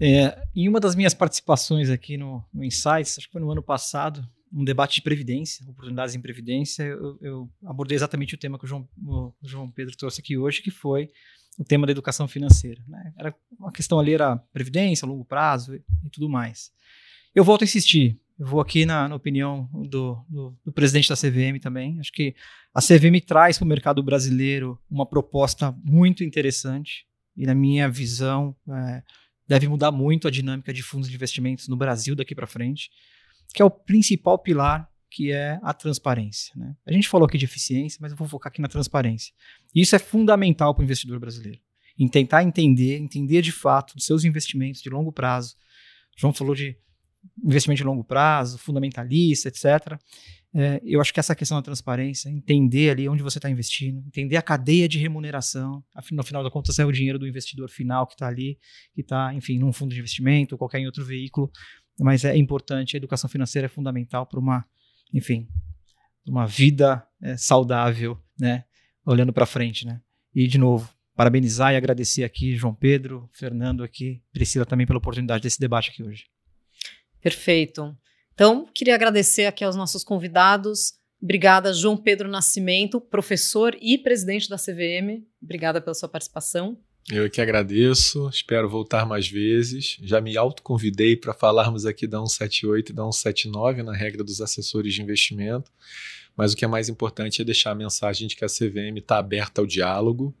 É, 0.00 0.44
em 0.56 0.68
uma 0.68 0.80
das 0.80 0.96
minhas 0.96 1.14
participações 1.14 1.88
aqui 1.88 2.16
no, 2.16 2.44
no 2.52 2.64
Insights, 2.64 3.16
acho 3.16 3.28
que 3.28 3.32
foi 3.32 3.40
no 3.40 3.52
ano 3.52 3.62
passado, 3.62 4.28
um 4.52 4.64
debate 4.64 4.96
de 4.96 5.02
previdência, 5.02 5.64
oportunidades 5.68 6.16
em 6.16 6.20
previdência, 6.20 6.82
eu, 6.82 7.16
eu 7.20 7.50
abordei 7.64 7.94
exatamente 7.94 8.34
o 8.34 8.38
tema 8.38 8.58
que 8.58 8.64
o 8.64 8.66
João, 8.66 8.88
o 9.00 9.32
João, 9.40 9.70
Pedro 9.70 9.96
trouxe 9.96 10.20
aqui 10.20 10.36
hoje, 10.36 10.60
que 10.60 10.72
foi 10.72 11.08
o 11.56 11.62
tema 11.62 11.86
da 11.86 11.92
educação 11.92 12.26
financeira. 12.26 12.82
Né? 12.88 13.12
Era 13.16 13.32
uma 13.56 13.70
questão 13.70 14.00
ali 14.00 14.14
era 14.14 14.36
previdência, 14.52 15.06
longo 15.06 15.24
prazo 15.24 15.76
e, 15.76 15.82
e 16.04 16.10
tudo 16.10 16.28
mais. 16.28 16.72
Eu 17.32 17.44
volto 17.44 17.62
a 17.62 17.66
insistir. 17.66 18.18
Eu 18.38 18.46
vou 18.46 18.60
aqui 18.60 18.84
na, 18.84 19.08
na 19.08 19.14
opinião 19.14 19.68
do, 19.72 20.18
do, 20.28 20.56
do, 20.64 20.72
presidente 20.72 21.08
da 21.08 21.16
CVM 21.16 21.60
também. 21.60 21.98
Acho 22.00 22.12
que 22.12 22.34
a 22.74 22.80
CVM 22.80 23.20
traz 23.26 23.58
para 23.58 23.64
o 23.64 23.68
mercado 23.68 24.02
brasileiro 24.02 24.78
uma 24.90 25.06
proposta 25.06 25.74
muito 25.84 26.24
interessante 26.24 27.06
e, 27.36 27.46
na 27.46 27.54
minha 27.54 27.88
visão, 27.88 28.56
é, 28.68 29.02
deve 29.46 29.68
mudar 29.68 29.92
muito 29.92 30.26
a 30.26 30.30
dinâmica 30.30 30.72
de 30.72 30.82
fundos 30.82 31.08
de 31.08 31.14
investimentos 31.14 31.68
no 31.68 31.76
Brasil 31.76 32.16
daqui 32.16 32.34
para 32.34 32.46
frente 32.46 32.90
que 33.52 33.60
é 33.60 33.64
o 33.64 33.70
principal 33.70 34.38
pilar, 34.38 34.88
que 35.10 35.30
é 35.30 35.60
a 35.62 35.74
transparência. 35.74 36.52
Né? 36.56 36.74
A 36.86 36.92
gente 36.92 37.08
falou 37.08 37.26
aqui 37.26 37.36
de 37.36 37.44
eficiência, 37.44 37.98
mas 38.00 38.12
eu 38.12 38.16
vou 38.16 38.26
focar 38.26 38.50
aqui 38.50 38.62
na 38.62 38.68
transparência. 38.68 39.32
E 39.74 39.82
isso 39.82 39.94
é 39.94 39.98
fundamental 39.98 40.74
para 40.74 40.80
o 40.80 40.84
investidor 40.84 41.18
brasileiro. 41.20 41.60
Em 41.98 42.08
tentar 42.08 42.42
entender, 42.42 42.96
entender 42.96 43.42
de 43.42 43.52
fato 43.52 43.94
os 43.96 44.06
seus 44.06 44.24
investimentos 44.24 44.80
de 44.80 44.88
longo 44.88 45.12
prazo. 45.12 45.54
João 46.16 46.32
falou 46.32 46.54
de 46.54 46.76
investimento 47.42 47.78
de 47.78 47.84
longo 47.84 48.04
prazo, 48.04 48.58
fundamentalista, 48.58 49.48
etc. 49.48 49.98
É, 50.54 50.80
eu 50.84 51.00
acho 51.00 51.14
que 51.14 51.20
essa 51.20 51.34
questão 51.34 51.56
da 51.56 51.62
transparência, 51.62 52.28
entender 52.28 52.90
ali 52.90 53.08
onde 53.08 53.22
você 53.22 53.38
está 53.38 53.48
investindo, 53.48 54.02
entender 54.06 54.36
a 54.36 54.42
cadeia 54.42 54.86
de 54.86 54.98
remuneração, 54.98 55.82
no 56.10 56.22
final 56.22 56.44
da 56.44 56.50
conta 56.50 56.70
é 56.78 56.84
o 56.84 56.92
dinheiro 56.92 57.18
do 57.18 57.26
investidor 57.26 57.70
final 57.70 58.06
que 58.06 58.14
está 58.14 58.28
ali, 58.28 58.58
que 58.94 59.00
está, 59.00 59.32
enfim, 59.32 59.58
num 59.58 59.72
fundo 59.72 59.94
de 59.94 59.98
investimento 59.98 60.54
ou 60.54 60.58
qualquer 60.58 60.84
outro 60.84 61.04
veículo, 61.04 61.50
mas 61.98 62.24
é 62.24 62.36
importante, 62.36 62.96
a 62.96 62.98
educação 62.98 63.30
financeira 63.30 63.66
é 63.66 63.68
fundamental 63.68 64.26
para 64.26 64.38
uma, 64.38 64.64
enfim, 65.12 65.48
uma 66.26 66.46
vida 66.46 67.06
é, 67.20 67.36
saudável, 67.36 68.18
né? 68.38 68.64
Olhando 69.04 69.32
para 69.32 69.46
frente, 69.46 69.86
né? 69.86 70.00
E 70.34 70.46
de 70.46 70.58
novo, 70.58 70.88
parabenizar 71.14 71.72
e 71.72 71.76
agradecer 71.76 72.24
aqui 72.24 72.54
João 72.54 72.74
Pedro, 72.74 73.28
Fernando 73.32 73.82
aqui, 73.82 74.22
Priscila 74.32 74.66
também 74.66 74.86
pela 74.86 74.98
oportunidade 74.98 75.42
desse 75.42 75.58
debate 75.58 75.90
aqui 75.90 76.02
hoje. 76.02 76.31
Perfeito. 77.22 77.96
Então, 78.34 78.66
queria 78.74 78.94
agradecer 78.94 79.46
aqui 79.46 79.62
aos 79.64 79.76
nossos 79.76 80.02
convidados. 80.02 80.94
Obrigada, 81.22 81.72
João 81.72 81.96
Pedro 81.96 82.28
Nascimento, 82.28 83.00
professor 83.00 83.76
e 83.80 83.96
presidente 83.96 84.48
da 84.48 84.56
CVM. 84.56 85.24
Obrigada 85.40 85.80
pela 85.80 85.94
sua 85.94 86.08
participação. 86.08 86.76
Eu 87.10 87.28
que 87.30 87.40
agradeço, 87.40 88.28
espero 88.28 88.68
voltar 88.68 89.06
mais 89.06 89.28
vezes. 89.28 89.96
Já 90.02 90.20
me 90.20 90.36
autoconvidei 90.36 91.16
para 91.16 91.32
falarmos 91.32 91.86
aqui 91.86 92.06
da 92.06 92.18
178 92.18 92.90
e 92.90 92.94
da 92.94 93.02
179 93.04 93.82
na 93.82 93.94
regra 93.94 94.24
dos 94.24 94.40
assessores 94.40 94.94
de 94.94 95.02
investimento, 95.02 95.70
mas 96.36 96.52
o 96.52 96.56
que 96.56 96.64
é 96.64 96.68
mais 96.68 96.88
importante 96.88 97.40
é 97.40 97.44
deixar 97.44 97.72
a 97.72 97.76
mensagem 97.76 98.26
de 98.26 98.34
que 98.34 98.44
a 98.44 98.48
CVM 98.48 98.98
está 98.98 99.18
aberta 99.18 99.60
ao 99.60 99.66
diálogo, 99.66 100.34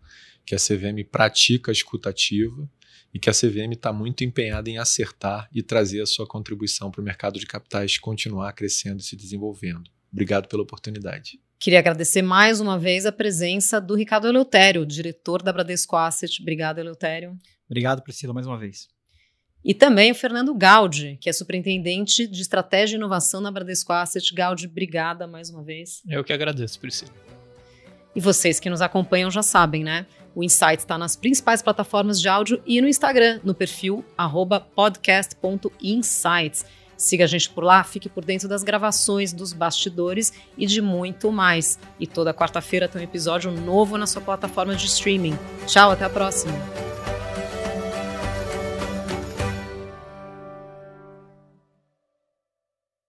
que 0.44 0.54
a 0.54 0.58
CVM 0.58 1.04
pratica 1.10 1.70
a 1.70 1.72
escutativa 1.72 2.68
e 3.12 3.18
que 3.18 3.28
a 3.28 3.32
CVM 3.32 3.72
está 3.72 3.92
muito 3.92 4.24
empenhada 4.24 4.70
em 4.70 4.78
acertar 4.78 5.48
e 5.52 5.62
trazer 5.62 6.00
a 6.00 6.06
sua 6.06 6.26
contribuição 6.26 6.90
para 6.90 7.00
o 7.00 7.04
mercado 7.04 7.38
de 7.38 7.46
capitais 7.46 7.98
continuar 7.98 8.52
crescendo 8.52 9.00
e 9.00 9.04
se 9.04 9.16
desenvolvendo. 9.16 9.90
Obrigado 10.10 10.48
pela 10.48 10.62
oportunidade. 10.62 11.38
Queria 11.58 11.78
agradecer 11.78 12.22
mais 12.22 12.60
uma 12.60 12.78
vez 12.78 13.06
a 13.06 13.12
presença 13.12 13.80
do 13.80 13.94
Ricardo 13.94 14.26
Eleutério, 14.26 14.84
diretor 14.84 15.42
da 15.42 15.52
Bradesco 15.52 15.94
Asset. 15.94 16.42
Obrigado, 16.42 16.78
Eleutério. 16.78 17.38
Obrigado, 17.66 18.02
Priscila, 18.02 18.34
mais 18.34 18.46
uma 18.46 18.58
vez. 18.58 18.88
E 19.64 19.72
também 19.72 20.10
o 20.10 20.14
Fernando 20.14 20.52
Gaudi, 20.54 21.16
que 21.20 21.30
é 21.30 21.32
superintendente 21.32 22.26
de 22.26 22.42
estratégia 22.42 22.96
e 22.96 22.98
inovação 22.98 23.40
na 23.40 23.50
Bradesco 23.50 23.92
Asset. 23.92 24.34
Gaudi, 24.34 24.66
obrigada 24.66 25.26
mais 25.26 25.50
uma 25.50 25.62
vez. 25.62 26.02
Eu 26.08 26.24
que 26.24 26.32
agradeço, 26.32 26.80
Priscila. 26.80 27.12
E 28.14 28.20
vocês 28.20 28.60
que 28.60 28.70
nos 28.70 28.80
acompanham 28.82 29.30
já 29.30 29.42
sabem, 29.42 29.82
né? 29.82 30.06
O 30.34 30.42
Insight 30.42 30.78
está 30.78 30.96
nas 30.96 31.14
principais 31.14 31.62
plataformas 31.62 32.20
de 32.20 32.28
áudio 32.28 32.62
e 32.66 32.80
no 32.80 32.88
Instagram, 32.88 33.40
no 33.44 33.54
perfil 33.54 34.04
podcast.insights. 34.74 36.64
Siga 36.96 37.24
a 37.24 37.26
gente 37.26 37.50
por 37.50 37.64
lá, 37.64 37.82
fique 37.82 38.08
por 38.08 38.24
dentro 38.24 38.48
das 38.48 38.62
gravações, 38.62 39.32
dos 39.32 39.52
bastidores 39.52 40.32
e 40.56 40.66
de 40.66 40.80
muito 40.80 41.32
mais. 41.32 41.78
E 41.98 42.06
toda 42.06 42.32
quarta-feira 42.32 42.86
tem 42.86 43.00
um 43.00 43.04
episódio 43.04 43.50
novo 43.50 43.98
na 43.98 44.06
sua 44.06 44.22
plataforma 44.22 44.74
de 44.76 44.86
streaming. 44.86 45.36
Tchau, 45.66 45.90
até 45.90 46.04
a 46.04 46.10
próxima! 46.10 46.52